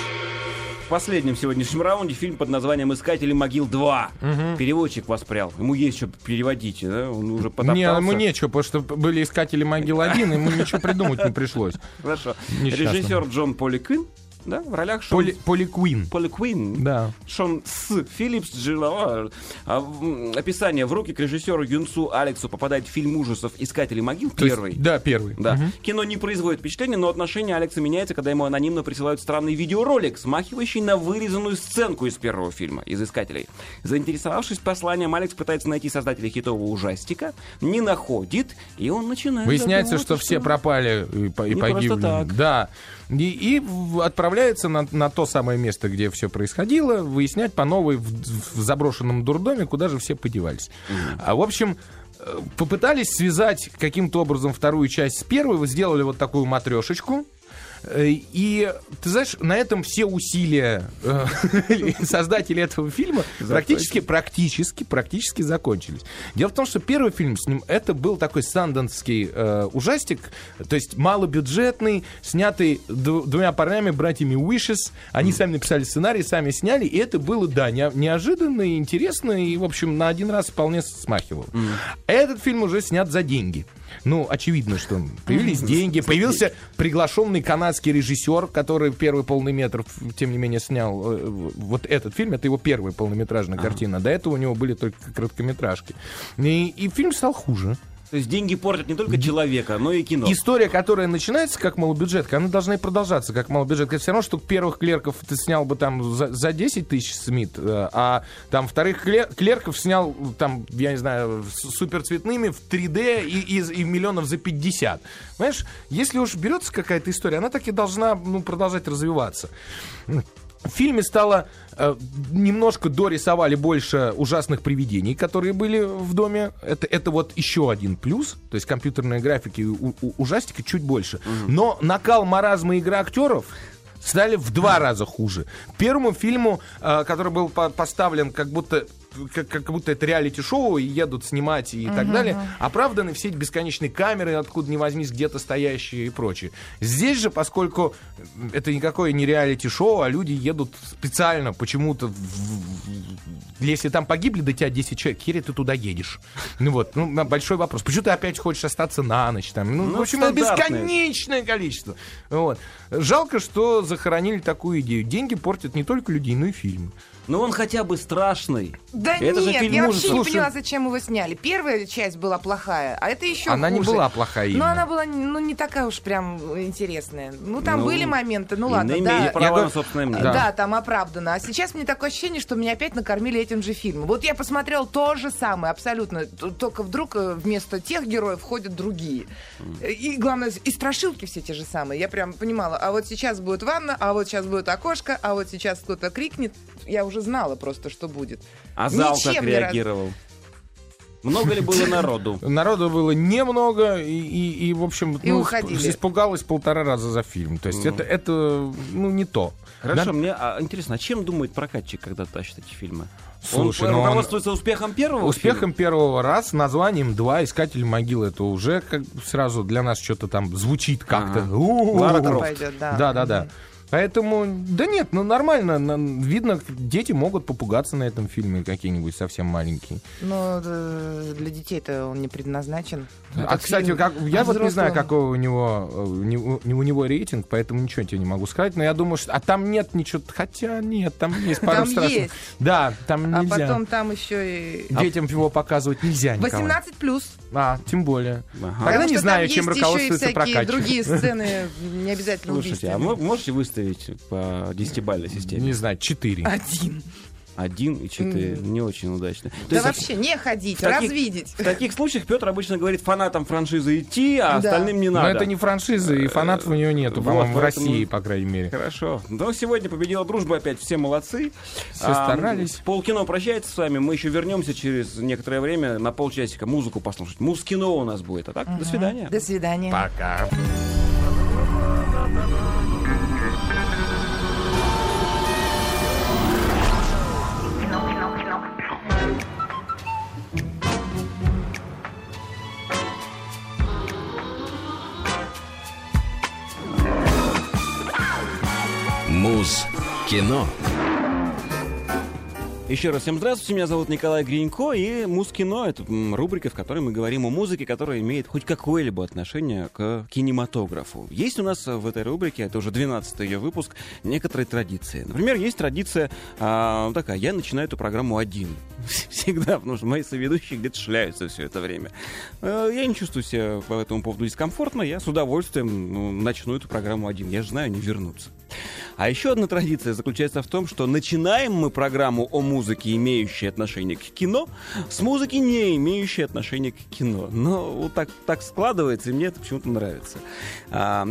В 0.88 0.90
последнем 0.90 1.36
сегодняшнем 1.36 1.82
раунде 1.82 2.14
фильм 2.14 2.38
под 2.38 2.48
названием 2.48 2.94
«Искатели 2.94 3.34
могил 3.34 3.68
2». 3.68 4.56
Переводчик 4.58 5.10
воспрял. 5.10 5.52
Ему 5.60 5.74
есть 5.74 5.98
что 5.98 6.08
переводить, 6.08 6.80
да? 6.82 7.12
Он 7.12 7.30
уже 7.32 7.50
потоптался. 7.50 7.74
Не, 7.74 7.82
ему 7.82 8.14
нечего, 8.14 8.48
потому 8.48 8.64
что 8.64 8.80
были 8.80 9.22
искатели 9.22 9.66
могил 9.66 10.00
один, 10.00 10.32
ему 10.32 10.50
ничего 10.50 10.80
придумать 10.80 11.22
не 11.26 11.34
пришлось. 11.34 11.74
Хорошо. 12.02 12.38
Режиссер 12.64 13.26
Джон 13.26 13.56
Поли 13.56 13.80
Кин. 13.80 14.08
Да, 14.48 14.62
в 14.62 14.74
ролях 14.74 15.04
Шон... 15.04 15.18
Поли, 15.18 15.34
Поли 15.46 15.66
Куин. 15.66 16.08
Поли 16.08 16.28
Куин. 16.30 16.84
Да. 16.84 17.12
Шон 17.28 17.62
С. 17.66 18.04
Филлипс, 18.18 18.56
Джилла. 18.56 19.30
А, 19.66 19.80
в- 19.80 20.36
Описание. 20.38 20.86
В 20.86 20.94
руки 20.94 21.14
к 21.14 21.20
режиссеру 21.20 21.64
Юнсу 21.64 22.12
Алексу 22.14 22.50
попадает 22.50 22.88
фильм 22.88 23.18
ужасов 23.18 23.52
«Искатели 23.60 24.00
могил» 24.02 24.30
То 24.32 24.46
есть- 24.46 24.56
первый. 24.56 24.74
да, 24.76 25.00
первый. 25.00 25.36
Да. 25.38 25.56
Мгм. 25.56 25.72
Кино 25.82 26.04
не 26.04 26.18
производит 26.18 26.62
впечатления, 26.62 26.98
но 26.98 27.10
отношение 27.10 27.56
Алекса 27.56 27.82
меняется, 27.82 28.14
когда 28.14 28.32
ему 28.32 28.46
анонимно 28.46 28.84
присылают 28.84 29.20
странный 29.22 29.54
видеоролик, 29.56 30.18
смахивающий 30.18 30.82
на 30.82 30.98
вырезанную 30.98 31.56
сценку 31.58 32.06
из 32.06 32.16
первого 32.16 32.52
фильма, 32.52 32.82
из 32.84 33.02
«Искателей». 33.02 33.48
Заинтересовавшись 33.84 34.60
посланием, 34.60 35.14
Алекс 35.16 35.34
пытается 35.34 35.70
найти 35.70 35.90
создателя 35.90 36.30
хитового 36.30 36.64
ужастика, 36.72 37.34
не 37.62 37.82
находит, 37.82 38.56
и 38.78 38.90
он 38.90 39.08
начинает 39.10 39.48
Выясняется, 39.48 39.98
что 39.98 40.16
задумываться, 40.16 40.26
все 40.26 40.40
пропали 40.40 41.08
и, 41.14 41.26
и 41.28 41.56
погибли. 41.56 42.02
так. 42.02 42.36
Да. 42.36 42.70
И, 43.10 43.58
и 43.58 44.02
отправляется 44.02 44.68
на, 44.68 44.88
на 44.92 45.10
то 45.10 45.26
самое 45.26 45.58
место, 45.58 45.88
где 45.90 46.10
все 46.10 46.30
происходило, 46.30 47.04
выяснять 47.04 47.54
по 47.54 47.64
новой 47.64 47.98
в, 47.98 48.04
в 48.04 48.62
заброшенном 48.62 49.24
дурдоме, 49.24 49.66
куда 49.66 49.88
же 49.88 49.98
все 49.98 50.16
подевались. 50.16 50.70
А 51.20 51.36
в 51.36 51.42
общем, 51.42 51.78
э, 52.20 52.40
попытались 52.58 53.16
связать 53.16 53.70
каким-то 53.80 54.22
образом 54.22 54.54
вторую 54.54 54.88
часть 54.90 55.20
с 55.20 55.24
первой, 55.24 55.66
сделали 55.68 56.04
вот 56.04 56.18
такую 56.18 56.46
матрешечку. 56.46 57.26
Э, 57.90 58.08
И 58.34 58.72
ты 59.02 59.10
знаешь, 59.10 59.36
на 59.40 59.56
этом 59.56 59.84
все 59.84 60.06
усилия 60.06 60.90
э, 61.04 61.26
создателей 62.04 62.64
этого 62.64 62.90
фильма 62.92 63.24
практически, 63.48 64.00
практически, 64.00 64.84
практически 64.84 65.42
закончились. 65.42 66.02
Дело 66.36 66.50
в 66.50 66.54
том, 66.54 66.66
что 66.66 66.80
первый 66.80 67.12
фильм 67.12 67.38
с 67.38 67.48
ним 67.48 67.64
это 67.68 67.94
был 67.94 68.18
такой 68.18 68.44
санденский 68.44 69.30
э, 69.34 69.70
ужастик, 69.74 70.20
то 70.68 70.76
есть 70.76 70.98
малобюджетный, 70.98 72.04
снятый 72.22 72.82
двумя 72.88 73.52
парнями, 73.52 73.92
братьями 73.92 74.36
Уишес. 74.36 74.92
Они 75.12 75.32
сами 75.32 75.54
написали 75.54 75.84
сценарий, 75.84 76.24
сами 76.24 76.52
сняли, 76.52 76.86
и 76.86 76.98
это 76.98 77.20
было, 77.20 77.48
да, 77.48 77.72
не- 77.72 77.92
неожиданно 77.94 78.62
и 78.62 78.78
интересно, 78.78 79.32
и, 79.32 79.56
в 79.58 79.64
общем, 79.64 79.98
на 79.98 80.08
один 80.08 80.30
раз 80.32 80.48
вполне 80.48 80.82
смахивал. 80.82 81.46
Этот 82.08 82.42
фильм 82.42 82.64
уже 82.64 82.82
снят 82.82 83.10
за 83.12 83.24
деньги. 83.24 83.66
Ну, 84.04 84.28
очевидно, 84.30 84.78
что 84.78 85.02
появились 85.26 85.62
деньги, 85.62 86.02
появился 86.02 86.54
приглашенный 86.76 87.42
канадский 87.42 87.92
режиссер, 87.92 88.48
который 88.48 88.92
первый 88.92 89.24
полный 89.24 89.54
метр, 89.54 89.84
тем 90.16 90.32
не 90.32 90.38
менее, 90.38 90.60
снял 90.60 91.14
э, 91.14 91.18
вот 91.26 91.86
этот 91.86 92.16
фильм. 92.16 92.34
Это 92.34 92.48
его 92.48 92.58
первая 92.58 92.94
полнометражная 92.94 93.58
картина. 93.58 94.00
До 94.00 94.10
этого 94.10 94.34
у 94.34 94.38
него 94.38 94.56
были 94.56 94.74
только 94.74 94.98
короткометражки. 95.14 95.96
И, 96.38 96.74
и 96.76 96.90
фильм 96.90 97.12
стал 97.12 97.34
хуже. 97.34 97.78
То 98.10 98.18
есть 98.18 98.30
деньги 98.30 98.56
портят 98.56 98.88
не 98.88 98.96
только 98.96 99.20
человека, 99.22 99.78
но 99.78 99.92
и 99.92 100.02
кино. 100.02 100.32
История, 100.32 100.70
которая 100.70 101.08
начинается 101.08 101.60
как 101.60 101.78
малобюджетка, 101.78 102.38
она 102.38 102.48
должна 102.48 102.76
и 102.76 102.78
продолжаться 102.78 103.34
как 103.34 103.50
малобюджетка. 103.50 103.98
Все 103.98 104.12
равно, 104.12 104.22
что 104.22 104.38
первых 104.38 104.78
клерков 104.78 105.16
ты 105.28 105.36
снял 105.36 105.66
бы 105.66 105.76
там 105.76 106.16
за, 106.16 106.34
за 106.34 106.54
10 106.54 106.88
тысяч 106.88 107.16
Смит, 107.16 107.52
э, 107.58 107.90
а 107.92 108.24
там 108.50 108.68
вторых 108.70 109.06
клер- 109.06 109.34
клерков 109.36 109.78
снял 109.78 110.16
там, 110.38 110.66
я 110.70 110.92
не 110.92 110.98
знаю, 110.98 111.44
суперцветными 111.54 112.50
в 112.50 112.62
3D 112.70 113.26
и, 113.26 113.40
и, 113.40 113.82
и 113.82 113.84
миллионов 113.84 114.26
за 114.26 114.38
50. 114.38 115.02
Понимаешь, 115.38 115.66
если 115.90 116.20
уж 116.20 116.36
берется 116.36 116.72
какая-то 116.72 117.12
история, 117.12 117.40
она 117.40 117.50
так 117.50 117.68
и 117.68 117.72
должна 117.72 118.16
ну, 118.16 118.42
продолжать 118.42 118.88
развиваться. 118.88 119.50
В 120.64 120.70
фильме 120.70 121.04
стало 121.04 121.48
э, 121.78 121.96
немножко 122.32 122.90
дорисовали 122.90 123.56
больше 123.56 124.14
ужасных 124.18 124.62
привидений, 124.62 125.16
которые 125.16 125.54
были 125.54 125.82
в 125.84 126.14
доме. 126.14 126.52
Это, 126.62 126.88
это 126.88 127.12
вот 127.12 127.34
еще 127.36 127.72
один 127.72 127.96
плюс. 127.96 128.38
То 128.50 128.56
есть 128.56 128.66
компьютерные 128.66 129.20
графики 129.20 129.62
у, 129.62 129.94
у- 130.02 130.14
ужастика 130.18 130.64
чуть 130.64 130.82
больше. 130.84 131.20
Но 131.48 131.78
накал 131.82 132.26
маразма 132.26 132.76
игры 132.78 132.96
актеров 132.96 133.46
стали 134.00 134.36
в 134.38 134.52
два 134.52 134.80
раза 134.80 135.06
хуже. 135.06 135.46
Первому 135.78 136.14
фильму, 136.14 136.60
э, 136.82 137.04
который 137.06 137.32
был 137.32 137.50
по- 137.50 137.70
поставлен 137.70 138.32
как 138.32 138.50
будто 138.50 138.86
как, 139.34 139.48
как 139.48 139.72
будто 139.72 139.92
это 139.92 140.06
реалити-шоу, 140.06 140.78
и 140.78 140.84
едут 140.84 141.26
снимать 141.26 141.74
и 141.74 141.88
так 141.88 142.12
далее, 142.12 142.38
оправданы 142.60 143.14
все 143.14 143.30
эти 143.30 143.36
бесконечные 143.36 143.90
камеры, 143.90 144.34
откуда 144.34 144.70
ни 144.70 144.78
возьмись, 144.78 145.12
где-то 145.12 145.40
стоящие 145.40 146.08
и 146.08 146.10
прочее. 146.10 146.52
Здесь 146.82 147.20
же, 147.20 147.30
поскольку 147.30 147.96
это 148.54 148.74
никакое 148.74 149.12
не 149.12 149.26
реалити-шоу, 149.26 150.02
а 150.02 150.10
люди 150.10 150.32
едут 150.34 150.72
специально 150.92 151.54
почему-то 151.54 152.08
в- 152.08 152.14
если 153.60 153.90
там 153.90 154.06
погибли 154.06 154.42
до 154.42 154.54
тебя 154.54 154.70
10 154.70 154.98
человек, 155.00 155.20
хере 155.22 155.42
ты 155.42 155.52
туда 155.52 155.74
едешь. 155.74 156.20
Ну 156.60 156.72
вот, 156.72 156.96
ну, 156.96 157.24
большой 157.26 157.58
вопрос. 157.58 157.82
Почему 157.82 158.04
ты 158.04 158.12
опять 158.12 158.38
хочешь 158.38 158.64
остаться 158.66 159.02
на 159.02 159.32
ночь? 159.32 159.52
Там? 159.52 159.76
Ну, 159.76 159.86
Ну, 159.86 159.98
в 159.98 160.02
общем, 160.02 160.24
это 160.24 160.34
бесконечное 160.34 161.42
количество. 161.44 161.96
Вот. 162.30 162.60
Жалко, 162.92 163.40
что 163.40 163.82
захоронили 163.82 164.40
такую 164.40 164.82
идею. 164.82 165.04
Деньги 165.04 165.34
портят 165.36 165.74
не 165.76 165.84
только 165.84 166.12
людей, 166.12 166.36
но 166.36 166.46
и 166.48 166.52
фильмы. 166.52 166.92
Но 167.28 167.42
он 167.42 167.52
хотя 167.52 167.84
бы 167.84 167.98
страшный. 167.98 168.76
Да 168.94 169.16
Это 169.18 169.42
же 169.42 169.52
нет, 169.52 169.62
фильм 169.62 169.74
я 169.74 169.84
ужасов. 169.90 169.96
вообще 169.96 170.08
не 170.10 170.16
Слушай, 170.16 170.32
поняла, 170.34 170.52
зачем 170.52 170.86
его 170.86 171.00
сняли. 171.00 171.34
Первая 171.36 171.86
часть 171.86 172.18
была 172.18 172.38
плохая, 172.38 172.98
а 173.02 173.10
это 173.10 173.26
еще 173.26 173.52
Она 173.52 173.70
не 173.70 173.80
хуже. 173.80 173.92
была 173.92 174.10
плохая 174.10 174.46
Но 174.48 174.52
именно. 174.54 174.72
она 174.72 174.86
была 174.86 175.06
ну, 175.06 175.40
не 175.40 175.54
такая 175.56 175.86
уж 175.86 176.00
прям 176.02 176.38
интересная. 176.62 177.34
Ну, 177.40 177.62
там 177.62 177.80
Ну, 177.82 177.86
были 177.86 178.06
моменты, 178.06 178.56
ну 178.58 178.70
ладно, 178.70 178.96
да. 179.02 179.18
Я 179.26 179.32
на 179.34 179.50
говорю- 179.50 179.70
собственное 179.70 180.06
мнение. 180.06 180.24
Да. 180.24 180.34
Да. 180.34 180.52
там 180.52 180.74
оправдано. 180.74 181.34
А 181.34 181.40
сейчас 181.40 181.74
мне 181.74 181.84
такое 181.86 182.10
ощущение, 182.10 182.40
что 182.42 182.56
меня 182.56 182.74
опять 182.74 182.96
накормили 182.96 183.40
этим 183.40 183.62
же 183.62 183.74
фильмом. 183.74 184.08
Вот 184.08 184.24
я 184.24 184.34
посмотрел 184.34 184.86
то 184.88 185.16
же 185.16 185.30
самое, 185.32 185.72
абсолютно. 185.72 186.26
Только 186.26 186.84
вдруг 186.84 187.16
э, 187.16 187.34
вместо 187.34 187.80
тех 187.82 188.06
героев 188.08 188.40
входят 188.40 188.76
другие. 188.76 189.26
И 189.82 190.16
главное, 190.18 190.52
и 190.64 190.72
страшилки 190.72 191.26
все 191.26 191.42
те 191.42 191.54
же 191.54 191.64
самые. 191.66 192.00
Я 192.00 192.08
прям 192.08 192.34
понимала, 192.34 192.78
а 192.78 192.92
вот 192.92 193.06
сейчас 193.06 193.40
будет 193.42 193.64
ванна, 193.64 193.98
а 194.00 194.14
вот 194.14 194.28
сейчас 194.28 194.46
будет 194.46 194.70
окошко, 194.70 195.20
а 195.22 195.34
вот 195.34 195.50
сейчас 195.50 195.80
кто-то 195.80 196.10
крикнет. 196.10 196.54
Я 196.88 197.06
уже 197.06 197.22
знала 197.22 197.56
просто, 197.56 197.90
что 197.90 198.08
будет. 198.08 198.42
А 198.76 198.90
зал 198.90 199.16
Ничем 199.16 199.36
как 199.36 199.44
реагировал? 199.44 200.12
Много 201.24 201.54
ли 201.54 201.62
было 201.62 201.86
народу? 201.88 202.40
Народу 202.42 202.90
было 202.90 203.12
немного, 203.12 203.98
и, 203.98 204.12
и, 204.12 204.70
и, 204.70 204.74
в 204.74 204.84
общем, 204.84 205.18
И 205.18 205.32
ну, 205.32 205.40
уходили. 205.40 205.90
испугалась 205.90 206.44
полтора 206.44 206.84
раза 206.84 207.10
за 207.10 207.24
фильм. 207.24 207.58
То 207.58 207.68
есть 207.68 207.86
это, 207.86 208.04
это, 208.04 208.32
ну, 208.94 209.10
не 209.10 209.26
то. 209.26 209.54
Хорошо, 209.82 210.06
Да? 210.06 210.14
мне 210.14 210.32
а, 210.32 210.58
интересно, 210.60 210.96
а 210.96 210.98
чем 210.98 211.26
думает 211.26 211.52
прокатчик, 211.52 212.02
когда 212.02 212.26
тащит 212.26 212.60
эти 212.60 212.74
фильмы? 212.74 213.08
Слушай, 213.44 213.88
он 213.88 213.92
ну 213.92 214.00
он- 214.00 214.06
руководствуется 214.06 214.52
успехом 214.52 214.94
первого 214.94 215.26
Успехом 215.26 215.74
первого 215.74 216.22
раз, 216.24 216.54
названием 216.54 217.14
два 217.16 217.44
«Искатель 217.44 217.86
могил» 217.86 218.24
это 218.24 218.44
уже 218.44 218.82
как 218.82 219.04
сразу 219.24 219.64
для 219.64 219.84
нас 219.84 220.00
что-то 220.00 220.28
там 220.28 220.56
звучит 220.56 221.04
как-то. 221.04 221.46
Лара 221.50 222.22
Крофт. 222.22 222.40
Пойдет, 222.40 222.78
да. 222.80 222.96
Да, 222.98 223.14
да, 223.14 223.26
да. 223.26 223.48
Поэтому, 223.90 224.46
да 224.48 224.86
нет, 224.86 225.10
ну 225.12 225.24
нормально. 225.24 225.78
Видно, 226.22 226.60
дети 226.70 227.14
могут 227.14 227.46
попугаться 227.46 227.96
на 227.96 228.04
этом 228.04 228.28
фильме 228.28 228.64
какие-нибудь 228.64 229.16
совсем 229.16 229.46
маленькие. 229.46 230.00
Но 230.22 230.62
э, 230.64 231.34
для 231.38 231.50
детей-то 231.50 232.06
он 232.08 232.22
не 232.22 232.28
предназначен. 232.28 233.08
А, 233.36 233.44
Этот 233.46 233.64
кстати, 233.64 233.86
фильм 233.86 233.98
как, 233.98 234.14
я 234.22 234.44
вот 234.44 234.62
не 234.62 234.70
знаю, 234.70 234.94
какой 234.94 235.20
у 235.20 235.36
него, 235.36 235.90
э, 235.92 236.02
у 236.02 236.24
него, 236.24 236.60
у 236.64 236.84
него 236.84 237.06
рейтинг, 237.06 237.48
поэтому 237.48 237.82
ничего 237.82 238.04
тебе 238.04 238.20
не 238.20 238.26
могу 238.26 238.46
сказать. 238.46 238.76
Но 238.76 238.84
я 238.84 238.94
думаю, 238.94 239.18
что... 239.18 239.32
А 239.34 239.40
там 239.40 239.72
нет 239.72 239.94
ничего... 239.94 240.22
Хотя 240.28 240.80
нет, 240.82 241.18
там 241.18 241.34
есть 241.46 241.62
пару 241.62 241.78
Там 241.78 241.88
страшных... 241.88 242.12
есть. 242.12 242.34
Да, 242.60 242.94
там 243.08 243.34
А 243.34 243.44
нельзя. 243.44 243.56
потом 243.68 243.86
там 243.86 244.12
еще 244.12 244.86
и... 244.88 244.94
Детям 244.94 245.26
его 245.26 245.50
показывать 245.50 246.04
нельзя, 246.04 246.36
Николай. 246.36 246.52
18 246.52 246.96
плюс. 246.96 247.24
А, 247.54 247.80
тем 247.86 248.04
более. 248.04 248.44
Ага. 248.62 248.70
Тогда 248.78 248.92
Потому 248.94 249.10
не 249.10 249.18
знаю, 249.18 249.48
чем 249.48 249.70
руководствуется 249.70 250.30
прокатчик. 250.30 250.68
другие 250.68 251.04
сцены, 251.04 251.68
не 251.82 252.12
обязательно 252.12 252.54
Слушайте, 252.54 252.90
а 252.90 252.98
можете 252.98 253.52
выставить 253.52 254.12
по 254.30 254.72
десятибалльной 254.74 255.30
системе? 255.30 255.62
Не 255.62 255.74
знаю, 255.74 255.98
4. 255.98 256.46
Один. 256.46 257.04
Один 257.58 257.96
и 257.96 258.08
четыре. 258.08 258.56
Не 258.62 258.82
очень 258.82 259.14
удачно. 259.14 259.50
То 259.50 259.56
Да 259.72 259.76
есть 259.78 259.86
вообще 259.88 260.14
не 260.16 260.38
ходить, 260.38 260.78
в 260.78 260.82
таких- 260.82 261.02
развидеть. 261.10 261.48
В 261.58 261.64
таких 261.64 261.92
случаях 261.92 262.26
Петр 262.26 262.48
обычно 262.48 262.78
говорит 262.78 263.02
фанатам 263.02 263.46
франшизы 263.46 264.00
идти, 264.00 264.38
а 264.38 264.60
Да. 264.60 264.70
остальным 264.70 265.02
не 265.02 265.10
Но 265.10 265.22
надо. 265.22 265.32
это 265.38 265.46
не 265.48 265.56
франшиза, 265.56 266.14
и 266.16 266.28
фанатов 266.28 266.68
у 266.68 266.74
него 266.76 266.92
нету, 266.92 267.20
вот, 267.22 267.32
по-моему, 267.32 267.54
в 267.56 267.60
России, 267.60 268.06
по 268.06 268.22
крайней 268.22 268.46
мере. 268.46 268.70
Хорошо. 268.70 269.22
Но 269.28 269.52
сегодня 269.54 269.90
победила 269.90 270.24
дружба 270.24 270.58
опять. 270.58 270.80
Все 270.80 270.98
молодцы. 270.98 271.52
Все 271.92 272.14
старались. 272.14 272.74
Полкино 272.86 273.24
прощается 273.26 273.72
с 273.72 273.78
вами. 273.78 273.98
Мы 273.98 274.14
еще 274.14 274.30
вернемся 274.30 274.74
через 274.76 275.16
некоторое 275.18 275.60
время 275.60 275.98
на 276.00 276.12
полчасика 276.12 276.68
музыку 276.68 277.00
послушать. 277.00 277.40
Муз-кино 277.40 277.98
у 277.98 278.04
нас 278.04 278.22
будет. 278.22 278.50
А 278.50 278.54
так, 278.54 278.78
до 278.78 278.86
свидания. 278.86 279.28
До 279.32 279.40
свидания. 279.40 279.92
Пока. 279.92 280.48
Кино. 300.38 300.68
Еще 302.88 303.10
раз 303.10 303.24
всем 303.24 303.38
здравствуйте, 303.38 303.74
меня 303.74 303.88
зовут 303.88 304.08
Николай 304.08 304.44
Гринько, 304.44 304.92
и 304.92 305.26
Мускино— 305.26 305.86
это 305.88 306.06
рубрика, 306.08 306.70
в 306.70 306.76
которой 306.76 307.00
мы 307.00 307.12
говорим 307.12 307.48
о 307.48 307.50
музыке, 307.50 307.88
которая 307.88 308.20
имеет 308.20 308.46
хоть 308.46 308.64
какое-либо 308.64 309.24
отношение 309.26 309.90
к 309.92 310.28
кинематографу. 310.30 311.26
Есть 311.32 311.60
у 311.60 311.64
нас 311.64 311.88
в 311.88 312.06
этой 312.06 312.22
рубрике, 312.22 312.64
это 312.64 312.78
уже 312.78 312.92
12 312.92 313.40
ее 313.40 313.58
выпуск, 313.58 313.96
некоторые 314.24 314.68
традиции. 314.68 315.24
Например, 315.28 315.56
есть 315.56 315.78
традиция 315.78 316.30
а, 316.60 317.12
такая, 317.14 317.38
я 317.38 317.52
начинаю 317.52 317.88
эту 317.88 317.98
программу 317.98 318.38
один. 318.38 318.70
Всегда, 319.08 319.80
потому 319.80 319.98
что 319.98 320.06
мои 320.06 320.22
соведущие 320.22 320.78
где-то 320.78 321.00
шляются 321.00 321.48
все 321.48 321.64
это 321.64 321.82
время. 321.82 322.12
Э, 322.62 322.92
Я 322.94 323.08
не 323.08 323.16
чувствую 323.16 323.42
себя 323.42 323.82
по 323.88 324.00
этому 324.00 324.22
поводу 324.22 324.46
дискомфортно, 324.46 325.02
я 325.02 325.20
с 325.20 325.28
удовольствием 325.28 326.14
ну, 326.14 326.32
начну 326.32 326.76
эту 326.76 326.88
программу 326.88 327.28
один. 327.28 327.50
Я 327.50 327.64
же 327.64 327.70
знаю, 327.70 327.88
они 327.88 328.00
вернутся. 328.00 328.52
А 329.18 329.30
еще 329.30 329.52
одна 329.52 329.66
традиция 329.66 330.14
заключается 330.14 330.62
в 330.62 330.68
том, 330.68 330.88
что 330.88 331.08
начинаем 331.08 331.74
мы 331.74 331.90
программу 331.90 332.48
о 332.52 332.62
музыке, 332.62 333.16
имеющей 333.16 333.66
отношение 333.66 334.16
к 334.16 334.22
кино, 334.22 334.70
с 335.10 335.22
музыки, 335.22 335.56
не 335.56 335.96
имеющей 335.96 336.44
отношения 336.44 336.92
к 336.92 336.98
кино. 337.10 337.50
Но 337.52 337.92
вот 337.92 338.14
так, 338.14 338.30
так 338.46 338.62
складывается, 338.62 339.32
и 339.32 339.34
мне 339.34 339.48
это 339.48 339.60
почему-то 339.60 339.90
нравится. 339.90 340.38
А, 340.92 341.26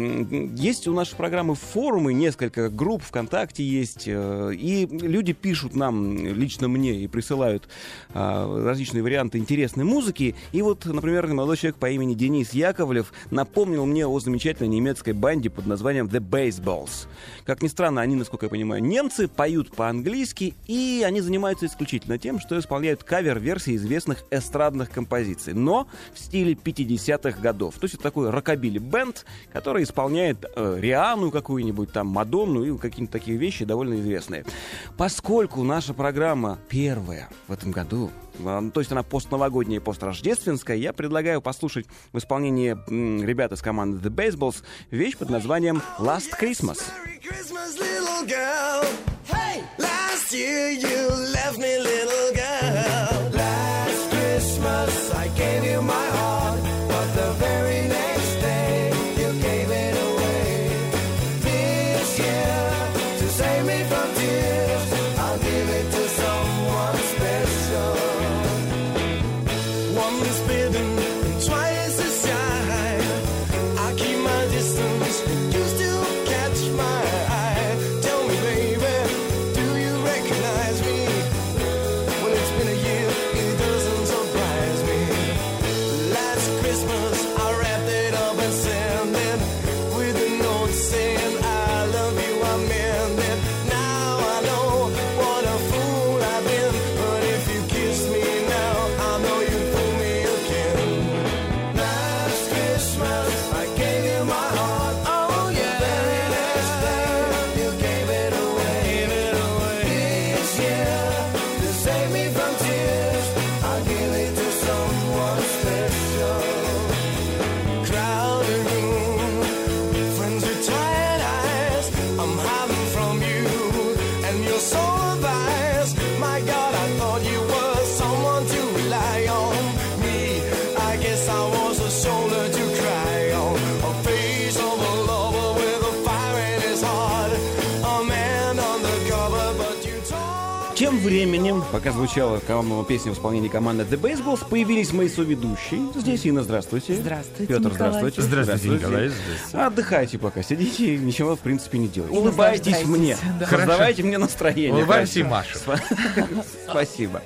есть 0.56 0.88
у 0.88 0.94
нашей 0.94 1.14
программы 1.14 1.54
форумы, 1.54 2.12
несколько 2.12 2.70
групп 2.70 3.02
ВКонтакте 3.04 3.64
есть, 3.64 4.04
э, 4.06 4.52
и 4.54 4.86
люди 4.86 5.32
пишут 5.32 5.76
нам, 5.76 6.16
лично 6.16 6.66
мне, 6.66 6.96
и 6.96 7.06
присылают 7.06 7.68
а, 8.14 8.64
различные 8.64 9.04
варианты 9.04 9.38
интересной 9.38 9.84
музыки. 9.84 10.34
И 10.50 10.60
вот, 10.60 10.84
например, 10.86 11.28
молодой 11.28 11.56
человек 11.56 11.76
по 11.76 11.88
имени 11.88 12.14
Денис 12.14 12.52
Яковлев 12.52 13.12
напомнил 13.30 13.86
мне 13.86 14.06
о 14.06 14.18
замечательной 14.18 14.68
немецкой 14.68 15.12
банде 15.12 15.50
под 15.50 15.66
названием 15.66 16.06
The 16.06 16.20
Baseballs. 16.20 17.06
Как 17.44 17.62
ни 17.62 17.68
странно, 17.68 18.00
они, 18.00 18.14
насколько 18.16 18.46
я 18.46 18.50
понимаю, 18.50 18.82
немцы, 18.82 19.28
поют 19.28 19.70
по-английски, 19.74 20.54
и 20.66 21.02
они 21.06 21.20
занимаются 21.20 21.66
исключительно 21.66 22.18
тем, 22.18 22.40
что 22.40 22.58
исполняют 22.58 23.04
кавер-версии 23.04 23.76
известных 23.76 24.24
эстрадных 24.30 24.90
композиций, 24.90 25.54
но 25.54 25.86
в 26.14 26.18
стиле 26.18 26.54
50-х 26.54 27.40
годов. 27.40 27.74
То 27.74 27.84
есть 27.84 27.94
это 27.94 28.02
такой 28.02 28.30
рокобили 28.30 28.78
бенд, 28.78 29.24
который 29.52 29.84
исполняет 29.84 30.44
э, 30.44 30.78
Риану 30.80 31.30
какую-нибудь, 31.30 31.92
там, 31.92 32.08
Мадонну 32.08 32.64
и 32.64 32.78
какие-то 32.78 33.12
такие 33.12 33.36
вещи 33.36 33.64
довольно 33.64 33.94
известные. 34.00 34.44
Поскольку 34.96 35.62
наша 35.62 35.94
программа 35.94 36.58
первая 36.68 37.28
в 37.48 37.52
этом 37.52 37.70
году, 37.70 38.10
ну, 38.38 38.70
то 38.70 38.80
есть 38.80 38.92
она 38.92 39.02
постновогодняя 39.02 39.80
и 39.80 39.82
построждественская, 39.82 40.76
я 40.76 40.92
предлагаю 40.92 41.40
послушать 41.40 41.86
в 42.12 42.18
исполнении 42.18 42.76
ребят 43.24 43.52
из 43.52 43.62
команды 43.62 44.08
The 44.08 44.14
Baseballs 44.14 44.62
вещь 44.90 45.16
под 45.16 45.30
названием 45.30 45.82
Last 45.98 46.30
Christmas. 46.40 46.78
Tears, 50.28 50.76
пока 141.86 141.96
звучала 141.96 142.40
песня 142.82 143.12
в 143.12 143.14
исполнении 143.14 143.48
команды 143.48 143.84
The 143.84 143.96
Baseballs, 144.00 144.44
появились 144.48 144.92
мои 144.92 145.08
соведущие. 145.08 145.82
Здесь 145.94 146.26
Инна, 146.26 146.42
здравствуйте. 146.42 146.94
Здравствуйте, 146.96 147.46
Петр, 147.46 147.70
Николай. 147.70 147.76
здравствуйте. 147.76 148.22
Здравствуйте, 148.22 148.68
Николай. 148.68 149.08
Здравствуйте. 149.08 149.66
Отдыхайте 149.66 150.18
пока, 150.18 150.42
сидите 150.42 150.96
и 150.96 150.98
ничего, 150.98 151.36
в 151.36 151.40
принципе, 151.40 151.78
не 151.78 151.86
делайте. 151.86 152.18
Улыбайтесь 152.18 152.84
мне, 152.86 153.16
да. 153.38 153.46
создавайте 153.46 154.02
мне 154.02 154.18
настроение. 154.18 154.74
Улыбаемся 154.74 155.20
и. 155.20 155.22
Спа- 155.54 155.80
Спасибо. 156.68 157.22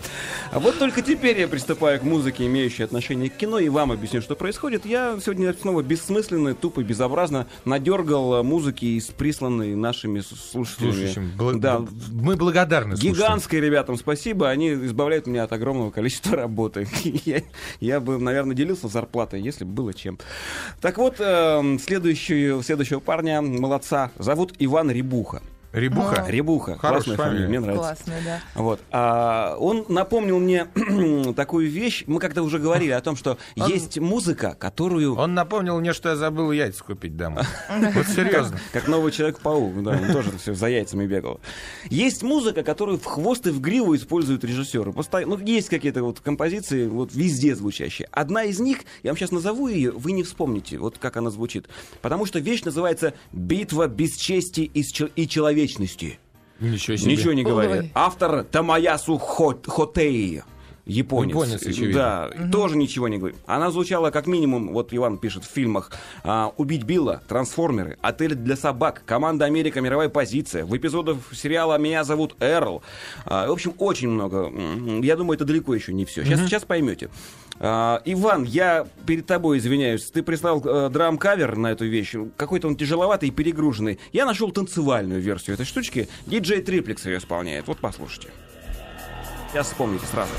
А 0.53 0.59
вот 0.59 0.81
только 0.81 1.01
теперь 1.01 1.39
я 1.39 1.47
приступаю 1.47 2.01
к 2.01 2.03
музыке, 2.03 2.45
имеющей 2.47 2.83
отношение 2.83 3.31
к 3.31 3.37
кино, 3.37 3.61
и 3.61 3.69
вам 3.69 3.93
объясню, 3.93 4.21
что 4.21 4.35
происходит. 4.35 4.85
Я 4.85 5.17
сегодня 5.25 5.55
снова 5.55 5.83
бессмысленно, 5.83 6.55
тупо, 6.55 6.83
безобразно 6.83 7.47
надергал 7.65 8.41
э, 8.41 8.43
музыки 8.43 8.85
из 8.85 9.07
присланной 9.07 9.77
нашими 9.77 10.19
слушателями. 10.21 11.33
Бла- 11.39 11.57
да, 11.57 11.85
мы 12.11 12.35
благодарны. 12.35 12.95
Гигантское 12.95 13.61
ребятам 13.61 13.97
спасибо, 13.97 14.49
они 14.49 14.73
избавляют 14.73 15.29
меня 15.29 15.45
от 15.45 15.53
огромного 15.53 15.93
количества 15.93 16.37
работы. 16.37 16.89
Я, 17.25 17.43
я 17.79 18.01
бы, 18.01 18.19
наверное, 18.19 18.57
делился 18.57 18.89
зарплатой, 18.89 19.41
если 19.41 19.63
бы 19.63 19.71
было 19.71 19.95
чем. 19.95 20.19
Так 20.81 20.99
вот, 20.99 21.17
следующую, 21.19 22.63
следующего 22.63 22.99
парня, 22.99 23.41
молодца, 23.41 24.11
зовут 24.19 24.55
Иван 24.59 24.91
Рябуха. 25.73 26.17
Рябуха. 26.17 26.31
Рябуха, 26.31 26.79
Хорошая 26.79 27.17
классная 27.17 27.17
фамилия, 27.17 27.47
фамилия. 27.47 27.49
мне 27.49 27.61
нравится. 27.61 28.05
Классно, 28.05 28.15
да. 28.25 28.41
Вот. 28.55 28.81
А, 28.91 29.57
он 29.59 29.85
напомнил 29.89 30.39
мне 30.41 30.67
такую 31.37 31.71
вещь. 31.71 32.05
Мы 32.07 32.19
как-то 32.19 32.43
уже 32.43 32.59
говорили 32.59 32.91
о 32.91 33.01
том, 33.01 33.17
что 33.17 33.39
есть 33.55 33.99
музыка, 33.99 34.57
которую 34.59 35.17
Он 35.17 35.35
напомнил 35.35 35.79
мне, 35.81 35.93
что 35.93 36.09
я 36.09 36.17
забыл 36.17 36.51
яйца 36.53 36.83
купить 36.83 37.17
домой. 37.17 37.45
Вот 37.95 38.07
серьезно. 38.07 38.59
Как 38.73 38.89
новый 38.89 39.13
Человек-паук, 39.13 39.83
да, 39.83 39.91
он 39.93 40.13
тоже 40.13 40.31
все 40.39 40.55
за 40.55 40.69
яйцами 40.69 41.07
бегал. 41.07 41.41
Есть 41.89 42.23
музыка, 42.23 42.63
которую 42.63 42.99
в 42.99 43.05
хвост 43.05 43.47
и 43.47 43.51
в 43.51 43.61
гриву 43.61 43.95
используют 43.95 44.45
режиссеры. 44.45 44.93
Постоянно, 44.93 45.37
ну, 45.37 45.45
есть 45.45 45.69
какие-то 45.69 46.03
вот 46.03 46.21
композиции 46.21 46.87
вот 46.87 47.15
везде 47.15 47.55
звучащие. 47.55 48.09
Одна 48.13 48.45
из 48.45 48.61
них, 48.61 48.79
я 49.03 49.11
вам 49.11 49.17
сейчас 49.17 49.31
назову 49.31 49.69
ее, 49.69 49.93
вы 49.93 50.13
не 50.13 50.23
вспомните, 50.23 50.79
вот 50.79 50.99
как 50.99 51.17
она 51.17 51.31
звучит. 51.31 51.69
Потому 52.03 52.27
что 52.27 52.39
вещь 52.39 52.63
называется 52.63 53.15
«Битва 53.33 53.87
без 53.89 54.17
чести 54.17 54.61
и, 54.63 54.83
с 54.83 54.89
чел- 55.67 55.85
и 55.85 55.89
человечности». 55.89 56.19
Ничего 56.61 56.97
себе. 56.97 57.13
Ничего 57.13 57.33
не 57.33 57.43
говорит. 57.43 57.83
Ой. 57.85 57.91
Автор 57.95 58.45
Тамаясу 58.45 59.15
Хот- 59.19 59.67
Хотей. 59.67 60.43
Японец. 60.91 61.31
Японец, 61.31 61.63
очевидно. 61.63 61.95
Да, 61.95 62.31
тоже 62.51 62.77
ничего 62.77 63.09
не 63.09 63.19
говорит. 63.19 63.39
Она 63.47 63.71
звучала 63.71 64.11
как 64.11 64.27
минимум, 64.27 64.73
вот 64.73 64.93
Иван 64.93 65.19
пишет 65.19 65.45
в 65.45 65.49
фильмах, 65.49 65.93
а, 66.25 66.53
«Убить 66.57 66.83
Билла», 66.83 67.23
«Трансформеры», 67.29 67.97
«Отель 68.03 68.35
для 68.35 68.57
собак», 68.57 69.03
«Команда 69.07 69.45
Америка. 69.45 69.81
Мировая 69.81 70.09
позиция», 70.09 70.65
в 70.65 70.77
эпизодах 70.77 71.19
сериала 71.33 71.79
«Меня 71.79 72.05
зовут 72.05 72.35
Эрл». 72.41 72.83
А, 73.25 73.47
в 73.47 73.53
общем, 73.53 73.75
очень 73.79 74.09
много. 74.09 74.51
Я 75.05 75.17
думаю, 75.17 75.37
это 75.37 75.45
далеко 75.45 75.75
еще 75.75 75.93
не 75.93 76.05
все. 76.05 76.25
Сейчас, 76.25 76.41
сейчас 76.41 76.65
поймете. 76.65 77.09
А, 77.61 78.03
Иван, 78.05 78.45
я 78.45 78.87
перед 79.07 79.27
тобой 79.27 79.59
извиняюсь. 79.59 80.11
Ты 80.11 80.23
прислал 80.23 80.63
э, 80.65 80.89
драм-кавер 80.91 81.57
на 81.57 81.73
эту 81.73 81.85
вещь. 81.85 82.15
Какой-то 82.37 82.67
он 82.67 82.77
тяжеловатый 82.77 83.29
и 83.29 83.33
перегруженный. 83.33 84.01
Я 84.13 84.27
нашел 84.27 84.51
танцевальную 84.51 85.21
версию 85.21 85.55
этой 85.55 85.67
штучки. 85.67 86.09
Диджей 86.27 86.63
Триплекс 86.63 87.05
ее 87.05 87.19
исполняет. 87.19 87.69
Вот 87.69 87.79
послушайте. 87.79 88.31
Сейчас 89.53 89.67
вспомните 89.67 90.07
сразу. 90.07 90.31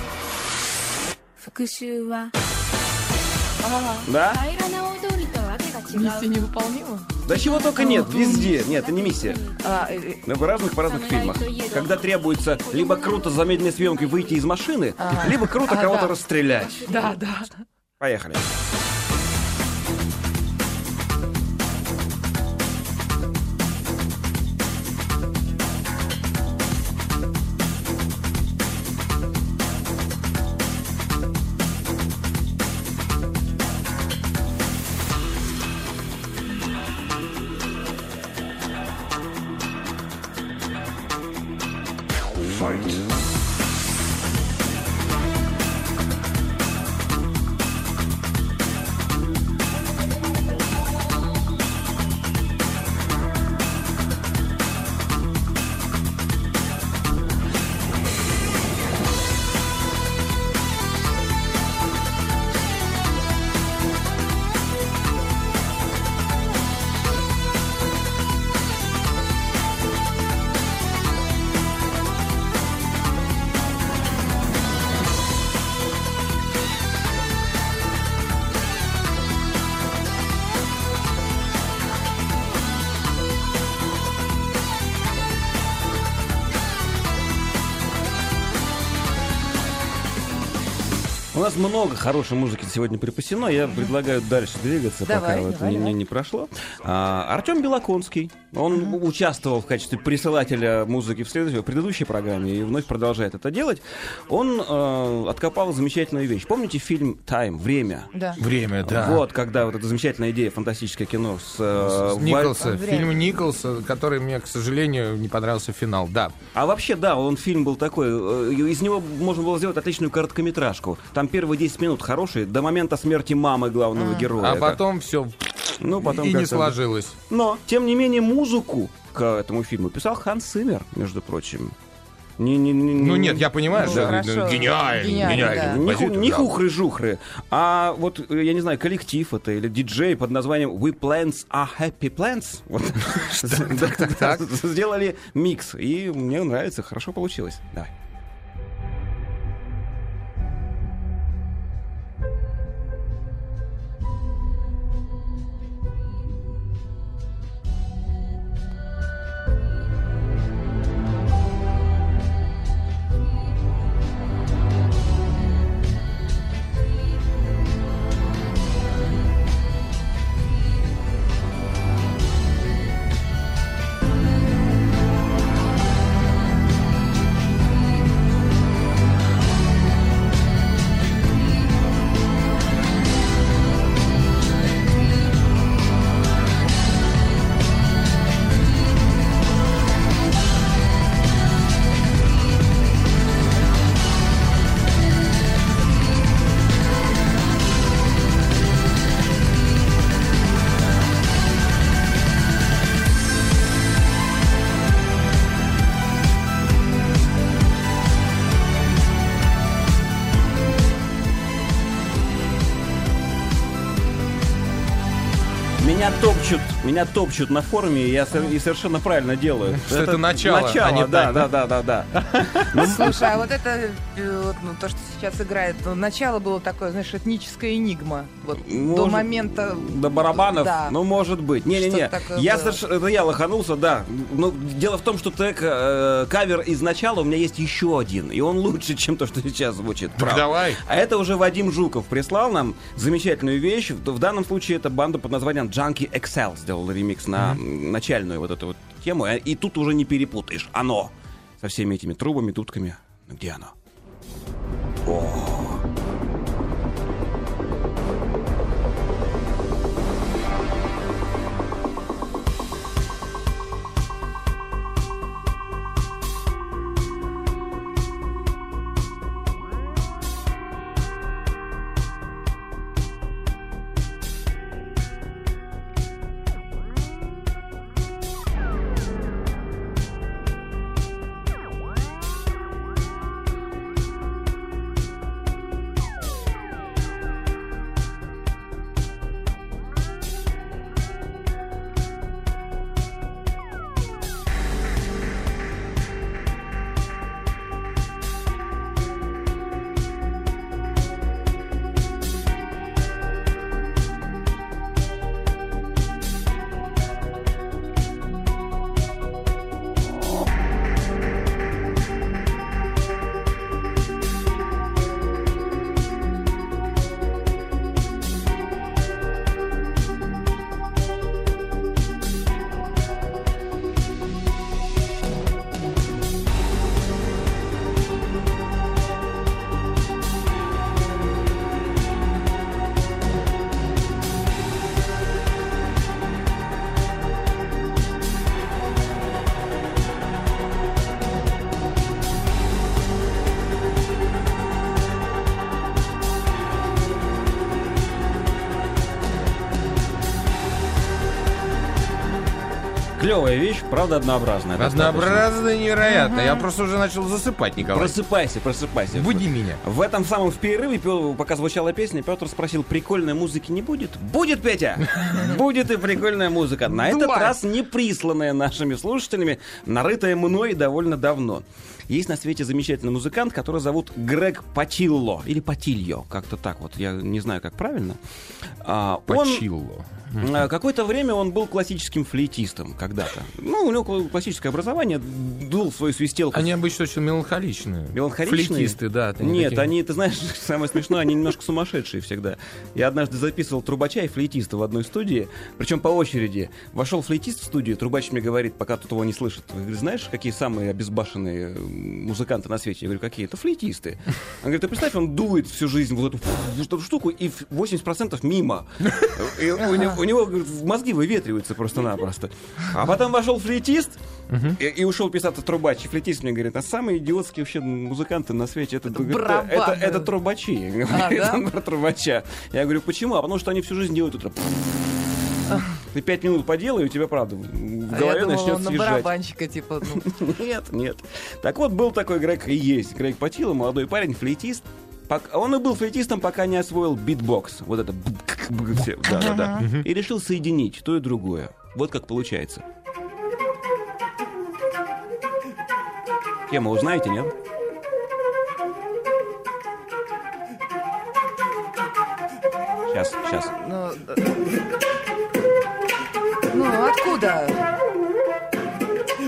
Да? 4.08 4.34
Миссия 5.94 6.28
невыполнима? 6.28 7.00
Да 7.28 7.38
чего 7.38 7.60
только 7.60 7.84
нет, 7.84 8.06
везде. 8.14 8.64
Нет, 8.68 8.84
это 8.84 8.94
не 8.94 9.02
миссия. 9.02 9.36
А, 9.66 9.88
э, 9.90 10.14
Но 10.26 10.36
в 10.36 10.44
разных 10.44 10.74
по 10.74 10.84
разных 10.84 11.04
фильмах. 11.04 11.36
Когда 11.74 11.98
требуется 11.98 12.58
либо 12.72 12.96
круто 12.96 13.30
с 13.30 13.34
замедленной 13.34 13.74
съемкой 13.74 14.08
выйти 14.08 14.36
из 14.36 14.46
машины, 14.46 14.96
а. 14.98 15.26
либо 15.28 15.48
круто 15.48 15.74
а, 15.74 15.82
кого-то 15.82 16.08
расстрелять. 16.08 16.72
Да, 16.88 17.14
да. 17.18 17.44
Поехали. 17.98 18.34
Поехали. 18.34 18.91
Нас 91.42 91.56
много 91.56 91.96
хорошей 91.96 92.38
музыки 92.38 92.66
сегодня 92.72 92.98
припасено. 92.98 93.48
Я 93.48 93.68
предлагаю 93.68 94.22
дальше 94.22 94.54
двигаться, 94.64 95.06
Давай, 95.06 95.38
пока 95.42 95.52
давай, 95.58 95.72
не, 95.74 95.78
давай. 95.78 95.94
не 95.94 96.06
прошло. 96.06 96.48
А, 96.84 97.28
Артем 97.30 97.62
Белоконский. 97.62 98.32
Он 98.54 98.94
участвовал 99.02 99.62
в 99.62 99.66
качестве 99.66 99.98
присылателя 99.98 100.84
музыки 100.86 101.24
в, 101.24 101.30
следующей, 101.30 101.60
в 101.60 101.64
предыдущей 101.64 102.04
программе 102.04 102.52
и 102.52 102.64
вновь 102.64 102.86
продолжает 102.86 103.34
это 103.34 103.50
делать. 103.50 103.82
Он 104.28 104.60
э, 104.62 105.30
откопал 105.30 105.72
замечательную 105.72 106.28
вещь. 106.28 106.46
Помните 106.46 106.78
фильм 106.78 107.18
«Тайм» 107.26 107.58
«Время»? 107.58 108.08
Да. 108.14 108.36
Время, 108.38 108.84
да. 108.84 109.08
Вот, 109.10 109.32
когда 109.32 109.66
вот 109.66 109.76
эта 109.76 109.88
замечательная 109.88 110.32
идея, 110.32 110.52
фантастическое 110.52 111.06
кино 111.06 111.40
с... 111.40 111.56
э, 111.60 112.16
С 112.18 112.22
Николса, 112.22 112.72
Время. 112.72 112.98
фильм 112.98 113.18
Николса, 113.18 113.82
который 113.88 114.20
мне, 114.20 114.38
к 114.42 114.48
сожалению, 114.48 115.16
не 115.18 115.30
понравился 115.30 115.72
финал. 115.72 116.10
Да. 116.12 116.32
А 116.54 116.66
вообще, 116.66 116.98
да, 116.98 117.16
он 117.16 117.38
фильм 117.38 117.64
был 117.64 117.78
такой, 117.78 118.08
э, 118.10 118.54
из 118.54 118.82
него 118.82 119.00
можно 119.00 119.44
было 119.44 119.58
сделать 119.60 119.78
отличную 119.78 120.12
короткометражку. 120.12 120.98
Там 121.14 121.30
первые 121.32 121.58
10 121.58 121.82
минут 121.82 122.02
хорошие, 122.02 122.46
до 122.46 122.62
момента 122.62 122.98
смерти 122.98 123.34
мамы 123.34 123.70
главного 123.70 124.14
героя. 124.16 124.52
А 124.52 124.56
потом 124.56 125.00
все 125.00 125.28
ну, 125.80 126.02
потом 126.02 126.28
и 126.28 126.34
не 126.34 126.46
сложилось. 126.46 127.12
Но, 127.30 127.58
тем 127.66 127.86
не 127.86 127.96
менее, 127.96 128.22
музыку 128.22 128.90
к 129.14 129.22
этому 129.40 129.64
фильму 129.64 129.90
писал 129.90 130.16
Ханс 130.16 130.46
Симмер, 130.46 130.84
между 130.96 131.22
прочим. 131.22 131.72
Не, 132.38 132.58
не, 132.58 132.72
не, 132.72 132.94
Ну 132.94 133.16
не- 133.18 133.28
нет, 133.28 133.38
я 133.38 133.50
понимаю, 133.50 133.86
Ну, 133.86 133.92
что 133.92 134.06
хорошо. 134.06 134.48
гениально, 134.50 135.08
Гениально, 135.08 135.36
гениально. 135.36 135.86
да. 135.86 136.06
Не, 136.16 136.30
да. 136.30 136.36
хухры-жухры, 136.38 137.20
а 137.52 137.94
вот, 137.98 138.20
я 138.32 138.54
не 138.54 138.62
знаю, 138.62 138.80
коллектив 138.80 139.32
это 139.34 139.52
или 139.52 139.68
диджей 139.68 140.16
под 140.16 140.32
названием 140.32 140.72
We 140.72 140.98
Plants 140.98 141.46
Are 141.52 141.68
Happy 141.78 142.10
Plants. 142.10 142.62
Вот. 142.68 142.82
Да, 144.20 144.38
да, 144.38 144.46
Сделали 144.64 145.18
микс, 145.36 145.76
и 145.76 146.10
мне 146.10 146.42
нравится, 146.42 146.82
хорошо 146.82 147.12
получилось. 147.12 147.60
Давай. 147.74 147.90
Меня 216.92 217.06
топчут 217.06 217.50
на 217.50 217.62
форуме, 217.62 218.04
и 218.04 218.12
я 218.12 218.24
и 218.24 218.60
совершенно 218.60 219.00
правильно 219.00 219.36
делаю. 219.36 219.78
Что 219.88 220.04
это 220.04 220.18
начало, 220.18 220.62
Начало, 220.62 220.88
а 220.88 220.92
не 220.92 221.08
да, 221.08 221.32
да, 221.32 221.48
да, 221.48 221.68
да, 221.68 221.82
да. 221.82 222.06
Слушай, 222.96 223.34
а 223.34 223.38
вот 223.38 223.52
это, 223.52 223.90
э, 224.18 224.42
вот, 224.44 224.56
ну, 224.64 224.72
то, 224.80 224.90
что 224.90 224.98
сейчас 225.18 225.40
играет, 225.42 225.76
ну, 225.86 225.96
начало 225.96 226.40
было 226.40 226.60
такое, 226.60 226.92
знаешь, 226.92 227.14
этническая 227.14 227.76
энигма. 227.76 228.26
Вот 228.46 228.60
до 228.68 229.08
момента... 229.08 229.76
До 229.76 230.10
барабанов? 230.10 230.66
Да. 230.66 230.90
Ну, 230.92 231.04
может 231.04 231.42
быть. 231.42 231.66
Не-не-не. 231.66 232.10
Я 232.38 232.58
совершенно... 232.58 232.94
Это 232.94 233.08
я 233.08 233.24
лоханулся, 233.24 233.76
да. 233.76 234.06
Но 234.32 234.52
дело 234.52 234.98
в 234.98 235.02
том, 235.02 235.18
что 235.18 235.32
трек, 235.32 235.60
э, 235.62 236.26
кавер 236.30 236.62
из 236.62 236.82
начала 236.82 237.22
у 237.22 237.24
меня 237.24 237.38
есть 237.38 237.60
еще 237.60 238.00
один. 238.00 238.32
И 238.32 238.40
он 238.42 238.58
лучше, 238.58 238.96
чем 238.96 239.18
то, 239.18 239.28
что 239.28 239.42
сейчас 239.42 239.76
звучит. 239.76 240.12
Давай. 240.18 240.76
А 240.88 240.96
это 240.96 241.18
уже 241.18 241.38
Вадим 241.38 241.72
Жуков 241.72 242.06
прислал 242.06 242.52
нам 242.52 242.76
замечательную 242.96 243.60
вещь. 243.60 243.92
В 243.92 244.12
в 244.12 244.20
данном 244.20 244.46
случае 244.46 244.78
это 244.78 244.90
банда 244.90 245.20
под 245.20 245.32
названием 245.32 245.68
Junkie 245.68 246.10
XL 246.12 246.58
сделала 246.58 246.81
ремикс 246.90 247.28
на 247.28 247.52
м, 247.52 247.92
начальную 247.92 248.40
вот 248.40 248.50
эту 248.52 248.68
вот 248.68 248.78
тему. 249.04 249.26
Э, 249.26 249.38
И 249.38 249.56
тут 249.56 249.78
уже 249.78 249.94
не 249.94 250.06
перепутаешь. 250.06 250.70
Оно. 250.74 251.12
Со 251.60 251.68
всеми 251.68 251.96
этими 251.96 252.14
трубами, 252.14 252.52
тутками. 252.52 252.96
Ну, 253.28 253.36
Где 253.36 253.52
оно? 253.52 253.68
Клевая 255.06 255.51
правда 354.02 354.16
однообразная. 354.16 354.78
Однообразно 354.78 355.78
невероятно. 355.78 356.40
Я 356.40 356.56
просто 356.56 356.84
уже 356.84 356.98
начал 356.98 357.24
засыпать, 357.24 357.78
Николай. 357.78 358.00
Просыпайся, 358.00 358.60
просыпайся. 358.60 359.20
Буди 359.20 359.48
меня. 359.48 359.78
В 359.86 360.02
этом 360.02 360.26
самом 360.26 360.50
в 360.52 360.58
перерыве, 360.58 361.36
пока 361.36 361.56
звучала 361.56 361.94
песня, 361.94 362.24
Петр 362.24 362.48
спросил, 362.48 362.84
прикольной 362.84 363.36
музыки 363.36 363.72
не 363.72 363.84
будет? 363.84 364.18
Будет, 364.18 364.62
Петя! 364.62 364.98
Будет 365.58 365.92
и 365.92 365.98
прикольная 365.98 366.50
музыка. 366.50 366.90
На 366.90 367.10
этот 367.10 367.30
раз 367.30 367.64
не 367.64 367.84
присланная 367.84 368.54
нашими 368.54 368.96
слушателями, 368.96 369.60
нарытая 369.86 370.36
мной 370.36 370.74
довольно 370.74 371.16
давно. 371.16 371.62
Есть 372.08 372.28
на 372.28 372.36
свете 372.36 372.66
замечательный 372.66 373.12
музыкант, 373.12 373.54
который 373.54 373.82
зовут 373.82 374.12
Грег 374.16 374.64
Патилло. 374.74 375.44
Или 375.46 375.60
Патильо, 375.60 376.26
как-то 376.30 376.58
так 376.58 376.82
вот. 376.82 376.98
Я 376.98 377.12
не 377.12 377.40
знаю, 377.40 377.62
как 377.62 377.74
правильно. 377.74 378.16
А, 378.80 379.22
а, 380.54 380.68
Какое-то 380.68 381.06
время 381.06 381.34
он 381.34 381.52
был 381.52 381.68
классическим 381.68 382.26
флейтистом 382.26 382.94
когда-то. 382.94 383.44
Ну, 383.58 383.86
у 383.86 383.92
него 383.92 384.04
кла- 384.04 384.30
классическое 384.30 384.72
образование, 384.72 385.20
дул 385.20 385.92
свою 385.92 386.14
свистелку. 386.14 386.58
Они 386.58 386.72
обычно 386.72 387.04
очень 387.04 387.22
меланхоличные. 387.22 388.08
Меланхоличные? 388.14 388.66
Флейтисты, 388.68 389.10
да. 389.10 389.32
это 389.32 389.44
Нет, 389.44 389.70
такие- 389.72 389.82
они, 389.82 390.04
ты 390.04 390.14
знаешь, 390.14 390.38
самое 390.62 390.90
смешное, 390.90 391.20
они 391.22 391.34
немножко 391.34 391.64
сумасшедшие 391.64 392.22
всегда. 392.22 392.58
Я 392.96 393.08
однажды 393.08 393.38
записывал 393.38 393.82
трубача 393.82 394.22
и 394.22 394.28
флейтиста 394.28 394.78
в 394.78 394.84
одной 394.84 395.04
студии, 395.04 395.48
причем 395.78 396.00
по 396.00 396.08
очереди. 396.10 396.70
Вошел 396.94 397.22
флейтист 397.22 397.62
в 397.62 397.66
студию, 397.66 397.98
трубач 397.98 398.32
мне 398.32 398.42
говорит, 398.42 398.76
пока 398.76 398.98
тут 398.98 399.12
его 399.12 399.24
не 399.26 399.34
слышит. 399.34 399.64
Говорит, 399.74 399.98
знаешь, 400.00 400.28
какие 400.32 400.52
самые 400.54 400.90
обезбашенные 400.92 401.76
э, 401.76 401.80
музыканты 401.80 402.70
на 402.70 402.78
свете? 402.78 403.00
Я 403.02 403.08
говорю, 403.08 403.20
какие? 403.20 403.46
Это 403.46 403.58
флейтисты. 403.58 404.18
Он 404.28 404.66
говорит, 404.66 404.82
ты 404.82 404.88
представь, 404.88 405.16
он 405.16 405.36
дует 405.36 405.68
всю 405.68 405.88
жизнь 405.88 406.16
вот 406.16 406.36
эту, 406.36 406.44
вот 406.78 406.88
эту 406.88 407.02
штуку, 407.02 407.30
и 407.30 407.50
в 407.50 407.64
80% 407.72 408.40
мимо. 408.44 408.86
И 409.62 409.70
у 409.72 409.96
него, 409.96 410.21
у 410.22 410.24
него, 410.24 410.46
говорит, 410.46 410.68
мозги 410.84 411.14
выветриваются 411.14 411.74
просто-напросто. 411.74 412.52
А 412.94 413.08
потом 413.08 413.32
вошел 413.32 413.60
флейтист, 413.60 414.12
и, 414.80 414.86
и 414.86 415.04
ушел 415.04 415.30
писаться 415.32 415.62
трубач. 415.64 416.06
И 416.06 416.08
флейтист 416.08 416.44
мне 416.44 416.52
говорит, 416.52 416.76
а 416.76 416.82
самые 416.84 417.18
идиотские 417.18 417.64
вообще 417.64 417.80
музыканты 417.80 418.54
на 418.54 418.68
свете 418.68 418.98
это, 418.98 419.10
это, 419.10 419.24
барабаны. 419.24 419.70
это, 419.72 419.92
это 419.94 420.20
трубачи. 420.20 420.90
Говорит 420.92 421.40
да? 421.40 421.60
про 421.72 421.82
трубача. 421.82 422.44
Я 422.72 422.84
говорю, 422.84 423.02
почему? 423.02 423.36
А 423.36 423.42
потому 423.42 423.60
что 423.60 423.72
они 423.72 423.82
всю 423.82 423.96
жизнь 423.96 424.14
делают 424.14 424.36
утро. 424.36 424.52
Ты 426.14 426.22
пять 426.22 426.44
минут 426.44 426.66
поделай, 426.66 427.04
и 427.04 427.06
у 427.06 427.10
тебя, 427.10 427.28
правда, 427.28 427.56
в 427.56 427.64
А 428.14 428.18
голове 428.18 428.42
думала, 428.42 428.58
начнет 428.58 428.80
на 428.80 428.90
съезжать. 428.90 429.10
барабанщика, 429.10 429.68
типа, 429.68 430.02
ну, 430.40 430.54
Нет, 430.60 430.92
нет. 430.92 431.18
Так 431.64 431.78
вот, 431.78 431.94
был 431.94 432.12
такой 432.12 432.40
Грег 432.40 432.68
и 432.68 432.76
есть. 432.76 433.16
Грег 433.16 433.38
Патило, 433.38 433.74
молодой 433.74 434.06
парень, 434.08 434.34
флейтист. 434.34 434.84
Он 435.54 435.76
и 435.76 435.80
был 435.80 435.96
флейтистом, 435.96 436.42
пока 436.42 436.66
не 436.66 436.78
освоил 436.78 437.16
битбокс. 437.16 437.82
Вот 437.82 438.00
это... 438.00 438.12
бк- 438.12 439.02
все. 439.02 439.16
Да-да-да. 439.30 439.82
И 440.04 440.14
решил 440.14 440.40
соединить 440.42 441.02
то 441.04 441.16
и 441.16 441.20
другое. 441.20 441.72
Вот 441.96 442.12
как 442.12 442.28
получается. 442.28 442.84
Тему 446.70 446.90
узнаете, 446.92 447.30
нет? 447.30 447.46
Сейчас, 453.14 453.32
сейчас. 453.50 453.70
ну, 453.88 454.10
ну, 456.74 456.86
откуда? 457.08 457.68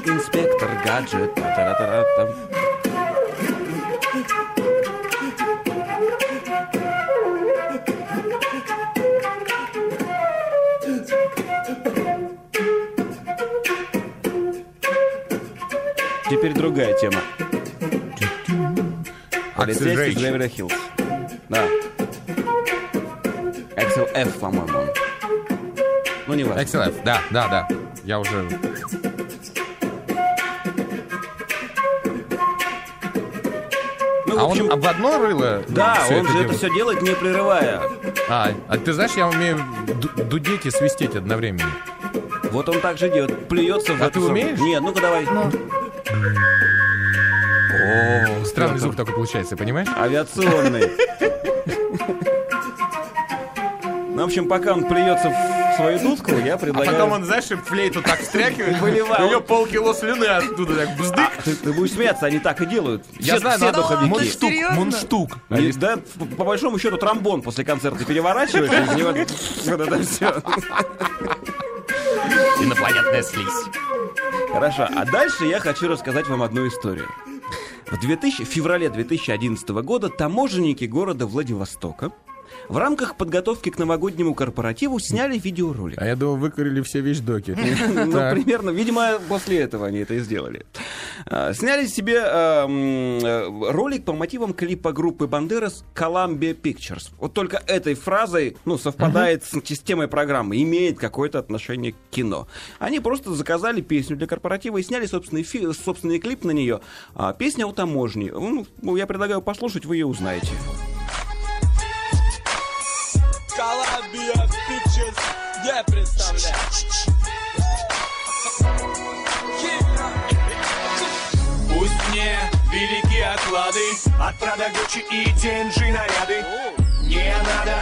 Инспектор 0.05 0.69
Гаджет. 0.85 1.33
Та-та-та-та-та. 1.35 2.52
Теперь 16.33 16.53
другая 16.53 16.97
тема. 16.97 17.19
Полицейский. 19.55 20.19
Джевери 20.19 20.47
Хиллз. 20.47 20.73
Да. 21.47 21.63
Axel 23.75 24.09
F, 24.15 24.39
по-моему. 24.39 24.87
Ну, 26.25 26.33
не 26.33 26.43
важно. 26.43 26.61
XLF, 26.61 27.03
да, 27.05 27.21
да, 27.29 27.47
да. 27.47 27.67
Я 28.03 28.19
уже... 28.19 28.47
Ну, 34.25 34.35
в 34.35 34.39
А 34.39 34.43
общем, 34.45 34.69
он 34.71 34.79
в 34.79 34.87
одно 34.87 35.17
рыло? 35.19 35.63
Да, 35.69 35.99
он 36.09 36.15
же 36.15 36.15
это 36.23 36.31
делает? 36.33 36.57
все 36.57 36.69
делает 36.73 37.01
не 37.01 37.11
прерывая. 37.11 37.81
А, 38.29 38.51
а 38.67 38.77
ты 38.77 38.93
знаешь, 38.93 39.11
я 39.15 39.27
умею 39.27 39.59
ду- 40.01 40.23
дудеть 40.23 40.65
и 40.65 40.71
свистеть 40.71 41.15
одновременно. 41.15 41.69
Вот 42.51 42.69
он 42.69 42.79
так 42.79 42.97
же 42.97 43.09
делает, 43.09 43.47
плюется 43.47 43.93
в 43.93 44.01
А 44.01 44.07
эту 44.07 44.21
ты 44.21 44.25
умеешь? 44.27 44.59
Нет, 44.59 44.81
ну-ка 44.81 45.01
давай. 45.01 45.25
О, 47.85 48.45
Странный 48.45 48.79
звук 48.79 48.95
такой 48.95 49.13
получается, 49.13 49.57
понимаешь? 49.57 49.87
Авиационный. 49.97 50.91
Ну, 54.15 54.21
в 54.21 54.25
общем, 54.25 54.47
пока 54.47 54.73
он 54.73 54.85
плюется 54.85 55.29
в 55.29 55.75
свою 55.75 55.97
дудку, 55.99 56.33
я 56.37 56.53
А 56.53 56.57
предлагаю... 56.59 56.91
потом 56.91 57.11
он, 57.13 57.25
знаешь, 57.25 57.45
флейту 57.65 58.03
так 58.03 58.19
встряхивает, 58.21 58.79
Выливает. 58.79 59.19
у 59.21 59.27
него 59.29 59.41
полкило 59.41 59.91
слюны 59.95 60.25
оттуда 60.25 60.75
так 60.85 60.95
бздык. 60.97 61.29
Ты, 61.43 61.55
ты 61.55 61.73
будешь 61.73 61.93
смеяться, 61.93 62.27
они 62.27 62.37
так 62.37 62.61
и 62.61 62.67
делают. 62.67 63.03
Я 63.17 63.33
все, 63.33 63.39
знаю, 63.39 63.57
все 63.57 63.71
духовики. 63.71 64.05
мундштук, 64.09 64.49
Серьезно? 64.51 64.75
мундштук. 64.75 65.37
Не- 65.49 65.71
да, 65.71 65.97
по, 66.19 66.25
по 66.25 66.43
большому 66.45 66.77
счету 66.77 66.97
тромбон 66.97 67.41
после 67.41 67.65
концерта 67.65 68.05
переворачиваешь, 68.05 68.71
из 68.71 68.95
него 68.95 69.09
вот 69.09 69.81
это 69.81 70.03
все. 70.03 70.43
Инопланетная 72.61 73.23
слизь. 73.23 73.65
Хорошо, 74.51 74.87
а 74.95 75.05
дальше 75.05 75.45
я 75.45 75.59
хочу 75.59 75.87
рассказать 75.87 76.27
вам 76.27 76.43
одну 76.43 76.67
историю. 76.67 77.07
В, 77.87 77.99
2000, 77.99 78.43
в 78.43 78.47
феврале 78.47 78.89
2011 78.89 79.69
года 79.69 80.09
таможенники 80.09 80.85
города 80.85 81.25
Владивостока 81.25 82.11
в 82.69 82.77
рамках 82.77 83.15
подготовки 83.17 83.69
к 83.69 83.77
новогоднему 83.77 84.33
корпоративу 84.33 84.99
сняли 84.99 85.37
видеоролик. 85.37 86.01
А 86.01 86.05
я 86.05 86.15
думал, 86.15 86.37
выкурили 86.37 86.81
все 86.81 87.01
вещдоки. 87.01 87.57
Ну, 87.93 88.11
примерно, 88.31 88.69
видимо, 88.71 89.19
после 89.27 89.59
этого 89.59 89.87
они 89.87 89.99
это 89.99 90.15
и 90.15 90.19
сделали. 90.19 90.65
А, 91.25 91.53
Сняли 91.53 91.85
себе 91.87 92.21
а, 92.23 92.65
м, 92.65 93.19
э, 93.23 93.71
ролик 93.71 94.05
по 94.05 94.13
мотивам 94.13 94.53
клипа 94.53 94.91
группы 94.91 95.27
Бандерас 95.27 95.83
Columbia 95.95 96.59
Pictures. 96.59 97.11
Вот 97.19 97.33
только 97.33 97.61
этой 97.67 97.93
фразой, 97.95 98.57
ну, 98.65 98.77
совпадает 98.77 99.43
с 99.43 99.51
системой 99.65 100.07
программы, 100.07 100.61
имеет 100.61 100.97
какое-то 100.99 101.39
отношение 101.39 101.93
к 101.93 101.95
кино. 102.11 102.47
Они 102.79 102.99
просто 102.99 103.33
заказали 103.33 103.81
песню 103.81 104.15
для 104.17 104.27
корпоратива 104.27 104.77
и 104.77 104.83
сняли 104.83 105.05
собственный, 105.05 105.43
фи- 105.43 105.71
собственный 105.73 106.19
клип 106.19 106.43
на 106.43 106.51
нее. 106.51 106.81
А, 107.15 107.33
песня 107.33 107.65
о 107.65 107.71
таможне. 107.71 108.31
Ну, 108.81 108.95
я 108.95 109.07
предлагаю 109.07 109.41
послушать, 109.41 109.85
вы 109.85 109.97
ее 109.97 110.05
узнаете. 110.05 110.49
Columbia 113.63 114.45
Pictures 114.67 115.15
не 115.63 115.83
представляет. 115.85 116.53
Пусть 121.69 122.09
мне 122.09 122.37
велики 122.73 123.21
оклады 123.21 123.79
От 124.19 124.37
Прада, 124.37 124.69
Гуччи 124.71 124.99
и 125.09 125.27
TNG 125.27 125.93
наряды. 125.93 126.45
Не 127.03 127.33
надо, 127.37 127.77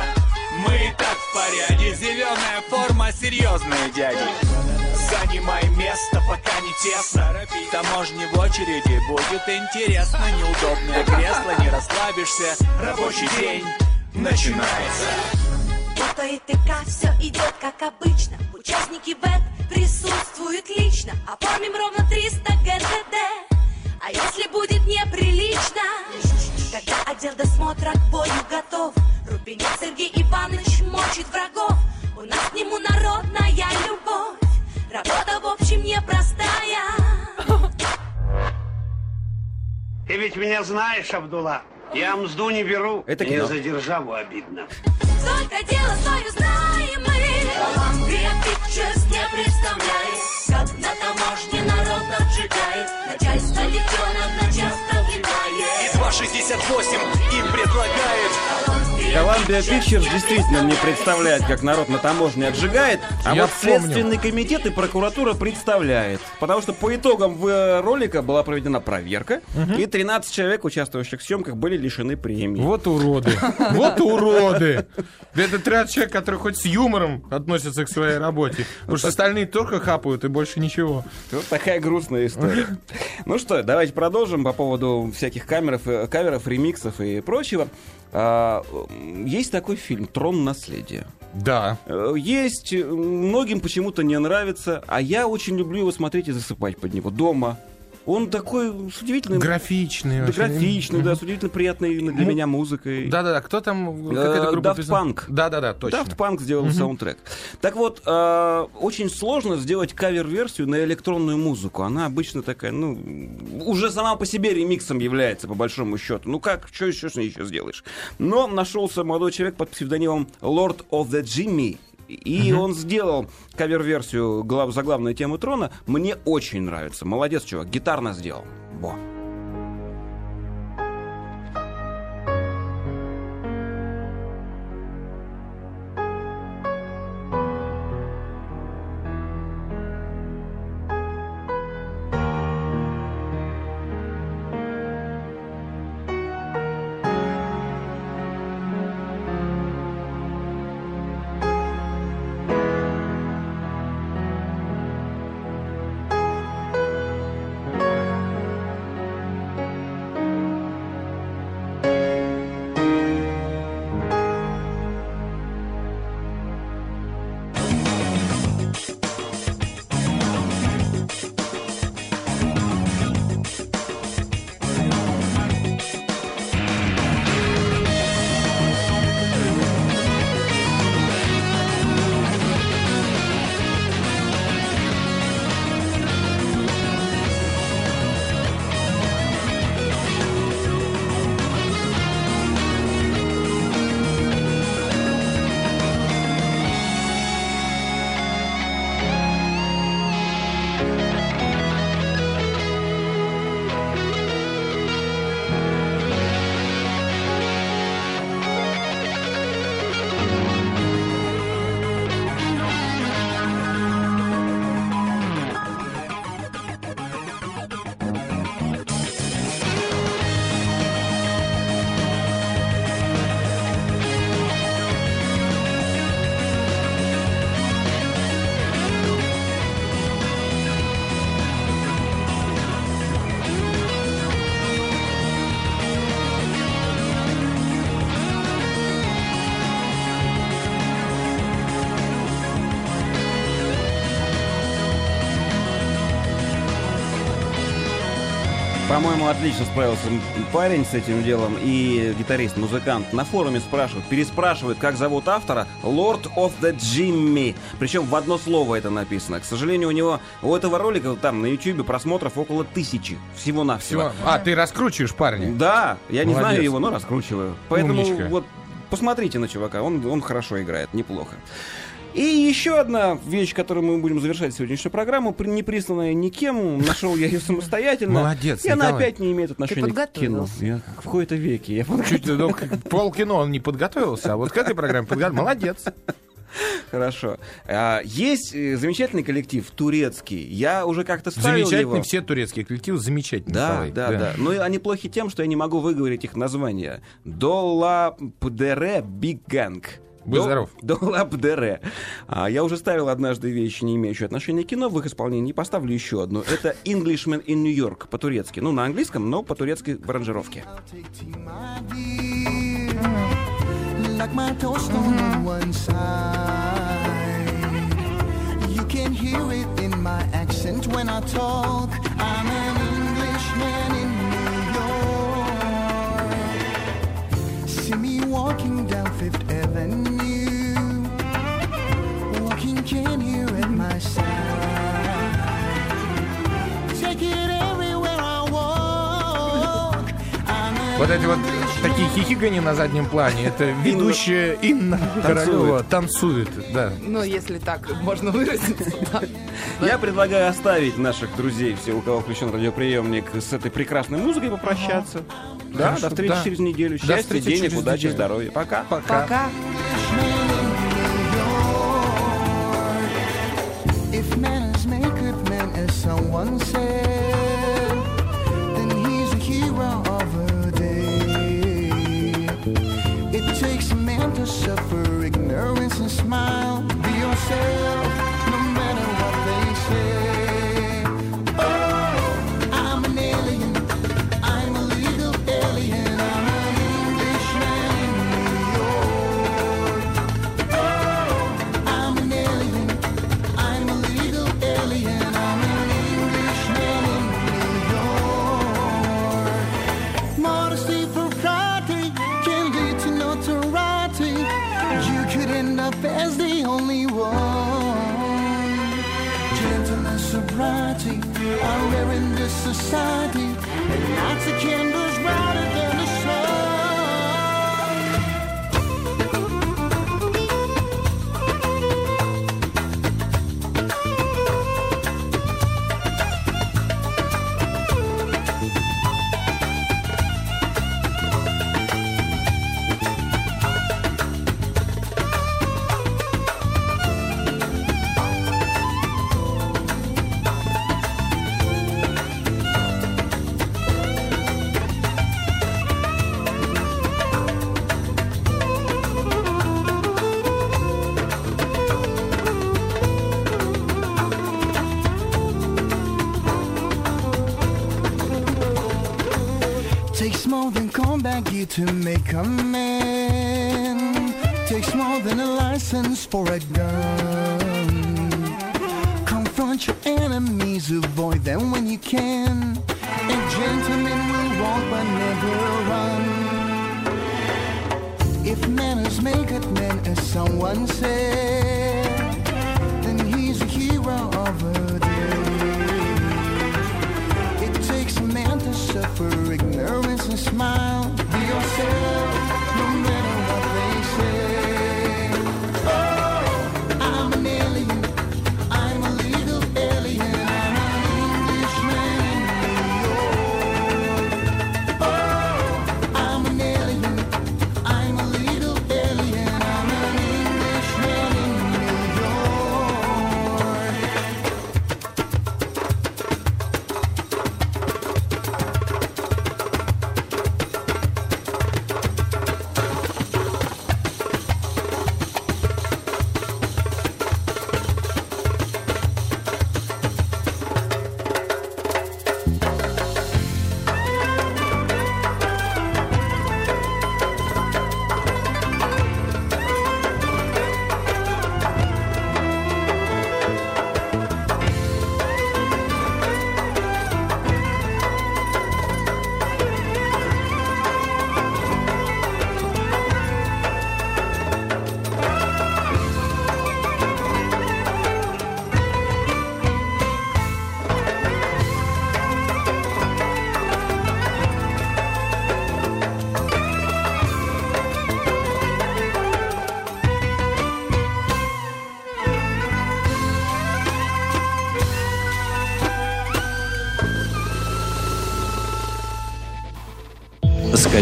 мы 0.59 0.75
и 0.75 0.91
так 0.91 1.17
в 1.17 1.33
порядке. 1.33 1.95
Зеленая 1.95 2.61
форма, 2.69 3.11
серьезные 3.11 3.89
дяди. 3.95 4.29
Занимай 4.93 5.67
место, 5.69 6.21
пока 6.27 6.61
не 6.61 6.73
тесно. 6.83 7.35
Таможни 7.71 8.25
в 8.25 8.37
очереди, 8.37 9.01
будет 9.07 9.49
интересно. 9.49 10.29
Неудобное 10.37 11.03
кресло, 11.05 11.55
не 11.59 11.69
расслабишься. 11.69 12.55
Рабочий 12.79 13.27
день 13.39 13.65
начинается 14.13 15.40
У 15.97 16.13
ПТК 16.15 16.83
все 16.85 17.07
идет 17.19 17.53
как 17.59 17.81
обычно. 17.81 18.37
Участники 18.53 19.15
ВЭД 19.21 19.41
присутствуют 19.69 20.69
лично. 20.69 21.13
Оформим 21.27 21.73
ровно 21.75 22.07
300 22.09 22.39
ГТД 22.63 23.15
А 24.01 24.09
если 24.09 24.47
будет 24.51 24.85
неприлично? 24.85 25.81
Когда 26.71 27.11
отдел 27.11 27.35
досмотра 27.35 27.91
к 27.91 28.11
бою 28.11 28.31
готов 28.49 28.93
Рубинец 29.29 29.67
Сергей 29.79 30.11
Иванович 30.15 30.81
мочит 30.83 31.27
врагов. 31.27 31.77
У 32.17 32.21
нас 32.21 32.49
к 32.49 32.53
нему 32.53 32.77
народная 32.79 33.51
любовь. 33.87 34.37
Работа 34.91 35.39
в 35.41 35.47
общем 35.47 35.83
непростая. 35.83 36.91
Ты 40.07 40.17
ведь 40.17 40.35
меня 40.35 40.63
знаешь, 40.63 41.13
Абдулла. 41.13 41.61
Я 41.93 42.15
мзду 42.15 42.49
не 42.49 42.63
беру. 42.63 43.03
Это 43.05 43.23
Мне 43.23 43.35
кино. 43.37 43.47
за 43.47 43.59
державу 43.59 44.13
обидно. 44.13 44.65
Только 44.97 45.63
дело 45.69 45.93
свое 46.03 46.31
знаем 46.31 47.01
мы 47.05 47.21
Columbia 47.61 48.31
Pictures 48.43 49.03
не 49.11 49.23
представляет 49.35 50.21
Как 50.47 50.67
на 50.79 50.95
таможне 50.95 51.61
народ 51.61 52.03
отжигает 52.17 52.89
Начальство 53.07 53.61
легионов 53.61 54.31
на 54.41 54.47
час 54.47 54.73
И 55.93 55.97
268 56.11 56.99
им 57.37 57.51
предлагает 57.53 58.81
Columbia 59.13 59.59
Pictures 59.59 60.09
действительно 60.09 60.63
не 60.63 60.73
представляет, 60.75 61.43
как 61.43 61.63
народ 61.63 61.89
на 61.89 61.97
таможне 61.97 62.47
отжигает, 62.47 63.01
а 63.25 63.35
Я 63.35 63.41
вот 63.41 63.51
помню. 63.61 63.79
Следственный 63.81 64.17
комитет 64.17 64.65
и 64.65 64.69
прокуратура 64.69 65.33
представляет. 65.33 66.21
Потому 66.39 66.61
что 66.61 66.71
по 66.71 66.95
итогам 66.95 67.37
э, 67.45 67.81
ролика 67.81 68.21
была 68.21 68.43
проведена 68.43 68.79
проверка, 68.79 69.41
и 69.77 69.85
13 69.85 70.33
человек, 70.33 70.63
участвующих 70.63 71.19
в 71.19 71.23
съемках, 71.23 71.57
были 71.57 71.75
лишены 71.75 72.15
премии. 72.15 72.61
Вот 72.61 72.87
уроды. 72.87 73.31
Вот 73.71 73.99
уроды. 73.99 74.85
Это 75.35 75.59
13 75.59 75.93
человек, 75.93 76.13
которые 76.13 76.39
хоть 76.39 76.57
с 76.57 76.65
юмором 76.65 77.25
относятся 77.29 77.83
к 77.83 77.89
своей 77.89 78.17
работе. 78.17 78.65
Потому 78.81 78.97
что 78.97 79.07
остальные 79.09 79.45
только 79.45 79.81
хапают 79.81 80.23
и 80.23 80.29
больше 80.29 80.61
ничего. 80.61 81.03
Вот 81.31 81.45
такая 81.47 81.81
грустная 81.81 82.27
история. 82.27 82.67
Ну 83.25 83.37
что, 83.37 83.61
давайте 83.61 83.93
продолжим 83.93 84.43
по 84.43 84.51
поводу 84.51 85.11
всяких 85.15 85.45
камеров, 85.45 85.81
э, 85.85 86.00
каверов, 86.09 86.47
ремиксов 86.47 86.99
и 87.01 87.21
прочего. 87.21 87.67
А, 88.11 88.63
Есть 89.25 89.51
такой 89.51 89.75
фильм 89.75 90.05
«Трон 90.05 90.43
наследия». 90.43 91.07
Да. 91.33 91.77
Э, 91.85 92.13
Есть, 92.17 92.73
многим 92.73 93.61
почему-то 93.61 94.03
не 94.03 94.19
нравится, 94.19 94.83
а 94.87 95.01
я 95.01 95.27
очень 95.27 95.55
люблю 95.57 95.79
его 95.79 95.91
смотреть 95.91 96.27
и 96.27 96.31
засыпать 96.31 96.77
под 96.77 96.93
него 96.93 97.09
дома. 97.09 97.57
Он 98.05 98.29
такой 98.29 98.91
с 98.91 99.01
удивительным... 99.01 99.39
Графичный. 99.39 100.25
да, 100.25 100.31
графичный, 100.31 101.01
да, 101.01 101.15
с 101.15 101.21
удивительно 101.21 101.49
приятной 101.49 101.97
для 101.97 102.25
меня 102.25 102.47
музыкой. 102.47 103.07
Да-да-да, 103.07 103.41
кто 103.41 103.61
там? 103.61 104.11
Э, 104.11 104.15
Какая-то 104.15 104.51
группа 104.51 104.67
Daft 104.67 104.75
писала? 104.75 105.05
Punk. 105.05 105.23
Да-да-да, 105.27 105.73
точно. 105.73 105.97
Daft 105.97 106.17
Punk 106.17 106.41
сделал 106.41 106.69
саундтрек. 106.71 107.17
Так 107.61 107.75
вот, 107.75 108.01
э, 108.05 108.67
очень 108.79 109.09
сложно 109.09 109.57
сделать 109.57 109.93
кавер-версию 109.93 110.67
на 110.67 110.83
электронную 110.83 111.37
музыку. 111.37 111.83
Она 111.83 112.07
обычно 112.07 112.41
такая, 112.41 112.71
ну, 112.71 112.99
уже 113.65 113.91
сама 113.91 114.15
по 114.15 114.25
себе 114.25 114.53
ремиксом 114.53 114.99
является, 114.99 115.47
по 115.47 115.55
большому 115.55 115.97
счету. 115.97 116.29
Ну 116.29 116.39
как, 116.39 116.67
что 116.71 116.85
еще 116.85 117.09
ней 117.15 117.29
еще 117.29 117.45
сделаешь? 117.45 117.83
Но 118.19 118.47
нашелся 118.47 119.03
молодой 119.03 119.31
человек 119.31 119.55
под 119.55 119.69
псевдонимом 119.69 120.27
Lord 120.41 120.85
of 120.91 121.09
the 121.09 121.21
Jimmy. 121.21 121.77
И 122.11 122.51
он 122.51 122.73
сделал 122.73 123.27
кавер-версию 123.55 124.43
глав, 124.43 124.73
заглавной 124.73 125.13
темы 125.13 125.37
трона. 125.37 125.71
Мне 125.87 126.15
очень 126.25 126.61
нравится. 126.61 127.05
Молодец, 127.05 127.43
чувак. 127.43 127.69
Гитарно 127.69 128.13
сделал. 128.13 128.45
Во. 128.79 128.95
По-моему, 249.01 249.29
отлично 249.29 249.65
справился 249.65 250.03
парень 250.53 250.85
с 250.85 250.93
этим 250.93 251.23
делом 251.23 251.57
и 251.59 252.13
гитарист, 252.19 252.55
музыкант. 252.57 253.13
На 253.13 253.25
форуме 253.25 253.59
спрашивают, 253.59 254.05
переспрашивают, 254.05 254.77
как 254.77 254.95
зовут 254.95 255.27
автора. 255.27 255.65
Lord 255.81 256.31
of 256.35 256.51
the 256.61 256.75
Jimmy. 256.75 257.55
Причем 257.79 258.05
в 258.05 258.13
одно 258.15 258.37
слово 258.37 258.75
это 258.75 258.91
написано. 258.91 259.39
К 259.39 259.43
сожалению, 259.43 259.89
у 259.89 259.91
него 259.91 260.19
у 260.43 260.55
этого 260.55 260.77
ролика 260.77 261.15
там 261.19 261.41
на 261.41 261.47
YouTube 261.47 261.83
просмотров 261.83 262.37
около 262.37 262.63
тысячи. 262.63 263.17
Всего-навсего. 263.35 264.11
Всё. 264.11 264.11
А, 264.23 264.37
ты 264.37 264.53
раскручиваешь 264.53 265.15
парня? 265.15 265.51
Да, 265.51 265.97
я 266.07 266.23
не 266.23 266.33
Молодец. 266.33 266.49
знаю 266.49 266.63
его, 266.63 266.77
но 266.77 266.91
раскручиваю. 266.91 267.55
Поэтому 267.69 268.03
Умничка. 268.03 268.27
вот 268.27 268.45
посмотрите 268.91 269.39
на 269.39 269.47
чувака, 269.47 269.81
он, 269.81 270.05
он 270.05 270.21
хорошо 270.21 270.61
играет, 270.61 270.93
неплохо. 270.93 271.33
И 272.13 272.21
еще 272.21 272.77
одна 272.79 273.17
вещь, 273.25 273.53
которую 273.53 273.85
мы 273.85 273.97
будем 273.99 274.19
завершать 274.19 274.53
сегодняшнюю 274.53 274.91
программу, 274.91 275.35
не 275.39 275.63
присланная 275.63 276.13
никем, 276.13 276.79
нашел 276.79 277.15
я 277.15 277.27
ее 277.27 277.39
самостоятельно. 277.39 278.19
Молодец, 278.21 278.65
И 278.65 278.69
она 278.69 278.87
Николай. 278.87 279.03
опять 279.03 279.19
не 279.19 279.31
имеет 279.31 279.51
отношения 279.51 279.93
к 279.93 280.11
кино. 280.11 280.47
Я 280.59 280.81
в 280.97 281.09
кои-то 281.09 281.35
веки. 281.35 281.71
Я 281.71 281.85
Чуть 282.07 282.25
ну, 282.25 282.53
полкино 282.89 283.35
он 283.35 283.51
не 283.51 283.59
подготовился, 283.59 284.33
а 284.33 284.37
вот 284.37 284.51
к 284.51 284.57
этой 284.57 284.75
программе 284.75 285.07
подготовился. 285.07 285.41
Молодец. 285.41 285.85
Хорошо. 286.89 287.37
А, 287.65 288.01
Есть 288.03 288.53
э, 288.53 288.75
замечательный 288.75 289.23
коллектив 289.23 289.65
турецкий. 289.71 290.43
Я 290.43 290.85
уже 290.85 291.05
как-то 291.05 291.31
ставил 291.31 291.65
Замечательный, 291.65 291.93
его. 291.95 292.01
все 292.03 292.21
турецкие 292.21 292.65
коллективы 292.65 292.97
замечательные. 292.97 293.53
Да, 293.53 293.69
Николай. 293.85 293.91
да, 293.91 294.11
да, 294.11 294.33
Но 294.37 294.51
и 294.51 294.57
они 294.57 294.77
плохи 294.77 295.07
тем, 295.07 295.29
что 295.29 295.43
я 295.43 295.47
не 295.47 295.55
могу 295.55 295.79
выговорить 295.79 296.25
их 296.25 296.35
название. 296.35 297.01
Dolapdere 297.23 299.01
Big 299.01 299.47
Gang. 299.47 300.01
Будь 300.25 300.41
здоров. 300.41 300.69
Dolapdere. 300.81 301.81
А, 302.27 302.49
я 302.49 302.63
уже 302.63 302.77
ставил 302.77 303.09
однажды 303.09 303.51
вещи, 303.51 303.83
не 303.83 303.95
имеющие 303.95 304.25
отношения 304.25 304.63
к 304.63 304.67
кино, 304.67 304.89
в 304.89 304.99
их 304.99 305.05
исполнении. 305.05 305.51
Поставлю 305.51 305.93
еще 305.93 306.23
одну. 306.23 306.41
Это 306.41 306.75
Englishman 306.85 307.43
in 307.45 307.55
New 307.55 307.73
York 307.73 308.07
по-турецки. 308.09 308.59
Ну, 308.59 308.71
на 308.71 308.85
английском, 308.85 309.29
но 309.29 309.43
по-турецки 309.43 309.99
в 310.01 310.09
аранжировке. 310.09 310.65
like 314.21 314.35
my 314.35 314.53
toast 314.59 314.91
on 314.91 315.43
one 315.43 315.73
side. 315.73 315.97
You 318.69 318.83
can 318.85 319.11
hear 319.13 319.51
it 319.51 319.67
in 319.79 319.99
my 320.03 320.21
accent 320.31 320.85
when 320.93 321.09
I 321.09 321.21
talk. 321.21 321.90
Вот 341.01 341.09
эти 341.09 341.25
вот 341.25 341.39
такие 341.81 342.07
хихикания 342.09 342.61
на 342.61 342.75
заднем 342.75 343.07
плане. 343.07 343.45
Это 343.45 343.63
ведущая 343.83 344.53
Инна 344.61 344.99
Королева 345.23 345.81
танцует. 345.81 346.47
Да. 346.75 346.93
Ну, 347.01 347.23
если 347.23 347.57
так 347.57 347.89
можно 348.03 348.29
выразиться. 348.29 348.85
да. 349.79 349.87
Я 349.87 349.97
предлагаю 349.97 350.47
оставить 350.47 350.99
наших 350.99 351.35
друзей, 351.35 351.75
все, 351.81 351.93
у 351.93 352.01
кого 352.01 352.19
включен 352.21 352.53
радиоприемник, 352.53 353.25
с 353.33 353.51
этой 353.51 353.71
прекрасной 353.71 354.19
музыкой 354.19 354.51
попрощаться. 354.51 355.23
Да, 355.73 355.85
Хорошо, 355.87 356.01
до 356.01 356.09
встречи 356.09 356.33
да. 356.33 356.43
через 356.43 356.59
неделю. 356.59 356.99
До 356.99 357.05
Счастья, 357.07 357.23
встречи 357.23 357.45
денег, 357.45 357.61
через 357.63 357.77
удачи, 357.79 357.97
неделю. 357.97 358.13
здоровья. 358.13 358.51
Пока. 358.51 358.83
Пока. 358.87 359.21
Пока. 359.21 359.49
If 364.13 364.37
man 364.37 364.69
is 364.75 364.85
naked, 364.85 365.49
man, 365.49 365.71
as 365.73 365.95
someone 365.95 366.59
said, 366.59 367.00
to 374.45 374.47
suffer 374.47 375.23
ignorance 375.23 375.99
and 375.99 376.09
smile. 376.09 376.81
Be 376.81 377.11
yourself, 377.11 378.30
more 460.71 460.79
than 460.79 460.89
combat 460.89 461.43
gear 461.45 461.65
to 461.65 461.85
make 461.93 462.33
a 462.33 462.43
man. 462.43 463.97
Takes 464.67 464.93
more 464.93 465.19
than 465.19 465.39
a 465.39 465.45
license 465.45 466.25
for 466.25 466.51
a 466.51 466.59
gun. 466.59 467.89
Confront 469.25 469.87
your 469.87 469.95
enemies, 470.05 470.91
avoid 470.91 471.43
them 471.43 471.71
when 471.71 471.87
you 471.87 471.97
can. 471.97 472.77
A 473.07 473.49
gentleman 473.57 474.19
will 474.31 474.61
walk 474.61 474.83
but 474.89 475.03
never 475.03 475.55
run. 475.91 476.23
If 478.45 478.67
manners 478.67 479.21
make 479.21 479.51
a 479.51 479.59
man, 479.59 479.99
as 480.05 480.21
someone 480.21 480.87
said, 480.87 482.45
then 483.03 483.19
he's 483.33 483.61
a 483.61 483.65
hero 483.65 484.29
of 484.45 484.63
a 484.63 484.99
day. 484.99 485.41
It 487.65 487.73
takes 487.83 488.17
a 488.17 488.23
man 488.23 488.59
to 488.59 488.73
suffer 488.73 489.51
ignorance 489.51 490.00
smile. 490.37 491.20